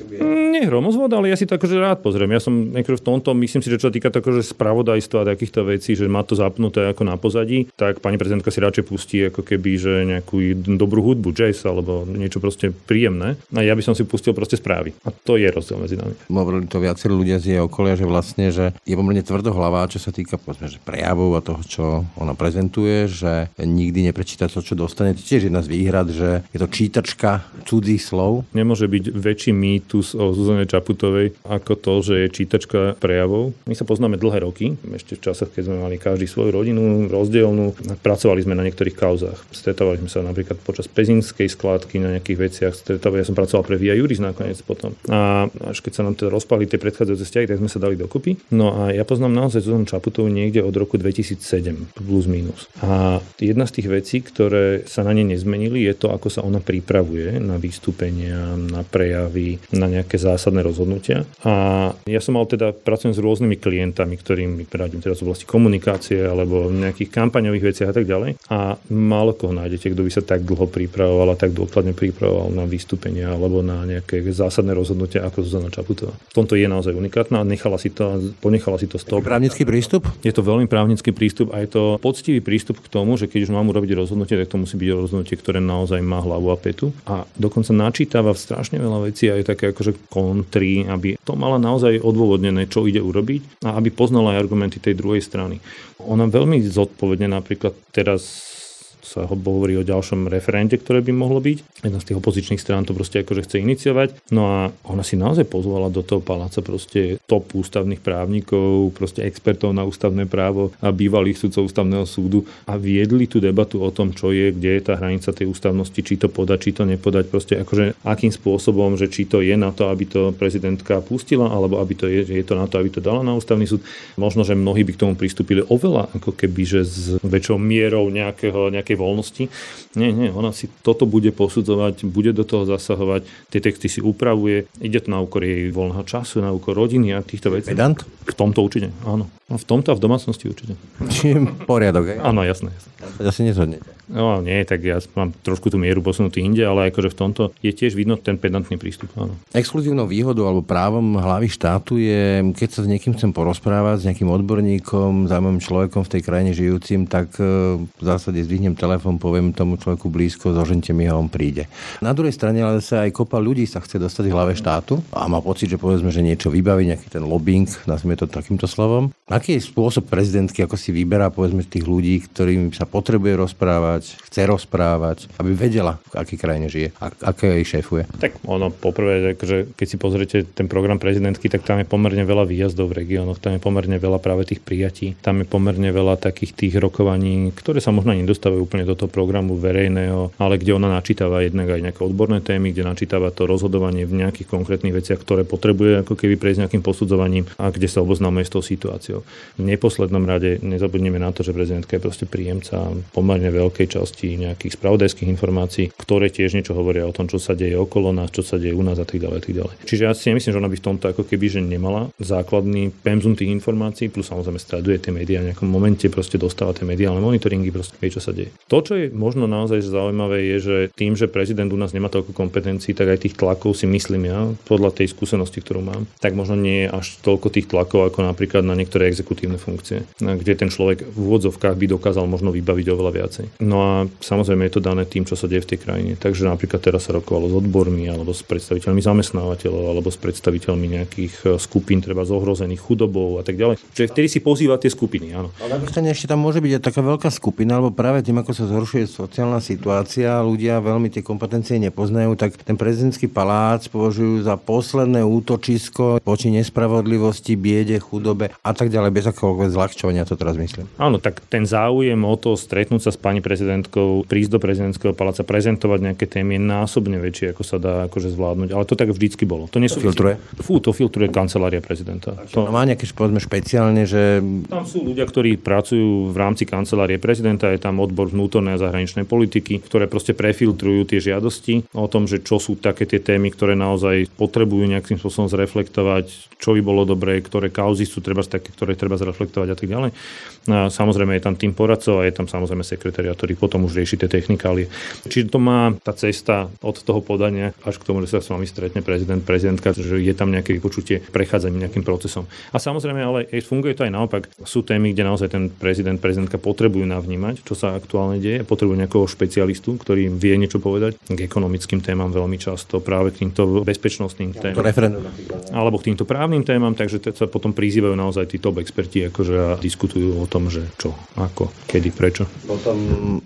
Nie 0.50 0.64
hromozvod, 0.70 1.12
ale 1.12 1.28
ja 1.28 1.36
si 1.36 1.44
to 1.44 1.58
akože 1.58 1.76
rád 1.76 1.98
pozriem. 2.00 2.32
Ja 2.32 2.40
som 2.40 2.72
v 2.72 3.02
tomto, 3.02 3.32
myslím 3.38 3.62
si, 3.62 3.70
že 3.70 3.78
čo 3.78 3.88
týka 3.88 4.10
akože 4.10 4.42
spravodajstva 4.42 5.22
a 5.22 5.28
takýchto 5.34 5.64
vecí, 5.64 5.94
že 5.94 6.10
má 6.10 6.26
to 6.26 6.34
zapnuté 6.34 6.90
ako 6.90 7.02
na 7.06 7.14
pozadí, 7.16 7.70
tak 7.78 8.02
pani 8.02 8.18
prezidentka 8.30 8.54
si 8.54 8.62
radšej 8.62 8.84
pustí 8.86 9.18
ako 9.26 9.42
keby, 9.42 9.70
že 9.74 9.92
nejakú 10.06 10.62
dobrú 10.78 11.02
hudbu, 11.02 11.34
jazz 11.34 11.66
alebo 11.66 12.06
niečo 12.06 12.38
proste 12.38 12.70
príjemné. 12.70 13.34
A 13.50 13.66
ja 13.66 13.74
by 13.74 13.82
som 13.82 13.98
si 13.98 14.06
pustil 14.06 14.30
proste 14.30 14.54
správy. 14.54 14.94
A 15.02 15.10
to 15.10 15.34
je 15.34 15.50
rozdiel 15.50 15.82
medzi 15.82 15.98
nami. 15.98 16.14
Hovorili 16.30 16.70
to 16.70 16.78
viacerí 16.78 17.10
ľudia 17.10 17.42
z 17.42 17.58
jej 17.58 17.60
okolia, 17.60 17.98
že 17.98 18.06
vlastne, 18.06 18.54
že 18.54 18.70
je 18.86 18.94
pomerne 18.94 19.26
tvrdohlavá, 19.26 19.90
čo 19.90 19.98
sa 19.98 20.14
týka 20.14 20.38
povedzme, 20.38 20.70
že 20.70 20.78
prejavov 20.78 21.34
a 21.34 21.42
toho, 21.42 21.62
čo 21.66 21.84
ona 22.14 22.38
prezentuje, 22.38 23.10
že 23.10 23.50
nikdy 23.58 24.06
neprečíta 24.06 24.46
to, 24.46 24.62
čo 24.62 24.78
dostane. 24.78 25.18
To 25.18 25.22
tiež 25.26 25.50
jedna 25.50 25.66
z 25.66 25.74
výhrad, 25.74 26.14
že 26.14 26.46
je 26.54 26.58
to 26.62 26.70
čítačka 26.70 27.42
cudzích 27.66 27.98
slov. 27.98 28.46
Nemôže 28.54 28.86
byť 28.86 29.10
väčší 29.10 29.50
mýtus 29.50 30.14
o 30.14 30.30
Zuzane 30.30 30.70
Čaputovej 30.70 31.34
ako 31.50 31.72
to, 31.74 31.92
že 32.06 32.14
je 32.22 32.28
čítačka 32.30 32.94
prejavov. 33.02 33.58
My 33.66 33.74
sa 33.74 33.82
poznáme 33.82 34.14
dlhé 34.14 34.46
roky, 34.46 34.78
ešte 34.94 35.18
v 35.18 35.24
časoch, 35.26 35.50
keď 35.50 35.66
sme 35.66 35.76
mali 35.82 35.98
každý 35.98 36.30
svoju 36.30 36.54
rodinu 36.54 37.10
rozdielnú. 37.10 37.74
Pracovali 38.20 38.44
sme 38.44 38.52
na 38.52 38.68
niektorých 38.68 39.00
kauzách. 39.00 39.48
Stretávali 39.48 39.96
sme 40.04 40.12
sa 40.12 40.20
napríklad 40.20 40.60
počas 40.60 40.84
pezinskej 40.92 41.48
skládky 41.56 42.04
na 42.04 42.20
nejakých 42.20 42.36
veciach. 42.36 42.76
Stretávali, 42.76 43.24
ja 43.24 43.32
som 43.32 43.32
pracoval 43.32 43.64
pre 43.64 43.80
Via 43.80 43.96
Juris 43.96 44.20
nakoniec 44.20 44.60
potom. 44.60 44.92
A 45.08 45.48
až 45.48 45.80
keď 45.80 45.92
sa 45.96 46.04
nám 46.04 46.20
teda 46.20 46.28
rozpali 46.28 46.68
tie 46.68 46.76
predchádzajúce 46.76 47.24
vzťahy, 47.24 47.48
tak 47.48 47.64
sme 47.64 47.72
sa 47.72 47.80
dali 47.80 47.96
dokopy. 47.96 48.52
No 48.52 48.76
a 48.76 48.92
ja 48.92 49.08
poznám 49.08 49.32
naozaj 49.32 49.64
Zuzanu 49.64 49.88
Čaputovú 49.88 50.28
niekde 50.28 50.60
od 50.60 50.76
roku 50.76 51.00
2007 51.00 51.96
plus 51.96 52.28
minus. 52.28 52.68
A 52.84 53.24
jedna 53.40 53.64
z 53.64 53.80
tých 53.80 53.88
vecí, 53.88 54.20
ktoré 54.20 54.84
sa 54.84 55.00
na 55.00 55.16
ne 55.16 55.24
nezmenili, 55.24 55.88
je 55.88 55.96
to, 55.96 56.12
ako 56.12 56.28
sa 56.28 56.44
ona 56.44 56.60
pripravuje 56.60 57.40
na 57.40 57.56
vystúpenia, 57.56 58.52
na 58.52 58.84
prejavy, 58.84 59.64
na 59.72 59.88
nejaké 59.88 60.20
zásadné 60.20 60.60
rozhodnutia. 60.60 61.24
A 61.48 61.88
ja 62.04 62.20
som 62.20 62.36
mal 62.36 62.44
teda, 62.44 62.76
pracujem 62.76 63.16
s 63.16 63.24
rôznymi 63.24 63.56
klientami, 63.56 64.12
ktorým 64.20 64.60
radím 64.76 65.00
teraz 65.00 65.24
v 65.24 65.32
oblasti 65.32 65.48
komunikácie 65.48 66.20
alebo 66.20 66.68
v 66.68 66.84
nejakých 66.84 67.08
kampaňových 67.16 67.64
veciach 67.64 67.88
a 67.88 67.96
tak 67.96 68.09
ďalej. 68.10 68.30
A 68.50 68.74
málo 68.90 69.38
koho 69.38 69.54
nájdete, 69.54 69.94
kto 69.94 70.02
by 70.02 70.10
sa 70.10 70.22
tak 70.26 70.42
dlho 70.42 70.66
pripravoval 70.66 71.32
a 71.32 71.38
tak 71.38 71.54
dôkladne 71.54 71.94
pripravoval 71.94 72.50
na 72.50 72.66
vystúpenia 72.66 73.30
alebo 73.30 73.62
na 73.62 73.86
nejaké 73.86 74.26
zásadné 74.26 74.74
rozhodnutia 74.74 75.22
ako 75.22 75.46
Zuzana 75.46 75.70
Čaputová. 75.70 76.10
V 76.30 76.34
tomto 76.34 76.58
je 76.58 76.66
naozaj 76.66 76.90
unikátna 76.90 77.42
a 77.42 77.44
nechala 77.46 77.78
si 77.78 77.94
to, 77.94 78.18
ponechala 78.42 78.74
si 78.76 78.90
to 78.90 78.98
toho. 78.98 79.22
Právnický 79.22 79.62
prístup? 79.62 80.06
Je 80.26 80.34
to 80.34 80.42
veľmi 80.42 80.66
právnický 80.66 81.14
prístup 81.14 81.52
a 81.54 81.62
je 81.62 81.68
to 81.70 81.82
poctivý 82.02 82.42
prístup 82.42 82.82
k 82.82 82.90
tomu, 82.90 83.14
že 83.20 83.30
keď 83.30 83.46
už 83.46 83.54
mám 83.54 83.68
urobiť 83.70 83.94
rozhodnutie, 83.94 84.34
tak 84.40 84.50
to 84.50 84.58
musí 84.58 84.74
byť 84.80 84.90
rozhodnutie, 84.90 85.36
ktoré 85.36 85.58
naozaj 85.60 86.00
má 86.00 86.18
hlavu 86.24 86.48
a 86.50 86.56
petu. 86.56 86.90
A 87.04 87.28
dokonca 87.36 87.70
načítava 87.76 88.32
strašne 88.32 88.80
veľa 88.80 89.10
vecí 89.10 89.28
a 89.28 89.36
je 89.36 89.44
také 89.44 89.70
akože 89.70 90.08
kontry, 90.08 90.88
aby 90.88 91.20
to 91.20 91.36
mala 91.36 91.60
naozaj 91.60 92.00
odôvodnené, 92.00 92.66
čo 92.66 92.88
ide 92.88 93.02
urobiť 93.02 93.66
a 93.66 93.76
aby 93.76 93.92
poznala 93.92 94.34
aj 94.34 94.40
argumenty 94.48 94.80
tej 94.80 94.96
druhej 94.96 95.20
strany. 95.20 95.60
Ona 96.00 96.24
veľmi 96.32 96.64
zodpovedne 96.64 97.28
napríklad 97.28 97.76
teraz 98.00 98.49
sa 99.10 99.26
hovorí 99.26 99.74
o 99.74 99.82
ďalšom 99.82 100.30
referente, 100.30 100.78
ktoré 100.78 101.02
by 101.02 101.10
mohlo 101.10 101.42
byť. 101.42 101.82
Jedna 101.82 101.98
z 101.98 102.06
tých 102.06 102.18
opozičných 102.22 102.62
strán 102.62 102.86
to 102.86 102.94
proste 102.94 103.26
akože 103.26 103.42
chce 103.50 103.56
iniciovať. 103.58 104.30
No 104.30 104.46
a 104.46 104.58
ona 104.86 105.02
si 105.02 105.18
naozaj 105.18 105.50
pozvala 105.50 105.90
do 105.90 106.06
toho 106.06 106.22
paláca 106.22 106.62
proste 106.62 107.18
top 107.26 107.50
ústavných 107.58 107.98
právnikov, 107.98 108.94
proste 108.94 109.26
expertov 109.26 109.74
na 109.74 109.82
ústavné 109.82 110.30
právo 110.30 110.70
a 110.78 110.94
bývalých 110.94 111.42
sudcov 111.42 111.66
ústavného 111.66 112.06
súdu 112.06 112.46
a 112.70 112.78
viedli 112.78 113.26
tú 113.26 113.42
debatu 113.42 113.82
o 113.82 113.90
tom, 113.90 114.14
čo 114.14 114.30
je, 114.30 114.54
kde 114.54 114.78
je 114.78 114.82
tá 114.86 114.94
hranica 114.94 115.34
tej 115.34 115.50
ústavnosti, 115.50 115.98
či 115.98 116.14
to 116.14 116.30
podať, 116.30 116.58
či 116.62 116.70
to 116.70 116.86
nepodať, 116.86 117.24
proste 117.26 117.58
akože 117.58 118.06
akým 118.06 118.30
spôsobom, 118.30 118.94
že 118.94 119.10
či 119.10 119.26
to 119.26 119.42
je 119.42 119.58
na 119.58 119.74
to, 119.74 119.90
aby 119.90 120.06
to 120.06 120.30
prezidentka 120.30 121.02
pustila, 121.02 121.50
alebo 121.50 121.82
aby 121.82 121.98
to 121.98 122.06
je, 122.06 122.30
že 122.30 122.34
je 122.38 122.44
to 122.46 122.54
na 122.54 122.70
to, 122.70 122.78
aby 122.78 122.94
to 122.94 123.02
dala 123.02 123.26
na 123.26 123.34
ústavný 123.34 123.66
súd. 123.66 123.82
Možno, 124.14 124.46
že 124.46 124.54
mnohí 124.54 124.86
by 124.86 124.94
k 124.94 125.02
tomu 125.02 125.14
pristúpili 125.18 125.66
oveľa 125.66 126.14
ako 126.14 126.36
keby, 126.36 126.62
že 126.62 126.80
s 126.86 127.18
väčšou 127.24 127.58
mierou 127.58 128.06
nejakého, 128.12 128.70
nejakej 128.70 128.99
voľnosti. 129.00 129.48
Nie, 129.96 130.12
nie, 130.12 130.28
ona 130.28 130.52
si 130.52 130.68
toto 130.84 131.08
bude 131.08 131.32
posudzovať, 131.32 132.04
bude 132.04 132.36
do 132.36 132.44
toho 132.44 132.68
zasahovať, 132.68 133.24
tie 133.48 133.60
texty 133.64 133.88
si 133.88 134.04
upravuje, 134.04 134.68
ide 134.78 135.00
to 135.00 135.08
na 135.08 135.18
úkor 135.24 135.40
jej 135.40 135.72
voľného 135.72 136.04
času, 136.04 136.44
na 136.44 136.52
úkor 136.52 136.76
rodiny 136.76 137.16
a 137.16 137.24
týchto 137.24 137.48
vecí. 137.48 137.72
Pedant? 137.72 137.98
V 138.28 138.34
tomto 138.36 138.60
určite, 138.62 138.92
áno. 139.08 139.26
V 139.50 139.66
tomto 139.66 139.90
a 139.90 139.98
v 139.98 140.04
domácnosti 140.04 140.46
určite. 140.46 140.78
Čiže 141.10 141.66
poriadok, 141.66 142.14
hej? 142.14 142.18
Áno, 142.22 142.46
jasné. 142.46 142.70
jasné. 142.70 143.26
Asi 143.26 143.42
nezhodnete. 143.42 144.00
No 144.10 144.42
nie, 144.42 144.66
tak 144.66 144.82
ja 144.82 144.98
mám 145.14 145.30
trošku 145.30 145.70
tú 145.70 145.78
mieru 145.78 146.02
posunutý 146.02 146.42
inde, 146.42 146.66
ale 146.66 146.90
akože 146.90 147.14
v 147.14 147.16
tomto 147.16 147.42
je 147.62 147.70
tiež 147.70 147.94
vidno 147.94 148.18
ten 148.18 148.34
pedantný 148.34 148.74
prístup. 148.74 149.14
Áno. 149.14 149.38
Exkluzívnou 149.54 150.10
výhodou 150.10 150.50
alebo 150.50 150.66
právom 150.66 151.14
hlavy 151.14 151.46
štátu 151.46 151.94
je, 151.94 152.42
keď 152.58 152.68
sa 152.74 152.80
s 152.82 152.90
niekým 152.90 153.14
chcem 153.14 153.30
porozprávať, 153.30 154.02
s 154.02 154.06
nejakým 154.10 154.26
odborníkom, 154.26 155.30
zaujímavým 155.30 155.62
človekom 155.62 156.02
v 156.02 156.12
tej 156.18 156.22
krajine 156.26 156.50
žijúcim, 156.50 157.06
tak 157.06 157.38
e, 157.38 157.78
v 157.86 158.02
zásade 158.02 158.42
zdvihnem 158.42 158.74
telefón, 158.74 158.89
poviem 158.98 159.52
tomu 159.52 159.76
človeku 159.76 160.08
blízko, 160.08 160.56
zožente 160.56 160.90
mi 160.96 161.06
ho, 161.06 161.20
on 161.20 161.28
príde. 161.28 161.68
Na 162.00 162.16
druhej 162.16 162.32
strane 162.34 162.64
ale 162.64 162.80
sa 162.80 163.04
aj 163.04 163.12
kopa 163.12 163.36
ľudí 163.36 163.68
sa 163.68 163.84
chce 163.84 164.00
dostať 164.00 164.24
v 164.26 164.34
hlave 164.34 164.52
štátu 164.56 164.98
a 165.12 165.28
má 165.28 165.38
pocit, 165.44 165.68
že 165.68 165.76
povedzme, 165.76 166.08
že 166.08 166.24
niečo 166.24 166.48
vybaví, 166.48 166.88
nejaký 166.88 167.12
ten 167.12 167.22
lobbying, 167.22 167.68
nazvime 167.84 168.16
to 168.16 168.24
takýmto 168.24 168.64
slovom. 168.64 169.12
Aký 169.30 169.54
je 169.54 169.62
spôsob 169.62 170.08
prezidentky, 170.08 170.64
ako 170.64 170.74
si 170.74 170.90
vyberá 170.90 171.30
povedzme 171.30 171.62
tých 171.62 171.86
ľudí, 171.86 172.24
ktorým 172.26 172.72
sa 172.74 172.88
potrebuje 172.88 173.36
rozprávať, 173.38 174.18
chce 174.26 174.42
rozprávať, 174.48 175.30
aby 175.38 175.54
vedela, 175.54 176.00
v 176.10 176.14
akej 176.24 176.38
krajine 176.40 176.66
žije, 176.66 176.90
a 176.98 177.12
aké 177.30 177.60
jej 177.60 177.78
šéfuje? 177.78 178.08
Tak 178.18 178.42
ono 178.48 178.72
poprvé, 178.72 179.36
že 179.38 179.70
keď 179.76 179.86
si 179.86 179.96
pozriete 180.00 180.36
ten 180.48 180.66
program 180.66 180.96
prezidentky, 180.98 181.46
tak 181.52 181.62
tam 181.62 181.78
je 181.78 181.86
pomerne 181.86 182.24
veľa 182.24 182.48
výjazdov 182.48 182.90
v 182.90 183.04
regiónoch, 183.04 183.38
tam 183.38 183.54
je 183.54 183.62
pomerne 183.62 183.98
veľa 184.00 184.18
práve 184.18 184.48
tých 184.48 184.64
prijatí, 184.64 185.18
tam 185.20 185.42
je 185.42 185.46
pomerne 185.46 185.90
veľa 185.90 186.16
takých 186.16 186.56
tých 186.56 186.74
rokovaní, 186.78 187.50
ktoré 187.52 187.82
sa 187.82 187.90
možno 187.90 188.14
nedostávajú 188.14 188.62
úplne 188.62 188.79
do 188.84 188.94
toho 188.96 189.10
programu 189.10 189.56
verejného, 189.56 190.34
ale 190.36 190.60
kde 190.60 190.76
ona 190.76 190.88
načítava 190.90 191.42
jednak 191.44 191.70
aj 191.70 191.80
nejaké 191.90 192.00
odborné 192.04 192.40
témy, 192.44 192.72
kde 192.72 192.86
načítava 192.86 193.32
to 193.34 193.44
rozhodovanie 193.44 194.04
v 194.04 194.24
nejakých 194.24 194.48
konkrétnych 194.48 194.94
veciach, 194.94 195.20
ktoré 195.20 195.42
potrebuje 195.44 196.06
ako 196.06 196.14
keby 196.16 196.36
prejsť 196.36 196.66
nejakým 196.66 196.82
posudzovaním 196.84 197.48
a 197.56 197.68
kde 197.70 197.88
sa 197.88 198.04
oboznámuje 198.04 198.46
s 198.46 198.52
tou 198.52 198.62
situáciou. 198.62 199.26
V 199.56 199.62
neposlednom 199.62 200.24
rade 200.24 200.60
nezabudneme 200.62 201.20
na 201.20 201.30
to, 201.34 201.44
že 201.44 201.56
prezidentka 201.56 201.96
je 201.96 202.04
proste 202.04 202.24
príjemca 202.26 202.92
pomerne 203.12 203.48
veľkej 203.50 203.86
časti 203.98 204.40
nejakých 204.40 204.76
spravodajských 204.76 205.28
informácií, 205.28 205.92
ktoré 205.94 206.30
tiež 206.30 206.56
niečo 206.56 206.76
hovoria 206.76 207.06
o 207.08 207.14
tom, 207.14 207.26
čo 207.26 207.42
sa 207.42 207.56
deje 207.58 207.76
okolo 207.76 208.14
nás, 208.14 208.30
čo 208.30 208.44
sa 208.44 208.56
deje 208.56 208.76
u 208.76 208.82
nás 208.84 208.98
a 208.98 209.06
tak 209.06 209.18
ďalej. 209.20 209.38
Tak 209.40 209.52
ďalej. 209.52 209.74
Čiže 209.86 210.02
ja 210.06 210.12
si 210.14 210.30
nemyslím, 210.30 210.52
že 210.54 210.60
ona 210.60 210.70
by 210.70 210.76
v 210.78 210.86
tomto 210.86 211.04
ako 211.10 211.22
keby 211.26 211.46
že 211.50 211.60
nemala 211.60 212.12
základný 212.22 212.94
pemzum 213.02 213.34
tých 213.34 213.50
informácií, 213.50 214.12
plus 214.12 214.30
samozrejme 214.30 214.60
streduje 214.60 214.96
tie 215.02 215.12
médiá 215.12 215.42
v 215.42 215.50
nejakom 215.52 215.66
momente 215.66 216.06
proste 216.12 216.36
dostáva 216.38 216.76
tie 216.76 216.86
mediálne 216.86 217.18
monitoringy, 217.22 217.70
proste 217.72 217.96
vie, 217.98 218.12
čo 218.12 218.22
sa 218.22 218.30
deje. 218.30 218.52
To, 218.70 218.78
čo 218.86 218.94
je 218.94 219.10
možno 219.10 219.50
naozaj 219.50 219.82
zaujímavé, 219.82 220.46
je, 220.54 220.56
že 220.62 220.76
tým, 220.94 221.18
že 221.18 221.26
prezident 221.26 221.66
u 221.74 221.78
nás 221.78 221.90
nemá 221.90 222.06
toľko 222.06 222.30
kompetencií, 222.30 222.94
tak 222.94 223.10
aj 223.10 223.26
tých 223.26 223.34
tlakov 223.34 223.74
si 223.74 223.90
myslím 223.90 224.30
ja, 224.30 224.46
podľa 224.70 224.94
tej 224.94 225.10
skúsenosti, 225.10 225.58
ktorú 225.58 225.82
mám, 225.82 226.06
tak 226.22 226.38
možno 226.38 226.54
nie 226.54 226.86
je 226.86 226.88
až 226.94 227.18
toľko 227.26 227.50
tých 227.50 227.66
tlakov 227.66 228.06
ako 228.06 228.22
napríklad 228.22 228.62
na 228.62 228.78
niektoré 228.78 229.10
exekutívne 229.10 229.58
funkcie, 229.58 230.06
kde 230.22 230.52
ten 230.54 230.70
človek 230.70 231.02
v 231.02 231.18
úvodzovkách 231.18 231.74
by 231.74 231.86
dokázal 231.90 232.30
možno 232.30 232.54
vybaviť 232.54 232.86
oveľa 232.94 233.12
viacej. 233.12 233.46
No 233.58 233.76
a 233.82 233.92
samozrejme 234.22 234.70
je 234.70 234.74
to 234.78 234.86
dané 234.86 235.02
tým, 235.02 235.26
čo 235.26 235.34
sa 235.34 235.50
deje 235.50 235.66
v 235.66 235.70
tej 235.74 235.78
krajine. 235.82 236.12
Takže 236.14 236.46
napríklad 236.46 236.78
teraz 236.78 237.10
sa 237.10 237.16
rokovalo 237.18 237.50
s 237.50 237.54
odbormi 237.58 238.06
alebo 238.06 238.30
s 238.30 238.46
predstaviteľmi 238.46 239.02
zamestnávateľov 239.02 239.84
alebo 239.90 240.14
s 240.14 240.18
predstaviteľmi 240.22 240.86
nejakých 241.00 241.34
e, 241.42 241.46
skupín, 241.58 241.98
treba 241.98 242.22
zohrozených 242.22 242.78
chudobou 242.78 243.40
a 243.40 243.42
tak 243.42 243.58
ďalej. 243.58 243.82
Čiže 243.96 244.14
vtedy 244.14 244.28
si 244.30 244.38
pozýva 244.38 244.78
tie 244.78 244.92
skupiny, 244.92 245.34
áno. 245.34 245.50
Ale 245.58 245.80
na 245.80 246.10
ešte 246.12 246.30
tam 246.30 246.38
môže 246.38 246.62
byť 246.62 246.72
aj 246.78 246.82
taká 246.86 247.00
veľká 247.02 247.28
skupina, 247.32 247.82
lebo 247.82 247.90
práve 247.90 248.22
tým, 248.22 248.38
ako 248.38 248.52
sa 248.52 248.59
zhoršuje 248.66 249.04
sociálna 249.08 249.60
situácia, 249.62 250.40
ľudia 250.42 250.80
veľmi 250.80 251.12
tie 251.12 251.24
kompetencie 251.24 251.80
nepoznajú, 251.80 252.36
tak 252.36 252.56
ten 252.60 252.76
prezidentský 252.76 253.28
palác 253.28 253.86
považujú 253.88 254.44
za 254.44 254.56
posledné 254.60 255.24
útočisko 255.24 256.20
voči 256.24 256.48
nespravodlivosti, 256.52 257.56
biede, 257.56 258.00
chudobe 258.00 258.52
a 258.60 258.72
tak 258.72 258.92
ďalej, 258.92 259.10
bez 259.12 259.26
akohokoľvek 259.30 259.74
zľahčovania 259.74 260.28
to 260.28 260.36
teraz 260.36 260.56
myslím. 260.56 260.88
Áno, 261.00 261.20
tak 261.20 261.44
ten 261.46 261.64
záujem 261.64 262.18
o 262.20 262.34
to 262.36 262.56
stretnúť 262.56 263.06
sa 263.06 263.10
s 263.14 263.18
pani 263.20 263.42
prezidentkou, 263.42 264.24
prísť 264.24 264.50
do 264.56 264.58
prezidentského 264.58 265.12
paláca, 265.12 265.44
prezentovať 265.44 265.98
nejaké 266.12 266.24
témy 266.30 266.56
je 266.56 266.62
násobne 266.62 267.18
väčšie, 267.20 267.52
ako 267.52 267.62
sa 267.66 267.76
dá 267.76 267.94
akože 268.08 268.32
zvládnuť. 268.32 268.70
Ale 268.72 268.84
to 268.86 268.94
tak 268.96 269.10
vždycky 269.12 269.44
bolo. 269.44 269.66
To 269.68 269.78
nesú... 269.78 270.00
filtruje? 270.00 270.38
Fú, 270.62 270.78
to 270.78 270.94
filtruje 270.94 271.28
kancelária 271.28 271.82
prezidenta. 271.82 272.34
To... 272.54 272.66
No 272.66 272.72
má 272.72 272.82
nejaké, 272.86 273.06
povedzme, 273.10 273.42
špeciálne, 273.42 274.06
že... 274.08 274.40
Tam 274.70 274.86
sú 274.86 275.04
ľudia, 275.04 275.26
ktorí 275.26 275.58
pracujú 275.60 276.30
v 276.30 276.36
rámci 276.36 276.64
kancelárie 276.64 277.18
prezidenta, 277.18 277.70
je 277.70 277.80
tam 277.82 277.98
odbor 278.00 278.30
vnútornej 278.50 278.74
a 278.74 278.82
zahraničnej 278.82 279.30
politiky, 279.30 279.78
ktoré 279.78 280.10
proste 280.10 280.34
prefiltrujú 280.34 281.06
tie 281.06 281.22
žiadosti 281.22 281.94
o 281.94 282.10
tom, 282.10 282.26
že 282.26 282.42
čo 282.42 282.58
sú 282.58 282.74
také 282.74 283.06
tie 283.06 283.22
témy, 283.22 283.54
ktoré 283.54 283.78
naozaj 283.78 284.26
potrebujú 284.34 284.90
nejakým 284.90 285.22
spôsobom 285.22 285.46
zreflektovať, 285.46 286.58
čo 286.58 286.74
by 286.74 286.82
bolo 286.82 287.06
dobré, 287.06 287.38
ktoré 287.38 287.70
kauzy 287.70 288.10
sú 288.10 288.18
treba 288.18 288.42
také, 288.42 288.74
ktoré 288.74 288.98
treba 288.98 289.14
zreflektovať 289.14 289.68
a 289.70 289.76
tak 289.78 289.86
ďalej. 289.86 290.10
A 290.68 290.92
samozrejme 290.92 291.38
je 291.38 291.44
tam 291.46 291.54
tým 291.54 291.72
poradcov 291.72 292.20
a 292.20 292.26
je 292.26 292.34
tam 292.34 292.50
samozrejme 292.50 292.84
sekretariat, 292.84 293.38
ktorý 293.38 293.54
potom 293.56 293.86
už 293.86 293.96
rieši 293.96 294.20
tie 294.20 294.28
technikálie. 294.28 294.92
Čiže 295.24 295.56
to 295.56 295.58
má 295.62 295.94
tá 296.02 296.12
cesta 296.12 296.68
od 296.84 297.00
toho 297.00 297.22
podania 297.24 297.72
až 297.86 297.96
k 297.96 298.06
tomu, 298.10 298.20
že 298.26 298.34
sa 298.34 298.44
s 298.44 298.50
vami 298.52 298.68
stretne 298.68 299.00
prezident, 299.00 299.40
prezidentka, 299.40 299.96
že 299.96 300.20
je 300.20 300.34
tam 300.36 300.52
nejaké 300.52 300.76
vypočutie, 300.76 301.24
prechádzanie 301.32 301.86
nejakým 301.86 302.04
procesom. 302.04 302.44
A 302.74 302.82
samozrejme, 302.82 303.20
ale 303.22 303.48
funguje 303.64 303.96
to 303.96 304.04
aj 304.04 304.12
naopak. 304.12 304.42
Sú 304.68 304.84
témy, 304.84 305.16
kde 305.16 305.22
naozaj 305.24 305.48
ten 305.48 305.72
prezident, 305.72 306.20
prezidentka 306.20 306.60
potrebujú 306.60 307.08
navnímať, 307.08 307.64
čo 307.64 307.72
sa 307.72 307.96
aktuálne 307.96 308.29
deje, 308.38 308.62
potrebujú 308.62 309.00
nejakého 309.00 309.26
špecialistu, 309.26 309.98
ktorý 309.98 310.30
vie 310.30 310.54
niečo 310.60 310.78
povedať 310.78 311.18
k 311.26 311.40
ekonomickým 311.42 312.04
témam 312.04 312.30
veľmi 312.30 312.60
často, 312.60 313.02
práve 313.02 313.34
k 313.34 313.46
týmto 313.46 313.82
bezpečnostným 313.82 314.54
témam. 314.54 314.84
Alebo 315.74 315.98
k 315.98 316.12
týmto 316.12 316.28
právnym 316.28 316.62
témam, 316.62 316.94
takže 316.94 317.18
sa 317.34 317.50
potom 317.50 317.74
prizývajú 317.74 318.14
naozaj 318.14 318.54
tí 318.54 318.56
top 318.60 318.78
experti 318.78 319.26
akože 319.26 319.54
a 319.56 319.68
diskutujú 319.80 320.38
o 320.38 320.46
tom, 320.46 320.68
že 320.68 320.86
čo, 321.00 321.16
ako, 321.34 321.72
kedy, 321.88 322.10
prečo. 322.12 322.44
Potom, 322.68 322.98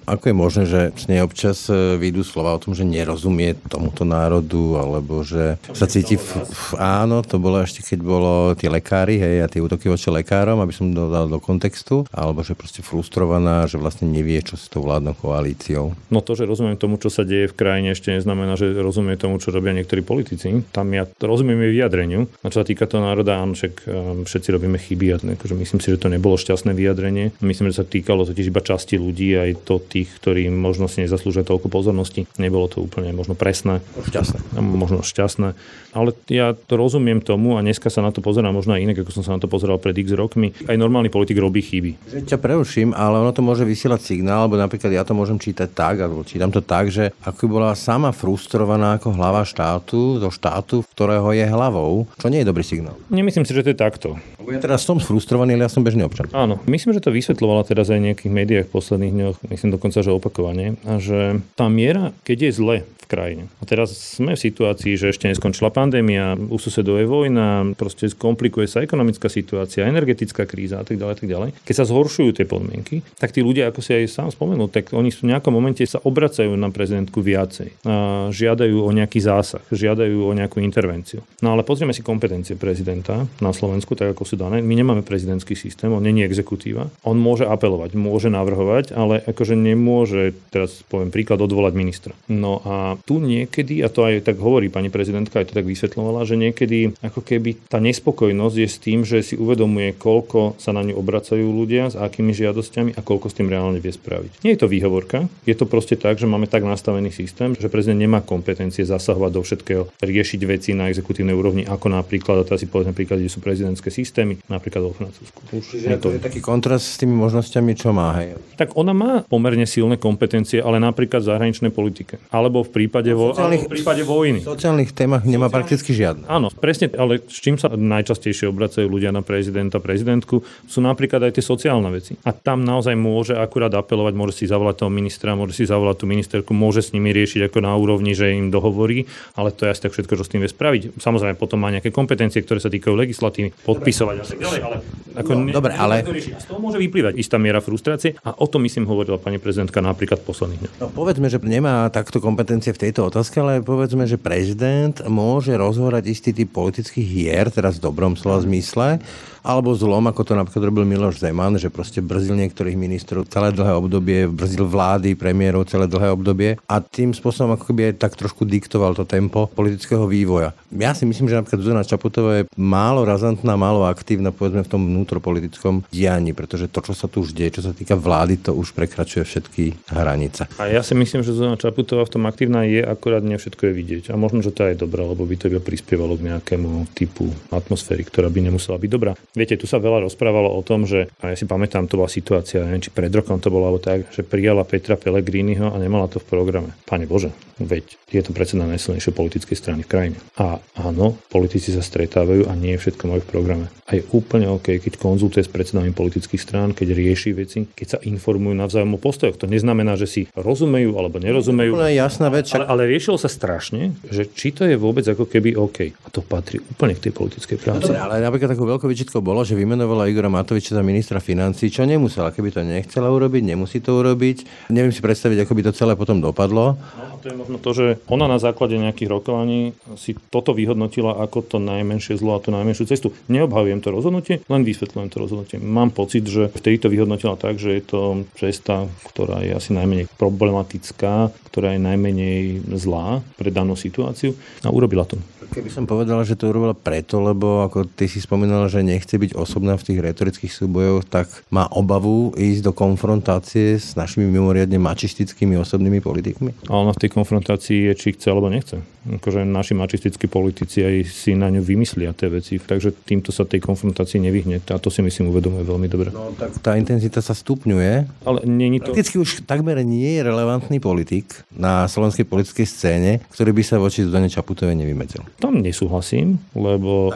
ako 0.05 0.25
je 0.29 0.35
možné, 0.35 0.63
že 0.67 0.81
občas 1.23 1.71
e, 1.71 1.95
vyjdú 2.01 2.27
slova 2.27 2.57
o 2.57 2.63
tom, 2.63 2.75
že 2.75 2.83
nerozumie 2.83 3.55
tomuto 3.71 4.03
národu, 4.03 4.81
alebo 4.81 5.23
že 5.23 5.61
sa 5.77 5.87
cíti... 5.87 6.19
V, 6.19 6.43
v, 6.43 6.69
áno, 6.81 7.23
to 7.23 7.39
bolo 7.39 7.63
ešte, 7.63 7.85
keď 7.85 7.99
bolo 8.03 8.33
tie 8.59 8.67
lekári, 8.73 9.21
hej, 9.21 9.37
a 9.45 9.51
tie 9.51 9.63
útoky 9.63 9.87
voči 9.87 10.11
lekárom, 10.11 10.59
aby 10.59 10.73
som 10.75 10.91
dodal 10.91 11.31
do 11.31 11.39
kontextu, 11.39 12.09
alebo 12.11 12.43
že 12.43 12.57
proste 12.57 12.81
frustrovaná, 12.81 13.69
že 13.69 13.79
vlastne 13.79 14.09
nevie, 14.09 14.41
čo 14.43 14.59
s 14.59 14.67
tou 14.75 14.83
vládnou 14.83 15.15
koalíciou. 15.15 15.95
No 16.11 16.19
to, 16.19 16.35
že 16.35 16.51
rozumiem 16.51 16.75
tomu, 16.75 16.99
čo 16.99 17.07
sa 17.07 17.23
deje 17.23 17.47
v 17.47 17.55
krajine, 17.55 17.95
ešte 17.95 18.11
neznamená, 18.11 18.59
že 18.59 18.75
rozumie 18.75 19.15
tomu, 19.15 19.39
čo 19.39 19.55
robia 19.55 19.71
niektorí 19.71 20.03
politici. 20.03 20.67
Tam 20.75 20.91
ja 20.91 21.07
rozumiem 21.07 21.63
jej 21.71 21.73
vyjadreniu. 21.79 22.27
A 22.43 22.51
čo 22.51 22.61
sa 22.61 22.67
týka 22.67 22.91
toho 22.91 23.07
národa, 23.07 23.39
áno, 23.39 23.55
však 23.55 23.73
um, 23.87 24.27
všetci 24.27 24.49
robíme 24.51 24.79
chyby 24.83 25.07
a 25.15 25.17
akože 25.23 25.55
myslím 25.55 25.79
si, 25.79 25.89
že 25.95 26.03
to 26.03 26.11
nebolo 26.11 26.35
šťastné 26.35 26.75
vyjadrenie. 26.75 27.31
Myslím, 27.39 27.71
že 27.71 27.81
sa 27.81 27.87
týkalo 27.87 28.27
totiž 28.27 28.51
iba 28.51 28.59
časti 28.59 28.99
ľudí, 28.99 29.39
aj 29.39 29.63
to 29.63 29.79
tých, 29.79 30.11
ktorí 30.19 30.51
možno 30.51 30.91
si 30.91 31.07
nezaslúžia 31.07 31.47
toľko 31.47 31.71
pozornosti. 31.71 32.27
Nebolo 32.43 32.67
to 32.67 32.83
úplne 32.83 33.15
možno 33.15 33.39
presné. 33.39 33.79
Šťastné. 34.03 34.59
Možno 34.59 35.07
šťastné. 35.07 35.55
Ale 35.95 36.11
ja 36.27 36.59
to 36.59 36.75
rozumiem 36.75 37.23
tomu 37.23 37.55
a 37.55 37.63
dneska 37.63 37.87
sa 37.87 38.03
na 38.03 38.11
to 38.11 38.19
pozerám 38.19 38.51
možno 38.51 38.75
aj 38.75 38.83
inak, 38.83 38.99
ako 39.07 39.15
som 39.15 39.23
sa 39.23 39.39
na 39.39 39.41
to 39.41 39.47
pozeral 39.47 39.79
pred 39.79 39.95
x 39.95 40.11
rokmi. 40.19 40.51
Aj 40.67 40.75
normálny 40.75 41.07
politik 41.07 41.39
robí 41.39 41.63
chyby. 41.63 42.11
Že 42.11 42.35
ťa 42.35 42.39
preuším, 42.43 42.91
ale 42.91 43.23
ono 43.23 43.31
to 43.31 43.47
môže 43.47 43.63
vysielať 43.63 44.03
signál, 44.03 44.51
alebo 44.51 44.59
napríklad 44.65 44.91
ja 44.91 45.05
to 45.05 45.13
môžem 45.13 45.37
čítať 45.37 45.69
tak, 45.71 46.01
alebo 46.01 46.25
čítam 46.25 46.49
to 46.49 46.65
tak, 46.65 46.89
že 46.89 47.13
ako 47.23 47.45
bola 47.47 47.77
sama 47.77 48.11
frustrovaná 48.11 48.97
ako 48.97 49.13
hlava 49.13 49.45
štátu, 49.45 50.17
do 50.19 50.33
štátu, 50.33 50.81
ktorého 50.97 51.31
je 51.37 51.45
hlavou, 51.45 52.09
čo 52.17 52.33
nie 52.33 52.41
je 52.41 52.49
dobrý 52.49 52.65
signál. 52.65 52.97
Nemyslím 53.13 53.45
si, 53.45 53.53
že 53.53 53.63
to 53.63 53.73
je 53.73 53.79
takto. 53.79 54.09
Ja 54.51 54.61
teraz 54.61 54.85
som 54.85 55.01
frustrovaný, 55.01 55.57
ale 55.57 55.67
ja 55.67 55.73
som 55.73 55.87
bežný 55.87 56.05
občan. 56.05 56.29
Áno, 56.37 56.61
myslím, 56.69 56.93
že 56.93 57.05
to 57.05 57.15
vysvetľovala 57.15 57.65
teraz 57.65 57.89
aj 57.89 57.99
v 58.01 58.07
nejakých 58.13 58.33
médiách 58.33 58.67
v 58.69 58.75
posledných 58.75 59.15
dňoch, 59.15 59.37
myslím 59.49 59.71
dokonca, 59.73 59.99
že 60.05 60.11
opakovane, 60.13 60.77
a 60.85 61.01
že 61.01 61.41
tá 61.57 61.67
miera, 61.73 62.13
keď 62.27 62.39
je 62.49 62.51
zle 62.53 62.77
v 62.85 63.07
krajine. 63.07 63.45
A 63.61 63.69
teraz 63.69 63.93
sme 63.93 64.33
v 64.33 64.41
situácii, 64.41 64.97
že 64.97 65.13
ešte 65.13 65.29
neskončila 65.29 65.69
pandémia, 65.69 66.41
u 66.41 66.57
susedov 66.57 66.97
je 66.97 67.07
vojna, 67.07 67.77
proste 67.77 68.09
skomplikuje 68.09 68.65
sa 68.65 68.81
ekonomická 68.81 69.29
situácia, 69.29 69.85
energetická 69.85 70.49
kríza 70.49 70.81
a 70.81 70.85
tak 70.89 70.97
ďalej, 70.97 71.15
tak 71.21 71.29
ďalej. 71.29 71.51
Keď 71.69 71.75
sa 71.77 71.85
zhoršujú 71.85 72.33
tie 72.33 72.49
podmienky, 72.49 73.05
tak 73.21 73.37
tí 73.37 73.45
ľudia, 73.45 73.69
ako 73.69 73.85
si 73.85 73.93
aj 73.93 74.09
sám 74.09 74.29
spomenul, 74.33 74.73
tak 74.73 74.97
oni 74.97 75.13
v 75.13 75.37
nejakom 75.37 75.53
momente 75.53 75.85
sa 75.85 76.01
obracajú 76.01 76.57
na 76.57 76.73
prezidentku 76.73 77.21
viacej. 77.21 77.85
A 77.85 78.29
žiadajú 78.33 78.81
o 78.81 78.89
nejaký 78.89 79.21
zásah, 79.21 79.61
žiadajú 79.69 80.25
o 80.25 80.33
nejakú 80.33 80.65
intervenciu. 80.65 81.21
No 81.45 81.53
ale 81.53 81.61
pozrieme 81.61 81.93
si 81.93 82.01
kompetencie 82.01 82.57
prezidenta 82.57 83.29
na 83.45 83.53
Slovensku, 83.53 83.93
tak 83.93 84.17
ako 84.17 84.25
dané. 84.35 84.61
My 84.61 84.75
nemáme 84.75 85.03
prezidentský 85.03 85.55
systém, 85.59 85.91
on 85.93 86.03
není 86.03 86.23
exekutíva. 86.25 86.91
On 87.07 87.17
môže 87.19 87.47
apelovať, 87.47 87.97
môže 87.99 88.29
navrhovať, 88.31 88.95
ale 88.95 89.21
akože 89.25 89.55
nemôže, 89.59 90.35
teraz 90.51 90.83
poviem 90.87 91.11
príklad, 91.11 91.43
odvolať 91.43 91.73
ministra. 91.75 92.13
No 92.31 92.63
a 92.65 92.97
tu 93.03 93.19
niekedy, 93.19 93.83
a 93.83 93.89
to 93.91 94.07
aj 94.07 94.25
tak 94.25 94.39
hovorí 94.41 94.71
pani 94.71 94.89
prezidentka, 94.89 95.43
aj 95.43 95.53
to 95.53 95.59
tak 95.59 95.67
vysvetľovala, 95.69 96.25
že 96.25 96.41
niekedy 96.41 96.97
ako 97.03 97.21
keby 97.21 97.69
tá 97.69 97.83
nespokojnosť 97.83 98.57
je 98.57 98.69
s 98.69 98.79
tým, 98.81 99.01
že 99.05 99.21
si 99.21 99.35
uvedomuje, 99.37 99.93
koľko 99.99 100.57
sa 100.57 100.73
na 100.73 100.81
ňu 100.81 100.97
obracajú 100.97 101.45
ľudia, 101.45 101.93
s 101.93 101.97
akými 102.01 102.33
žiadosťami 102.33 102.97
a 102.97 103.01
koľko 103.05 103.29
s 103.29 103.37
tým 103.37 103.53
reálne 103.53 103.83
vie 103.83 103.93
spraviť. 103.93 104.41
Nie 104.41 104.57
je 104.57 104.61
to 104.65 104.73
výhovorka, 104.73 105.29
je 105.45 105.53
to 105.53 105.69
proste 105.69 106.01
tak, 106.01 106.17
že 106.17 106.25
máme 106.25 106.49
tak 106.49 106.65
nastavený 106.65 107.13
systém, 107.13 107.53
že 107.53 107.69
prezident 107.69 108.01
nemá 108.01 108.25
kompetencie 108.25 108.89
zasahovať 108.89 109.31
do 109.37 109.43
všetkého, 109.45 109.83
riešiť 110.01 110.41
veci 110.49 110.73
na 110.73 110.89
exekutívnej 110.89 111.37
úrovni, 111.37 111.63
ako 111.69 111.93
napríklad, 111.93 112.41
a 112.41 112.47
teraz 112.49 112.65
si 112.65 112.69
povedzme 112.73 112.97
príklad, 112.97 113.21
kde 113.21 113.29
sú 113.29 113.45
prezidentské 113.45 113.93
systémy, 113.93 114.24
napríklad 114.49 114.83
vo 114.89 114.93
Francúzsku. 114.97 115.39
Už 115.53 115.65
je 115.77 115.97
to 116.01 116.15
je 116.15 116.21
taký 116.21 116.41
kontrast 116.41 116.95
s 116.95 116.97
tými 117.01 117.15
možnosťami, 117.17 117.73
čo 117.77 117.93
má. 117.93 118.17
Hej. 118.19 118.41
Tak 118.57 118.75
ona 118.75 118.93
má 118.97 119.13
pomerne 119.27 119.69
silné 119.69 120.01
kompetencie, 120.01 120.63
ale 120.63 120.81
napríklad 120.81 121.21
v 121.23 121.29
zahraničnej 121.35 121.73
politike. 121.75 122.23
Alebo 122.31 122.65
v 122.65 122.71
prípade, 122.71 123.11
vo, 123.13 123.35
v 123.35 123.69
prípade 123.71 124.03
vojny. 124.07 124.41
V 124.43 124.55
sociálnych 124.57 124.95
témach 124.95 125.23
nemá 125.27 125.49
sociálnych, 125.49 125.57
prakticky 125.57 125.91
žiadne. 125.93 126.25
Áno, 126.31 126.49
presne, 126.53 126.91
ale 126.95 127.21
s 127.25 127.39
čím 127.41 127.57
sa 127.61 127.73
najčastejšie 127.73 128.49
obracajú 128.51 128.87
ľudia 128.87 129.11
na 129.11 129.21
prezidenta, 129.21 129.83
prezidentku, 129.83 130.41
sú 130.69 130.79
napríklad 130.81 131.29
aj 131.29 131.41
tie 131.41 131.45
sociálne 131.45 131.91
veci. 131.91 132.17
A 132.25 132.31
tam 132.33 132.63
naozaj 132.63 132.95
môže 132.95 133.35
akurát 133.35 133.73
apelovať, 133.75 134.13
môže 134.15 134.35
si 134.39 134.45
zavolať 134.47 134.87
toho 134.87 134.91
ministra, 134.91 135.35
môže 135.35 135.57
si 135.57 135.65
zavolať 135.67 135.97
tú 136.03 136.07
ministerku, 136.09 136.51
môže 136.55 136.85
s 136.85 136.93
nimi 136.95 137.11
riešiť 137.11 137.51
ako 137.51 137.59
na 137.65 137.73
úrovni, 137.75 138.15
že 138.15 138.33
im 138.33 138.49
dohovorí, 138.49 139.05
ale 139.35 139.51
to 139.51 139.67
je 139.67 139.73
asi 139.75 139.83
tak 139.85 139.93
všetko, 139.93 140.15
čo 140.21 140.25
s 140.25 140.31
tým 140.31 140.41
vie 140.45 140.51
spraviť. 140.51 140.97
Samozrejme, 141.01 141.35
potom 141.35 141.59
má 141.59 141.69
nejaké 141.75 141.91
kompetencie, 141.91 142.43
ktoré 142.43 142.63
sa 142.63 142.71
týkajú 142.71 142.95
legislatívy, 142.95 143.53
podpisovať 143.67 144.14
a 144.21 144.27
tak 144.27 144.39
ďalej, 144.39 144.61
ale 144.63 144.77
ako 145.15 145.31
no, 145.39 145.47
ne, 145.47 145.53
dobre, 145.55 145.73
ale... 145.79 146.03
Z 146.03 146.51
toho 146.51 146.59
môže 146.59 146.79
vyplývať 146.83 147.15
istá 147.15 147.39
miera 147.39 147.63
frustrácie 147.63 148.19
a 148.27 148.35
o 148.35 148.47
tom 148.51 148.67
myslím 148.67 148.91
hovorila 148.91 149.15
pani 149.23 149.39
prezidentka 149.39 149.79
napríklad 149.79 150.27
posledných 150.27 150.61
dňoch. 150.67 150.75
No, 150.83 150.87
povedzme, 150.91 151.31
že 151.31 151.39
nemá 151.39 151.87
takto 151.95 152.19
kompetencie 152.19 152.75
v 152.75 152.83
tejto 152.91 153.07
otázke, 153.07 153.39
ale 153.39 153.63
povedzme, 153.63 154.11
že 154.11 154.19
prezident 154.19 154.99
môže 155.07 155.55
rozhorať 155.55 156.11
istý 156.11 156.31
typ 156.35 156.51
politických 156.51 157.07
hier, 157.07 157.47
teraz 157.55 157.79
v 157.79 157.87
dobrom 157.87 158.19
slova 158.19 158.43
zmysle, 158.43 158.99
alebo 159.45 159.77
zlom, 159.77 160.09
ako 160.09 160.25
to 160.25 160.33
napríklad 160.33 160.73
robil 160.73 160.89
Miloš 160.89 161.21
Zeman, 161.21 161.61
že 161.61 161.69
proste 161.69 162.01
brzdil 162.01 162.41
niektorých 162.41 162.81
ministrov 162.81 163.29
celé 163.29 163.53
dlhé 163.53 163.77
obdobie, 163.77 164.25
brzdil 164.25 164.65
vlády, 164.65 165.13
premiérov 165.13 165.69
celé 165.69 165.85
dlhé 165.85 166.17
obdobie 166.17 166.57
a 166.65 166.81
tým 166.81 167.13
spôsobom 167.13 167.53
ako 167.55 167.69
keby 167.69 167.93
aj 167.93 167.95
tak 168.01 168.17
trošku 168.17 168.49
diktoval 168.49 168.97
to 168.97 169.05
tempo 169.05 169.53
politického 169.53 170.09
vývoja. 170.09 170.57
Ja 170.73 170.97
si 170.97 171.05
myslím, 171.05 171.29
že 171.29 171.37
napríklad 171.37 171.61
Zuzana 171.61 171.85
Čaputová 171.85 172.41
je 172.41 172.49
málo 172.57 173.05
razantná, 173.05 173.53
málo 173.61 173.85
aktívna 173.85 174.33
povedzme 174.33 174.65
v 174.65 174.73
tom 174.73 174.83
vnútropolitickom 174.89 175.85
dianí, 175.93 176.33
pretože 176.33 176.73
to, 176.73 176.81
čo 176.81 176.97
sa 176.97 177.07
tu 177.07 177.21
už 177.21 177.37
deje, 177.37 177.61
čo 177.61 177.69
sa 177.69 177.77
týka 177.77 177.95
vlády, 178.01 178.41
to 178.41 178.57
už 178.57 178.73
prekračuje 178.73 179.29
všetky 179.29 179.93
hranice. 179.93 180.49
A 180.57 180.73
ja 180.73 180.81
si 180.81 180.97
myslím, 180.97 181.21
že 181.21 181.37
Zuzana 181.37 181.61
Čaputová 181.61 182.09
v 182.09 182.17
tom 182.17 182.25
aktívna 182.25 182.65
je, 182.65 182.81
akorát 182.81 183.21
nie 183.21 183.37
všetko 183.37 183.69
je 183.69 183.73
vidieť. 183.77 184.05
A 184.09 184.17
možno, 184.17 184.41
že 184.41 184.57
to 184.57 184.65
je 184.65 184.81
dobré, 184.81 185.05
lebo 185.05 185.29
by 185.29 185.37
to 185.37 185.53
iba 185.53 185.61
prispievalo 185.61 186.17
k 186.17 186.33
nejakému 186.33 186.89
typu 186.97 187.29
atmosféry, 187.53 188.09
ktorá 188.09 188.33
by 188.33 188.41
nemusela 188.49 188.81
byť 188.81 188.91
dobrá. 188.91 189.13
Viete, 189.35 189.59
tu 189.59 189.67
sa 189.67 189.83
veľa 189.83 190.07
rozprávalo 190.07 190.47
o 190.47 190.63
tom, 190.63 190.87
že, 190.87 191.11
a 191.19 191.35
ja 191.35 191.37
si 191.37 191.43
pamätám, 191.43 191.91
to 191.91 191.99
bola 191.99 192.07
situácia, 192.07 192.63
neviem, 192.63 192.87
či 192.87 192.95
pred 192.95 193.11
rokom 193.11 193.43
to 193.43 193.51
bolo, 193.51 193.67
alebo 193.67 193.83
tak, 193.83 194.07
že 194.15 194.23
prijala 194.23 194.63
Petra 194.63 194.95
Pellegriniho 194.95 195.75
a 195.75 195.77
nemala 195.77 196.07
to 196.07 196.23
v 196.23 196.31
programe. 196.31 196.71
Pane 196.87 197.11
Bože, 197.11 197.35
veď 197.59 197.99
je 198.15 198.23
to 198.23 198.31
predseda 198.31 198.63
najsilnejšej 198.71 199.11
politickej 199.11 199.57
strany 199.59 199.83
v 199.83 199.91
krajine. 199.91 200.19
A 200.39 200.63
áno, 200.79 201.19
politici 201.35 201.75
sa 201.75 201.83
stretávajú 201.83 202.47
a 202.47 202.55
nie 202.55 202.79
je 202.79 202.87
všetko 202.87 203.11
majú 203.11 203.21
v 203.27 203.31
programe. 203.35 203.67
A 203.91 203.99
je 203.99 204.07
úplne 204.15 204.47
OK, 204.49 204.79
keď 204.79 204.97
konzultuje 204.97 205.45
s 205.45 205.51
predsedami 205.51 205.91
politických 205.91 206.41
strán, 206.41 206.71
keď 206.73 206.95
rieši 206.95 207.31
veci, 207.35 207.67
keď 207.69 207.87
sa 207.87 207.99
informujú 208.01 208.55
navzájom 208.55 208.97
o 208.97 209.03
postojoch. 209.03 209.37
To 209.43 209.51
neznamená, 209.51 209.99
že 209.99 210.07
si 210.09 210.23
rozumejú 210.33 210.95
alebo 210.95 211.21
nerozumejú. 211.21 211.75
Je 211.85 212.01
jasná 212.01 212.31
vec. 212.33 212.49
Ale, 212.55 212.65
ale 212.65 212.83
riešilo 212.89 213.21
sa 213.21 213.29
strašne, 213.29 213.93
že 214.09 214.25
či 214.31 214.57
to 214.57 214.65
je 214.65 214.79
vôbec 214.81 215.05
ako 215.05 215.29
keby 215.29 215.59
OK. 215.59 215.91
A 215.91 216.09
to 216.09 216.25
patrí 216.25 216.65
úplne 216.65 216.97
k 216.97 217.11
tej 217.11 217.13
politickej 217.13 217.59
práci. 217.61 217.93
Dobre, 217.93 218.01
ale 218.01 218.25
napríklad 218.25 218.57
takú 218.57 218.65
veľkou 218.65 218.89
vyčitkou 218.89 219.21
bolo, 219.25 219.41
že 219.41 219.57
vymenovala 219.57 220.13
Igora 220.13 220.29
Matoviča 220.29 220.77
za 220.77 220.85
ministra 220.85 221.17
financí, 221.17 221.73
čo 221.73 221.89
nemusela. 221.89 222.29
Keby 222.29 222.53
to 222.53 222.61
nechcela 222.61 223.09
urobiť, 223.09 223.43
nemusí 223.57 223.81
to 223.81 223.97
urobiť. 223.97 224.69
Neviem 224.69 224.93
si 224.93 225.01
predstaviť, 225.01 225.49
ako 225.49 225.53
by 225.57 225.63
to 225.65 225.73
celé 225.73 225.97
potom 225.97 226.21
dopadlo. 226.21 226.77
No, 226.77 227.17
to 227.25 227.33
je 227.33 227.37
možno 227.41 227.57
to, 227.57 227.71
že 227.73 227.87
ona 228.13 228.29
na 228.29 228.37
základe 228.37 228.77
nejakých 228.77 229.09
rokovaní 229.09 229.73
si 229.97 230.13
toto 230.29 230.53
vyhodnotila 230.53 231.17
ako 231.25 231.41
to 231.41 231.57
najmenšie 231.57 232.21
zlo 232.21 232.37
a 232.37 232.45
tú 232.45 232.53
najmenšiu 232.53 232.85
cestu. 232.85 233.17
Neobhajujem 233.33 233.81
to 233.81 233.89
rozhodnutie, 233.89 234.45
len 234.45 234.63
vysvetľujem 234.63 235.09
to 235.09 235.17
rozhodnutie. 235.17 235.57
Mám 235.57 235.97
pocit, 235.97 236.29
že 236.29 236.53
vtedy 236.53 236.85
to 236.85 236.93
vyhodnotila 236.93 237.41
tak, 237.41 237.57
že 237.57 237.81
je 237.81 237.83
to 237.83 238.01
cesta, 238.37 238.85
ktorá 239.09 239.41
je 239.41 239.57
asi 239.57 239.73
najmenej 239.73 240.13
problematická, 240.21 241.33
ktorá 241.49 241.73
je 241.73 241.81
najmenej 241.81 242.67
zlá 242.77 243.25
pre 243.41 243.49
danú 243.49 243.73
situáciu 243.73 244.37
a 244.61 244.69
urobila 244.69 245.09
to. 245.09 245.17
Keby 245.51 245.69
som 245.69 245.85
povedala, 245.85 246.25
že 246.25 246.39
to 246.39 246.49
urobila 246.49 246.73
preto, 246.73 247.21
lebo 247.21 247.67
ako 247.67 247.85
ty 247.85 248.09
si 248.09 248.23
spomínala, 248.23 248.71
že 248.71 248.87
nechce 248.87 249.17
byť 249.17 249.37
osobná 249.37 249.77
v 249.77 249.87
tých 249.91 249.99
retorických 250.01 250.53
súbojoch, 250.53 251.05
tak 251.05 251.29
má 251.51 251.69
obavu 251.69 252.33
ísť 252.39 252.71
do 252.71 252.73
konfrontácie 252.73 253.77
s 253.77 253.99
našimi 253.99 254.31
mimoriadne 254.31 254.81
mačistickými 254.81 255.59
osobnými 255.61 256.01
politikmi? 256.01 256.71
A 256.71 256.81
ona 256.81 256.95
v 256.95 257.03
tej 257.05 257.11
konfrontácii 257.13 257.91
je, 257.91 257.93
či 257.99 258.09
chce 258.15 258.31
alebo 258.31 258.49
nechce. 258.49 258.81
Akože 259.05 259.45
naši 259.45 259.77
mačistickí 259.77 260.25
politici 260.33 260.81
aj 260.81 260.95
si 261.05 261.37
na 261.37 261.53
ňu 261.53 261.61
vymyslia 261.61 262.17
tie 262.17 262.33
veci, 262.33 262.57
takže 262.57 262.97
týmto 263.05 263.37
sa 263.37 263.45
tej 263.45 263.61
konfrontácii 263.61 264.17
nevyhne. 264.17 264.65
A 264.65 264.81
to 264.81 264.89
si 264.89 265.05
myslím 265.05 265.29
uvedomuje 265.29 265.61
veľmi 265.61 265.89
dobre. 265.93 266.09
No 266.09 266.33
tak 266.33 266.57
tá 266.65 266.81
intenzita 266.81 267.21
sa 267.21 267.37
stupňuje. 267.37 268.25
Ale 268.25 268.39
nie 268.49 268.81
to... 268.81 268.97
Prakticky 268.97 269.21
už 269.21 269.45
takmer 269.45 269.85
nie 269.85 270.17
je 270.17 270.23
relevantný 270.25 270.81
politik 270.81 271.45
na 271.53 271.85
slovenskej 271.85 272.25
politickej 272.25 272.65
scéne, 272.65 273.13
ktorý 273.29 273.53
by 273.53 273.63
sa 273.67 273.77
voči 273.77 274.09
Zuzane 274.09 274.33
Čaputovej 274.33 274.73
nevymedzil 274.73 275.21
tam 275.39 275.61
nesúhlasím, 275.61 276.39
lebo, 276.55 277.13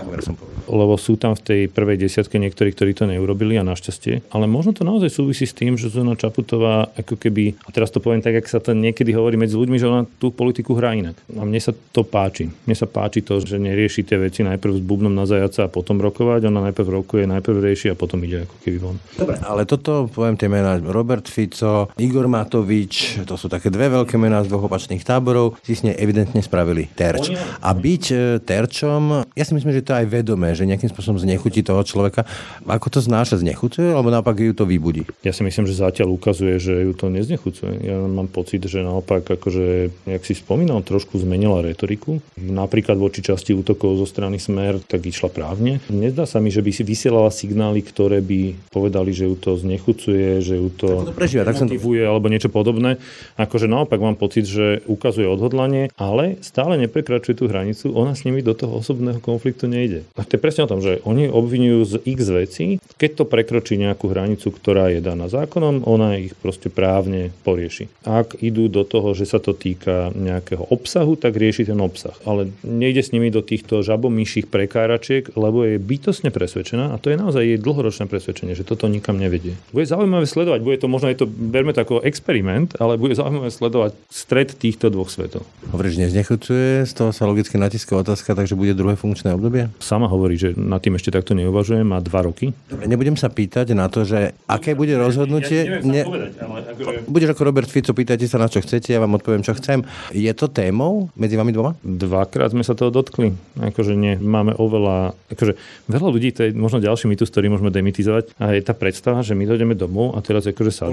lebo 0.67 0.95
sú 0.99 1.17
tam 1.17 1.35
v 1.39 1.43
tej 1.43 1.61
prvej 1.71 1.97
desiatke 2.09 2.37
niektorí, 2.37 2.75
ktorí 2.75 2.93
to 2.95 3.05
neurobili 3.07 3.57
a 3.59 3.65
našťastie. 3.65 4.31
Ale 4.35 4.51
možno 4.51 4.75
to 4.75 4.83
naozaj 4.83 5.11
súvisí 5.11 5.47
s 5.47 5.55
tým, 5.55 5.79
že 5.79 5.89
Zuzana 5.89 6.19
Čaputová 6.19 6.91
ako 6.99 7.15
keby, 7.17 7.59
a 7.65 7.71
teraz 7.71 7.95
to 7.95 8.03
poviem 8.03 8.21
tak, 8.21 8.39
ako 8.39 8.49
sa 8.49 8.61
to 8.61 8.75
niekedy 8.75 9.15
hovorí 9.15 9.39
medzi 9.39 9.55
ľuďmi, 9.55 9.77
že 9.79 9.87
ona 9.87 10.03
tú 10.19 10.35
politiku 10.35 10.75
hrá 10.75 10.95
inak. 10.95 11.17
A 11.35 11.43
mne 11.47 11.61
sa 11.63 11.73
to 11.73 12.03
páči. 12.03 12.51
Mne 12.67 12.77
sa 12.77 12.87
páči 12.91 13.23
to, 13.23 13.39
že 13.39 13.59
nerieši 13.61 14.03
tie 14.03 14.19
veci 14.19 14.43
najprv 14.43 14.79
s 14.79 14.83
bubnom 14.83 15.13
na 15.13 15.25
zajaca 15.25 15.67
a 15.67 15.73
potom 15.73 16.03
rokovať. 16.03 16.51
Ona 16.51 16.71
najprv 16.71 16.89
rokuje, 17.03 17.25
najprv 17.27 17.59
rieši 17.63 17.93
a 17.93 17.99
potom 17.99 18.23
ide 18.27 18.45
ako 18.45 18.57
keby 18.63 18.79
von. 18.79 18.97
Dobre, 19.15 19.37
ale 19.43 19.63
toto 19.69 20.11
poviem 20.11 20.35
tie 20.35 20.51
mená 20.51 20.81
Robert 20.81 21.27
Fico, 21.29 21.93
Igor 21.99 22.27
Matovič, 22.27 23.25
to 23.29 23.37
sú 23.37 23.47
také 23.53 23.69
dve 23.69 23.93
veľké 23.93 24.17
mená 24.17 24.41
z 24.45 24.51
dvoch 24.51 24.67
opačných 24.69 25.05
táborov, 25.05 25.61
si 25.63 25.77
s 25.77 25.85
nej 25.85 25.97
evidentne 25.97 26.41
spravili 26.41 26.89
terč. 26.93 27.33
A 27.63 27.71
byť 27.73 28.05
terčom, 28.45 29.29
ja 29.35 29.45
si 29.45 29.53
myslím, 29.53 29.73
že 29.75 29.85
to 29.85 29.93
je 29.95 30.01
aj 30.05 30.09
vedomé, 30.09 30.55
že 30.55 30.69
nejakým 30.69 30.89
spôsobom 30.89 31.19
znechutí 31.21 31.61
toho 31.65 31.83
človeka. 31.83 32.25
Ako 32.65 32.89
to 32.89 33.01
znáša, 33.03 33.41
znechucuje, 33.41 33.93
alebo 33.93 34.13
naopak 34.13 34.39
ju 34.39 34.55
to 34.55 34.65
vybudí? 34.65 35.05
Ja 35.27 35.35
si 35.35 35.43
myslím, 35.43 35.67
že 35.67 35.77
zatiaľ 35.77 36.15
ukazuje, 36.15 36.61
že 36.61 36.87
ju 36.87 36.93
to 36.95 37.09
neznechucuje. 37.11 37.85
Ja 37.85 37.99
mám 38.05 38.29
pocit, 38.31 38.65
že 38.65 38.85
naopak, 38.85 39.27
akože, 39.27 39.91
jak 40.07 40.23
si 40.23 40.35
spomínal, 40.37 40.81
trošku 40.85 41.19
zmenila 41.19 41.65
retoriku. 41.65 42.23
Napríklad 42.39 42.97
voči 43.01 43.21
časti 43.25 43.53
útokov 43.53 43.99
zo 43.99 44.07
strany 44.07 44.39
Smer, 44.39 44.79
tak 44.85 45.05
išla 45.05 45.29
právne. 45.33 45.83
Nezdá 45.91 46.25
sa 46.25 46.39
mi, 46.39 46.55
že 46.55 46.63
by 46.63 46.71
si 46.71 46.83
vysielala 46.87 47.33
signály, 47.35 47.83
ktoré 47.83 48.23
by 48.23 48.71
povedali, 48.71 49.11
že 49.11 49.27
ju 49.27 49.37
to 49.37 49.59
znechucuje, 49.59 50.41
že 50.45 50.55
ju 50.57 50.69
to, 50.73 51.09
to 51.09 51.15
prežíva, 51.17 51.49
tak 51.49 51.59
som 51.59 51.69
alebo 51.69 52.27
niečo 52.29 52.53
podobné. 52.53 53.01
Akože 53.41 53.71
naopak 53.71 53.99
mám 53.99 54.19
pocit, 54.19 54.45
že 54.45 54.85
ukazuje 54.87 55.27
odhodlanie, 55.29 55.95
ale 55.97 56.39
stále 56.45 56.77
neprekračuje 56.81 57.35
tú 57.39 57.45
hranicu. 57.49 57.91
Ona 57.99 58.15
s 58.15 58.23
nimi 58.23 58.47
do 58.47 58.55
toho 58.55 58.79
osobného 58.79 59.19
konfliktu 59.19 59.67
nejde. 59.67 60.07
A 60.15 60.23
to 60.23 60.39
je 60.39 60.45
presne 60.45 60.65
o 60.65 60.71
tom, 60.71 60.79
že 60.79 61.03
oni 61.03 61.27
obvinujú 61.27 61.83
z 61.83 61.95
x 62.07 62.21
vecí, 62.31 62.67
keď 62.95 63.11
to 63.19 63.25
prekročí 63.27 63.75
nejakú 63.75 64.07
hranicu, 64.15 64.55
ktorá 64.55 64.95
je 64.95 65.03
daná 65.03 65.27
zákonom, 65.27 65.83
ona 65.83 66.15
ich 66.23 66.39
proste 66.39 66.71
právne 66.71 67.35
porieši. 67.43 67.91
Ak 68.07 68.39
idú 68.39 68.71
do 68.71 68.87
toho, 68.87 69.19
že 69.19 69.27
sa 69.27 69.43
to 69.43 69.51
týka 69.51 70.15
nejakého 70.15 70.63
obsahu, 70.71 71.19
tak 71.19 71.35
rieši 71.35 71.67
ten 71.67 71.79
obsah. 71.83 72.15
Ale 72.23 72.55
nejde 72.63 73.03
s 73.03 73.11
nimi 73.11 73.35
do 73.35 73.43
týchto 73.43 73.83
žabomýších 73.83 74.47
prekáračiek, 74.47 75.35
lebo 75.35 75.67
je 75.67 75.83
bytosne 75.83 76.31
presvedčená 76.31 76.95
a 76.95 77.01
to 77.01 77.11
je 77.11 77.19
naozaj 77.19 77.43
jej 77.43 77.59
dlhoročné 77.59 78.07
presvedčenie, 78.07 78.55
že 78.55 78.63
toto 78.63 78.87
nikam 78.87 79.19
nevedie. 79.19 79.59
Bude 79.75 79.89
zaujímavé 79.89 80.29
sledovať, 80.29 80.61
bude 80.63 80.79
to 80.79 80.87
možno 80.87 81.11
je 81.11 81.25
to, 81.25 81.27
berme 81.27 81.73
to 81.73 81.83
ako 81.83 82.05
experiment, 82.05 82.77
ale 82.79 83.01
bude 83.01 83.17
zaujímavé 83.17 83.51
sledovať 83.51 83.97
stred 84.13 84.53
týchto 84.55 84.93
dvoch 84.93 85.09
svetov. 85.09 85.49
Hovoríš, 85.73 85.99
neznechucuje, 86.05 86.85
z 86.85 86.93
toho 86.93 87.11
sa 87.11 87.25
logicky 87.25 87.57
natiská 87.57 87.88
otázka, 87.97 88.37
takže 88.37 88.59
bude 88.59 88.77
druhé 88.77 88.99
funkčné 88.99 89.33
obdobie? 89.33 89.73
Sama 89.81 90.11
hovorí, 90.11 90.37
že 90.37 90.53
nad 90.59 90.83
tým 90.85 90.99
ešte 90.99 91.15
takto 91.15 91.33
neuvažujem, 91.33 91.87
má 91.87 92.03
dva 92.05 92.29
roky. 92.29 92.53
Dobre, 92.69 92.85
nebudem 92.85 93.17
sa 93.17 93.33
pýtať 93.33 93.73
na 93.73 93.89
to, 93.89 94.05
že 94.05 94.37
aké 94.45 94.77
bude 94.77 94.93
rozhodnutie. 94.99 95.65
Ja, 95.65 95.81
ja 95.81 95.87
ne... 95.87 96.03
povedať, 96.05 96.33
ale 96.43 96.59
akože... 96.77 97.09
Budeš 97.09 97.29
ako 97.33 97.43
Robert 97.49 97.71
Fico, 97.71 97.97
pýtajte 97.97 98.29
sa 98.29 98.43
na 98.43 98.53
čo 98.53 98.61
chcete, 98.61 98.93
ja 98.93 99.01
vám 99.01 99.17
odpoviem, 99.17 99.47
čo 99.47 99.57
chcem. 99.57 99.87
Je 100.13 100.29
to 100.37 100.51
témou 100.53 101.09
medzi 101.17 101.39
vami 101.39 101.55
dvoma? 101.55 101.79
Dvakrát 101.81 102.53
sme 102.53 102.67
sa 102.67 102.77
toho 102.77 102.93
dotkli. 102.93 103.33
Akože 103.57 103.97
nie, 103.97 104.19
máme 104.19 104.53
oveľa, 104.59 105.15
akože 105.33 105.53
veľa 105.87 106.09
ľudí, 106.11 106.29
to 106.35 106.41
je 106.45 106.51
možno 106.53 106.83
ďalší 106.83 107.09
mýtus, 107.09 107.31
ktorý 107.31 107.49
môžeme 107.49 107.73
demitizovať, 107.73 108.35
a 108.37 108.53
je 108.59 108.63
tá 108.67 108.75
predstava, 108.75 109.23
že 109.23 109.39
my 109.39 109.47
dojdeme 109.47 109.79
domov 109.79 110.19
a 110.19 110.21
teraz 110.21 110.45
akože 110.45 110.73
sa 110.75 110.91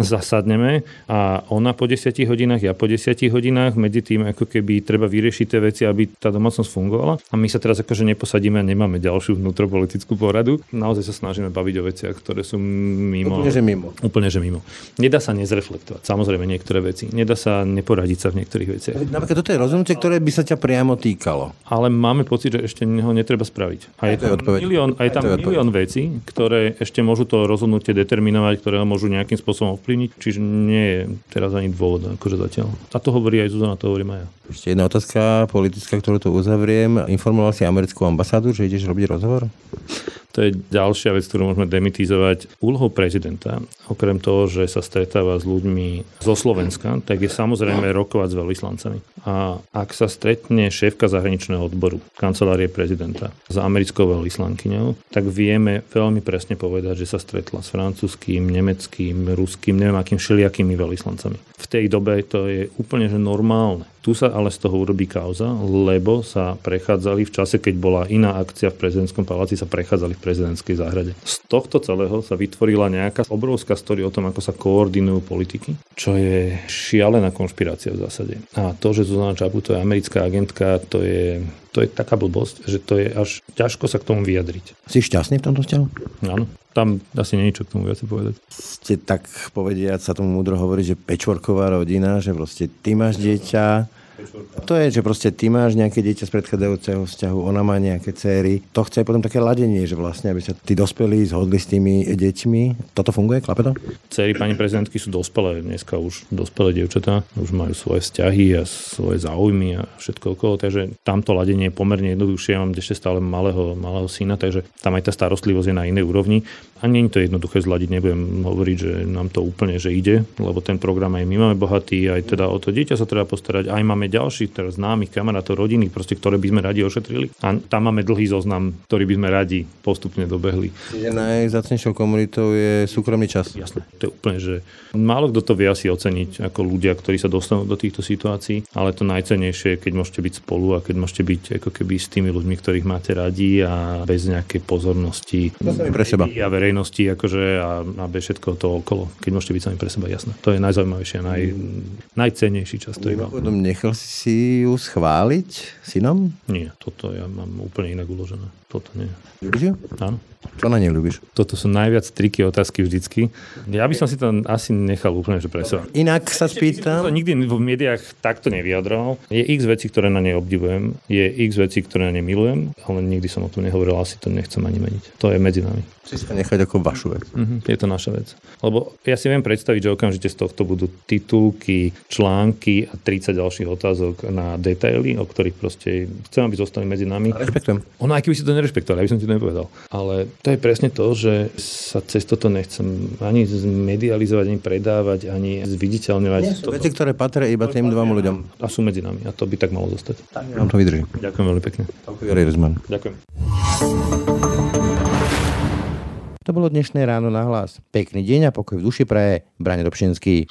zasadneme 0.00 0.82
a 1.06 1.46
ona 1.48 1.72
po 1.72 1.86
10 1.86 2.10
hodinách, 2.26 2.66
ja 2.66 2.72
po 2.74 2.90
10 2.90 3.14
hodinách, 3.30 3.78
medzi 3.78 4.02
tým 4.02 4.26
ako 4.26 4.50
keby 4.50 4.82
treba 4.82 5.06
vyriešiť 5.06 5.46
tie 5.46 5.60
veci, 5.62 5.82
aby 5.86 6.09
tá 6.18 6.34
domácnosť 6.34 6.66
fungovala 6.66 7.22
a 7.30 7.34
my 7.38 7.46
sa 7.46 7.62
teraz 7.62 7.78
akože 7.78 8.02
neposadíme 8.16 8.58
a 8.58 8.64
nemáme 8.64 8.98
ďalšiu 8.98 9.38
vnútropolitickú 9.38 10.18
poradu. 10.18 10.58
Naozaj 10.74 11.06
sa 11.06 11.14
snažíme 11.14 11.52
baviť 11.52 11.74
o 11.78 11.82
veciach, 11.86 12.14
ktoré 12.18 12.42
sú 12.42 12.58
mimo. 12.58 13.38
Úplne, 13.38 13.52
že 13.54 13.62
mimo. 13.62 13.94
Úplne, 14.02 14.28
že 14.32 14.40
mimo. 14.42 14.60
Nedá 14.98 15.22
sa 15.22 15.36
nezreflektovať, 15.36 16.02
samozrejme 16.02 16.48
niektoré 16.48 16.82
veci. 16.82 17.06
Nedá 17.12 17.38
sa 17.38 17.62
neporadiť 17.62 18.18
sa 18.18 18.28
v 18.34 18.42
niektorých 18.42 18.68
veciach. 18.74 18.96
Napríklad 19.12 19.38
toto 19.44 19.52
je 19.54 19.58
rozhodnutie, 19.60 19.94
ktoré 19.94 20.16
by 20.18 20.32
sa 20.34 20.42
ťa 20.42 20.56
priamo 20.56 20.96
týkalo. 20.96 21.52
Ale 21.68 21.92
máme 21.92 22.24
pocit, 22.24 22.56
že 22.56 22.64
ešte 22.66 22.82
ho 22.88 23.12
netreba 23.12 23.44
spraviť. 23.44 24.00
A 24.00 24.14
je 24.14 24.16
tam, 24.18 24.40
milión, 24.56 24.96
a 24.96 25.06
je 25.06 25.12
tam 25.12 25.24
milión 25.28 25.68
vecí, 25.70 26.08
ktoré 26.26 26.74
ešte 26.80 27.04
môžu 27.04 27.28
to 27.28 27.44
rozhodnutie 27.44 27.92
determinovať, 27.92 28.54
ktoré 28.62 28.76
ho 28.80 28.86
môžu 28.88 29.12
nejakým 29.12 29.36
spôsobom 29.36 29.76
ovplyvniť. 29.76 30.10
Čiže 30.16 30.40
nie 30.40 30.86
je 30.86 31.00
teraz 31.28 31.52
ani 31.52 31.68
dôvod, 31.70 32.16
akože 32.16 32.36
zatiaľ. 32.40 32.72
A 32.90 32.98
to 32.98 33.12
hovorí 33.12 33.44
aj 33.44 33.52
Zuzana, 33.52 33.76
to 33.76 33.92
hovorí 33.92 34.02
Maja. 34.08 34.26
Ešte 34.50 34.74
jedna 34.74 34.90
otázka 34.90 35.46
politická, 35.46 35.99
ktorú 36.00 36.18
tu 36.18 36.28
uzavriem. 36.32 37.06
Informoval 37.06 37.52
si 37.52 37.68
americkú 37.68 38.08
ambasádu, 38.08 38.56
že 38.56 38.66
ideš 38.66 38.88
robiť 38.88 39.12
rozhovor? 39.12 39.46
To 40.36 40.46
je 40.46 40.54
ďalšia 40.54 41.10
vec, 41.16 41.26
ktorú 41.26 41.50
môžeme 41.50 41.66
demitizovať. 41.66 42.46
Úlohou 42.62 42.90
prezidenta, 42.92 43.58
okrem 43.90 44.22
toho, 44.22 44.46
že 44.46 44.70
sa 44.70 44.78
stretáva 44.80 45.38
s 45.38 45.44
ľuďmi 45.44 46.20
zo 46.22 46.34
Slovenska, 46.38 47.02
tak 47.02 47.24
je 47.24 47.30
samozrejme 47.30 47.90
rokovať 47.90 48.28
s 48.30 48.38
veľvyslancami. 48.38 48.98
A 49.26 49.58
ak 49.74 49.90
sa 49.92 50.06
stretne 50.06 50.70
šéfka 50.70 51.10
zahraničného 51.10 51.60
odboru 51.60 51.98
kancelárie 52.16 52.70
prezidenta 52.70 53.34
s 53.50 53.56
americkou 53.58 54.06
veľvyslankyňou, 54.06 55.10
tak 55.10 55.26
vieme 55.28 55.82
veľmi 55.90 56.22
presne 56.22 56.54
povedať, 56.54 57.04
že 57.04 57.10
sa 57.10 57.18
stretla 57.18 57.60
s 57.60 57.74
francúzským, 57.74 58.46
nemeckým, 58.46 59.34
ruským, 59.34 59.76
neviem 59.76 59.98
akým 59.98 60.16
všelijakými 60.16 60.78
veľvyslancami. 60.78 61.38
V 61.60 61.66
tej 61.68 61.92
dobe 61.92 62.24
to 62.24 62.48
je 62.48 62.72
úplne 62.80 63.12
že 63.12 63.20
normálne. 63.20 63.84
Tu 64.00 64.16
sa 64.16 64.32
ale 64.32 64.48
z 64.48 64.64
toho 64.64 64.80
urobí 64.80 65.04
kauza, 65.04 65.52
lebo 65.60 66.24
sa 66.24 66.56
prechádzali 66.56 67.28
v 67.28 67.34
čase, 67.36 67.60
keď 67.60 67.74
bola 67.76 68.02
iná 68.08 68.40
akcia 68.40 68.72
v 68.72 68.80
prezidentskom 68.80 69.28
paláci, 69.28 69.60
sa 69.60 69.68
prechádzali 69.68 70.16
prezidentskej 70.20 70.76
záhrade. 70.76 71.12
Z 71.24 71.40
tohto 71.48 71.80
celého 71.80 72.20
sa 72.20 72.36
vytvorila 72.36 72.92
nejaká 72.92 73.26
obrovská 73.32 73.74
story 73.74 74.04
o 74.04 74.12
tom, 74.12 74.28
ako 74.28 74.40
sa 74.44 74.52
koordinujú 74.52 75.24
politiky, 75.24 75.74
čo 75.96 76.14
je 76.14 76.60
šialená 76.68 77.32
konšpirácia 77.32 77.96
v 77.96 78.04
zásade. 78.04 78.34
A 78.54 78.76
to, 78.76 78.92
že 78.92 79.08
Zuzana 79.08 79.32
Čaputo 79.32 79.72
je 79.72 79.82
americká 79.82 80.28
agentka, 80.28 80.78
to 80.84 81.00
je 81.00 81.40
to 81.70 81.86
je 81.86 81.88
taká 81.88 82.18
blbosť, 82.18 82.66
že 82.66 82.82
to 82.82 82.98
je 82.98 83.06
až 83.14 83.46
ťažko 83.54 83.86
sa 83.86 84.02
k 84.02 84.06
tomu 84.10 84.26
vyjadriť. 84.26 84.90
Si 84.90 84.98
šťastný 84.98 85.38
v 85.38 85.44
tomto 85.46 85.62
vzťahu? 85.62 85.86
Áno. 86.26 86.50
Tam 86.70 87.02
asi 87.18 87.34
nie 87.34 87.50
je 87.50 87.62
čo 87.62 87.66
k 87.66 87.72
tomu 87.74 87.90
viac 87.90 87.98
povedať. 88.02 88.38
Ste 88.50 88.98
tak 88.98 89.26
povediať, 89.54 90.02
sa 90.02 90.14
tomu 90.14 90.34
múdro 90.34 90.54
hovorí, 90.54 90.86
že 90.86 90.98
pečvorková 90.98 91.70
rodina, 91.70 92.22
že 92.22 92.34
proste 92.34 92.70
ty 92.70 92.94
máš 92.94 93.18
dieťa, 93.18 93.86
to 94.66 94.72
je, 94.76 94.86
že 94.94 95.00
proste 95.02 95.28
ty 95.34 95.50
máš 95.50 95.74
nejaké 95.74 96.04
dieťa 96.04 96.24
z 96.28 96.32
predchádzajúceho 96.34 97.02
vzťahu, 97.06 97.38
ona 97.40 97.62
má 97.64 97.76
nejaké 97.80 98.12
céry. 98.14 98.62
To 98.74 98.86
chce 98.86 99.02
potom 99.02 99.24
také 99.24 99.42
ladenie, 99.42 99.82
že 99.88 99.98
vlastne, 99.98 100.30
aby 100.30 100.42
sa 100.44 100.54
tí 100.54 100.78
dospelí 100.78 101.26
zhodli 101.26 101.58
s 101.58 101.66
tými 101.66 102.06
deťmi. 102.14 102.92
Toto 102.94 103.10
funguje, 103.10 103.42
klape 103.42 103.66
to? 103.66 103.72
Céry 104.12 104.36
pani 104.36 104.54
prezidentky 104.54 105.00
sú 105.00 105.10
dospelé, 105.10 105.64
dneska 105.64 105.98
už 105.98 106.30
dospelé 106.30 106.82
dievčatá, 106.82 107.26
už 107.36 107.50
majú 107.50 107.74
svoje 107.74 108.06
vzťahy 108.06 108.60
a 108.60 108.62
svoje 108.68 109.22
záujmy 109.22 109.80
a 109.80 109.88
všetko 109.98 110.38
okolo, 110.38 110.60
takže 110.60 110.94
tamto 111.02 111.34
ladenie 111.34 111.68
je 111.68 111.74
pomerne 111.74 112.14
jednoduchšie. 112.14 112.54
Ja 112.56 112.62
mám 112.62 112.76
ešte 112.76 112.98
stále 112.98 113.18
malého, 113.18 113.74
malého 113.74 114.06
syna, 114.06 114.36
takže 114.40 114.66
tam 114.80 114.96
aj 114.96 115.10
tá 115.10 115.12
starostlivosť 115.12 115.70
je 115.70 115.76
na 115.76 115.84
inej 115.88 116.04
úrovni. 116.06 116.46
A 116.80 116.84
nie 116.88 117.08
je 117.08 117.12
to 117.16 117.24
jednoduché 117.24 117.64
zladiť, 117.64 117.88
nebudem 117.88 118.44
hovoriť, 118.44 118.76
že 118.76 118.92
nám 119.08 119.32
to 119.32 119.40
úplne 119.40 119.80
že 119.80 119.94
ide, 119.94 120.28
lebo 120.36 120.60
ten 120.60 120.76
program 120.76 121.16
aj 121.16 121.24
my 121.24 121.36
máme 121.40 121.56
bohatý, 121.56 122.12
aj 122.12 122.36
teda 122.36 122.50
o 122.50 122.60
to 122.60 122.68
dieťa 122.68 123.00
sa 123.00 123.08
treba 123.08 123.24
postarať, 123.24 123.72
aj 123.72 123.82
máme 123.84 124.12
ďalších 124.12 124.52
teraz 124.52 124.76
známych 124.76 125.08
kamarátov, 125.08 125.56
rodiny, 125.56 125.88
proste, 125.88 126.20
ktoré 126.20 126.36
by 126.36 126.52
sme 126.52 126.60
radi 126.60 126.84
ošetrili. 126.84 127.32
A 127.40 127.56
tam 127.56 127.88
máme 127.88 128.04
dlhý 128.04 128.28
zoznam, 128.28 128.76
ktorý 128.90 129.08
by 129.08 129.14
sme 129.16 129.28
radi 129.32 129.60
postupne 129.64 130.28
dobehli. 130.28 130.68
Najzácnejšou 130.92 131.96
komunitou 131.96 132.52
je 132.52 132.84
súkromný 132.84 133.28
čas. 133.28 133.56
Jasné, 133.56 133.84
to 133.96 134.08
je 134.08 134.10
úplne, 134.12 134.38
že 134.40 134.54
málo 134.92 135.32
kto 135.32 135.40
to 135.40 135.52
vie 135.56 135.68
asi 135.70 135.88
oceniť 135.88 136.44
ako 136.52 136.60
ľudia, 136.66 136.92
ktorí 136.92 137.16
sa 137.16 137.32
dostanú 137.32 137.64
do 137.64 137.78
týchto 137.78 138.04
situácií, 138.04 138.66
ale 138.76 138.92
to 138.92 139.06
najcenejšie 139.06 139.70
je, 139.70 139.76
keď 139.78 139.92
môžete 139.94 140.20
byť 140.24 140.34
spolu 140.42 140.74
a 140.74 140.82
keď 140.82 140.94
môžete 140.98 141.22
byť 141.22 141.42
ako 141.62 141.70
keby 141.70 141.94
s 142.00 142.10
tými 142.10 142.30
ľuďmi, 142.34 142.54
ktorých 142.58 142.86
máte 142.86 143.14
radi 143.14 143.62
a 143.62 144.02
bez 144.02 144.26
nejakej 144.26 144.60
pozornosti. 144.66 145.54
To 145.62 145.70
pre 145.70 146.04
seba. 146.06 146.26
A 146.26 146.48
verejnosti 146.70 147.02
akože 147.02 147.42
a, 147.58 147.70
a 147.82 148.04
bez 148.06 148.30
všetko 148.30 148.54
to 148.54 148.78
okolo, 148.78 149.10
keď 149.18 149.30
môžete 149.34 149.52
byť 149.58 149.62
sami 149.66 149.76
pre 149.76 149.90
seba, 149.90 150.06
jasné. 150.06 150.38
To 150.46 150.54
je 150.54 150.62
najzaujímavejšie 150.62 151.18
a 151.18 151.26
naj, 151.26 151.42
najcennejší 152.14 152.76
čas, 152.78 152.94
ktorý 152.94 153.26
mám. 153.26 153.34
Nechal 153.58 153.98
si 153.98 154.62
ju 154.62 154.78
schváliť 154.78 155.82
synom? 155.82 156.30
Nie, 156.46 156.70
toto 156.78 157.10
ja 157.10 157.26
mám 157.26 157.50
úplne 157.58 157.98
inak 157.98 158.06
uložené. 158.06 158.46
Toto 158.70 158.94
nie. 158.94 159.10
Ľubíš 159.42 159.62
ju? 159.66 159.74
Áno. 159.98 160.22
Čo 160.56 160.72
na 160.72 160.80
nej 160.80 160.88
ľubíš? 160.88 161.20
Toto 161.36 161.52
sú 161.52 161.68
najviac 161.68 162.06
triky 162.16 162.40
otázky 162.48 162.80
vždycky. 162.80 163.28
Ja 163.68 163.84
by 163.84 163.92
som 163.92 164.08
si 164.08 164.16
to 164.16 164.40
asi 164.48 164.72
nechal 164.72 165.12
úplne, 165.12 165.36
že 165.36 165.52
pre 165.52 165.68
seba. 165.68 165.84
Inak 165.92 166.32
sa 166.32 166.48
spýtam. 166.48 167.04
To 167.04 167.12
nikdy 167.12 167.36
v 167.44 167.60
médiách 167.60 168.00
takto 168.24 168.48
nevyjadroval. 168.48 169.20
Je 169.28 169.44
x 169.44 169.68
vecí, 169.68 169.92
ktoré 169.92 170.08
na 170.08 170.24
nej 170.24 170.32
obdivujem, 170.32 170.96
je 171.12 171.28
x 171.44 171.60
vecí, 171.60 171.84
ktoré 171.84 172.08
na 172.08 172.16
nej 172.16 172.24
milujem, 172.24 172.72
ale 172.88 173.04
nikdy 173.04 173.28
som 173.28 173.44
o 173.44 173.52
tom 173.52 173.68
nehovoril, 173.68 174.00
asi 174.00 174.16
to 174.16 174.32
nechcem 174.32 174.64
ani 174.64 174.80
meniť. 174.80 175.20
To 175.20 175.28
je 175.28 175.36
medzi 175.36 175.60
nami. 175.60 175.84
Si 176.00 176.16
sa 176.16 176.32
nechať 176.34 176.66
ako 176.66 176.82
vašu 176.82 177.12
vec. 177.12 177.22
Uh-huh, 177.36 177.60
je 177.62 177.76
to 177.76 177.86
naša 177.86 178.10
vec. 178.10 178.32
Lebo 178.64 178.98
ja 179.06 179.14
si 179.14 179.30
viem 179.30 179.44
predstaviť, 179.44 179.80
že 179.84 179.94
okamžite 179.94 180.28
z 180.32 180.36
tohto 180.42 180.66
budú 180.66 180.90
titulky, 181.06 181.94
články 182.10 182.88
a 182.90 182.98
30 182.98 183.36
ďalších 183.36 183.68
otázok 183.68 184.26
na 184.32 184.58
detaily, 184.58 185.14
o 185.20 185.28
ktorých 185.28 185.54
proste 185.54 186.10
chcem, 186.26 186.42
aby 186.48 186.56
zostali 186.58 186.88
medzi 186.88 187.06
nami. 187.06 187.30
Rešpektujem. 187.30 187.84
Ono, 188.02 188.12
aj 188.16 188.26
keby 188.26 188.34
si 188.34 188.42
to 188.42 188.56
nerešpektoval, 188.60 189.00
ja 189.00 189.04
by 189.08 189.10
som 189.10 189.18
ti 189.18 189.26
to 189.26 189.32
nepovedal. 189.32 189.66
Ale 189.88 190.28
to 190.44 190.52
je 190.52 190.58
presne 190.60 190.92
to, 190.92 191.16
že 191.16 191.48
sa 191.56 192.04
cez 192.04 192.28
toto 192.28 192.52
nechcem 192.52 193.16
ani 193.24 193.48
medializovať, 193.64 194.44
ani 194.46 194.60
predávať, 194.60 195.32
ani 195.32 195.64
zviditeľňovať. 195.64 196.42
Nie, 196.44 196.54
sú 196.54 196.70
veci, 196.70 196.92
ktoré 196.92 197.16
patria 197.16 197.48
iba 197.48 197.66
tým 197.66 197.88
dvom 197.88 198.12
ľuďom. 198.20 198.36
A 198.60 198.68
sú 198.68 198.84
medzi 198.84 199.00
nami 199.00 199.24
a 199.24 199.32
to 199.32 199.48
by 199.48 199.56
tak 199.56 199.72
malo 199.72 199.88
zostať. 199.88 200.20
Tak, 200.30 200.44
ja 200.52 200.60
vám 200.60 200.68
to 200.68 200.76
vydržím. 200.76 201.08
Ďakujem 201.16 201.46
veľmi 201.48 201.62
pekne. 201.64 201.82
Ďakujem. 202.86 203.14
To 206.44 206.50
bolo 206.56 206.66
dnešné 206.72 207.04
ráno 207.06 207.30
na 207.30 207.46
hlas. 207.46 207.78
Pekný 207.94 208.26
deň 208.26 208.50
a 208.50 208.54
pokoj 208.54 208.80
v 208.80 208.84
duši 208.84 209.06
praje. 209.06 209.46
Brane 209.56 209.86
Dobšinský. 209.86 210.50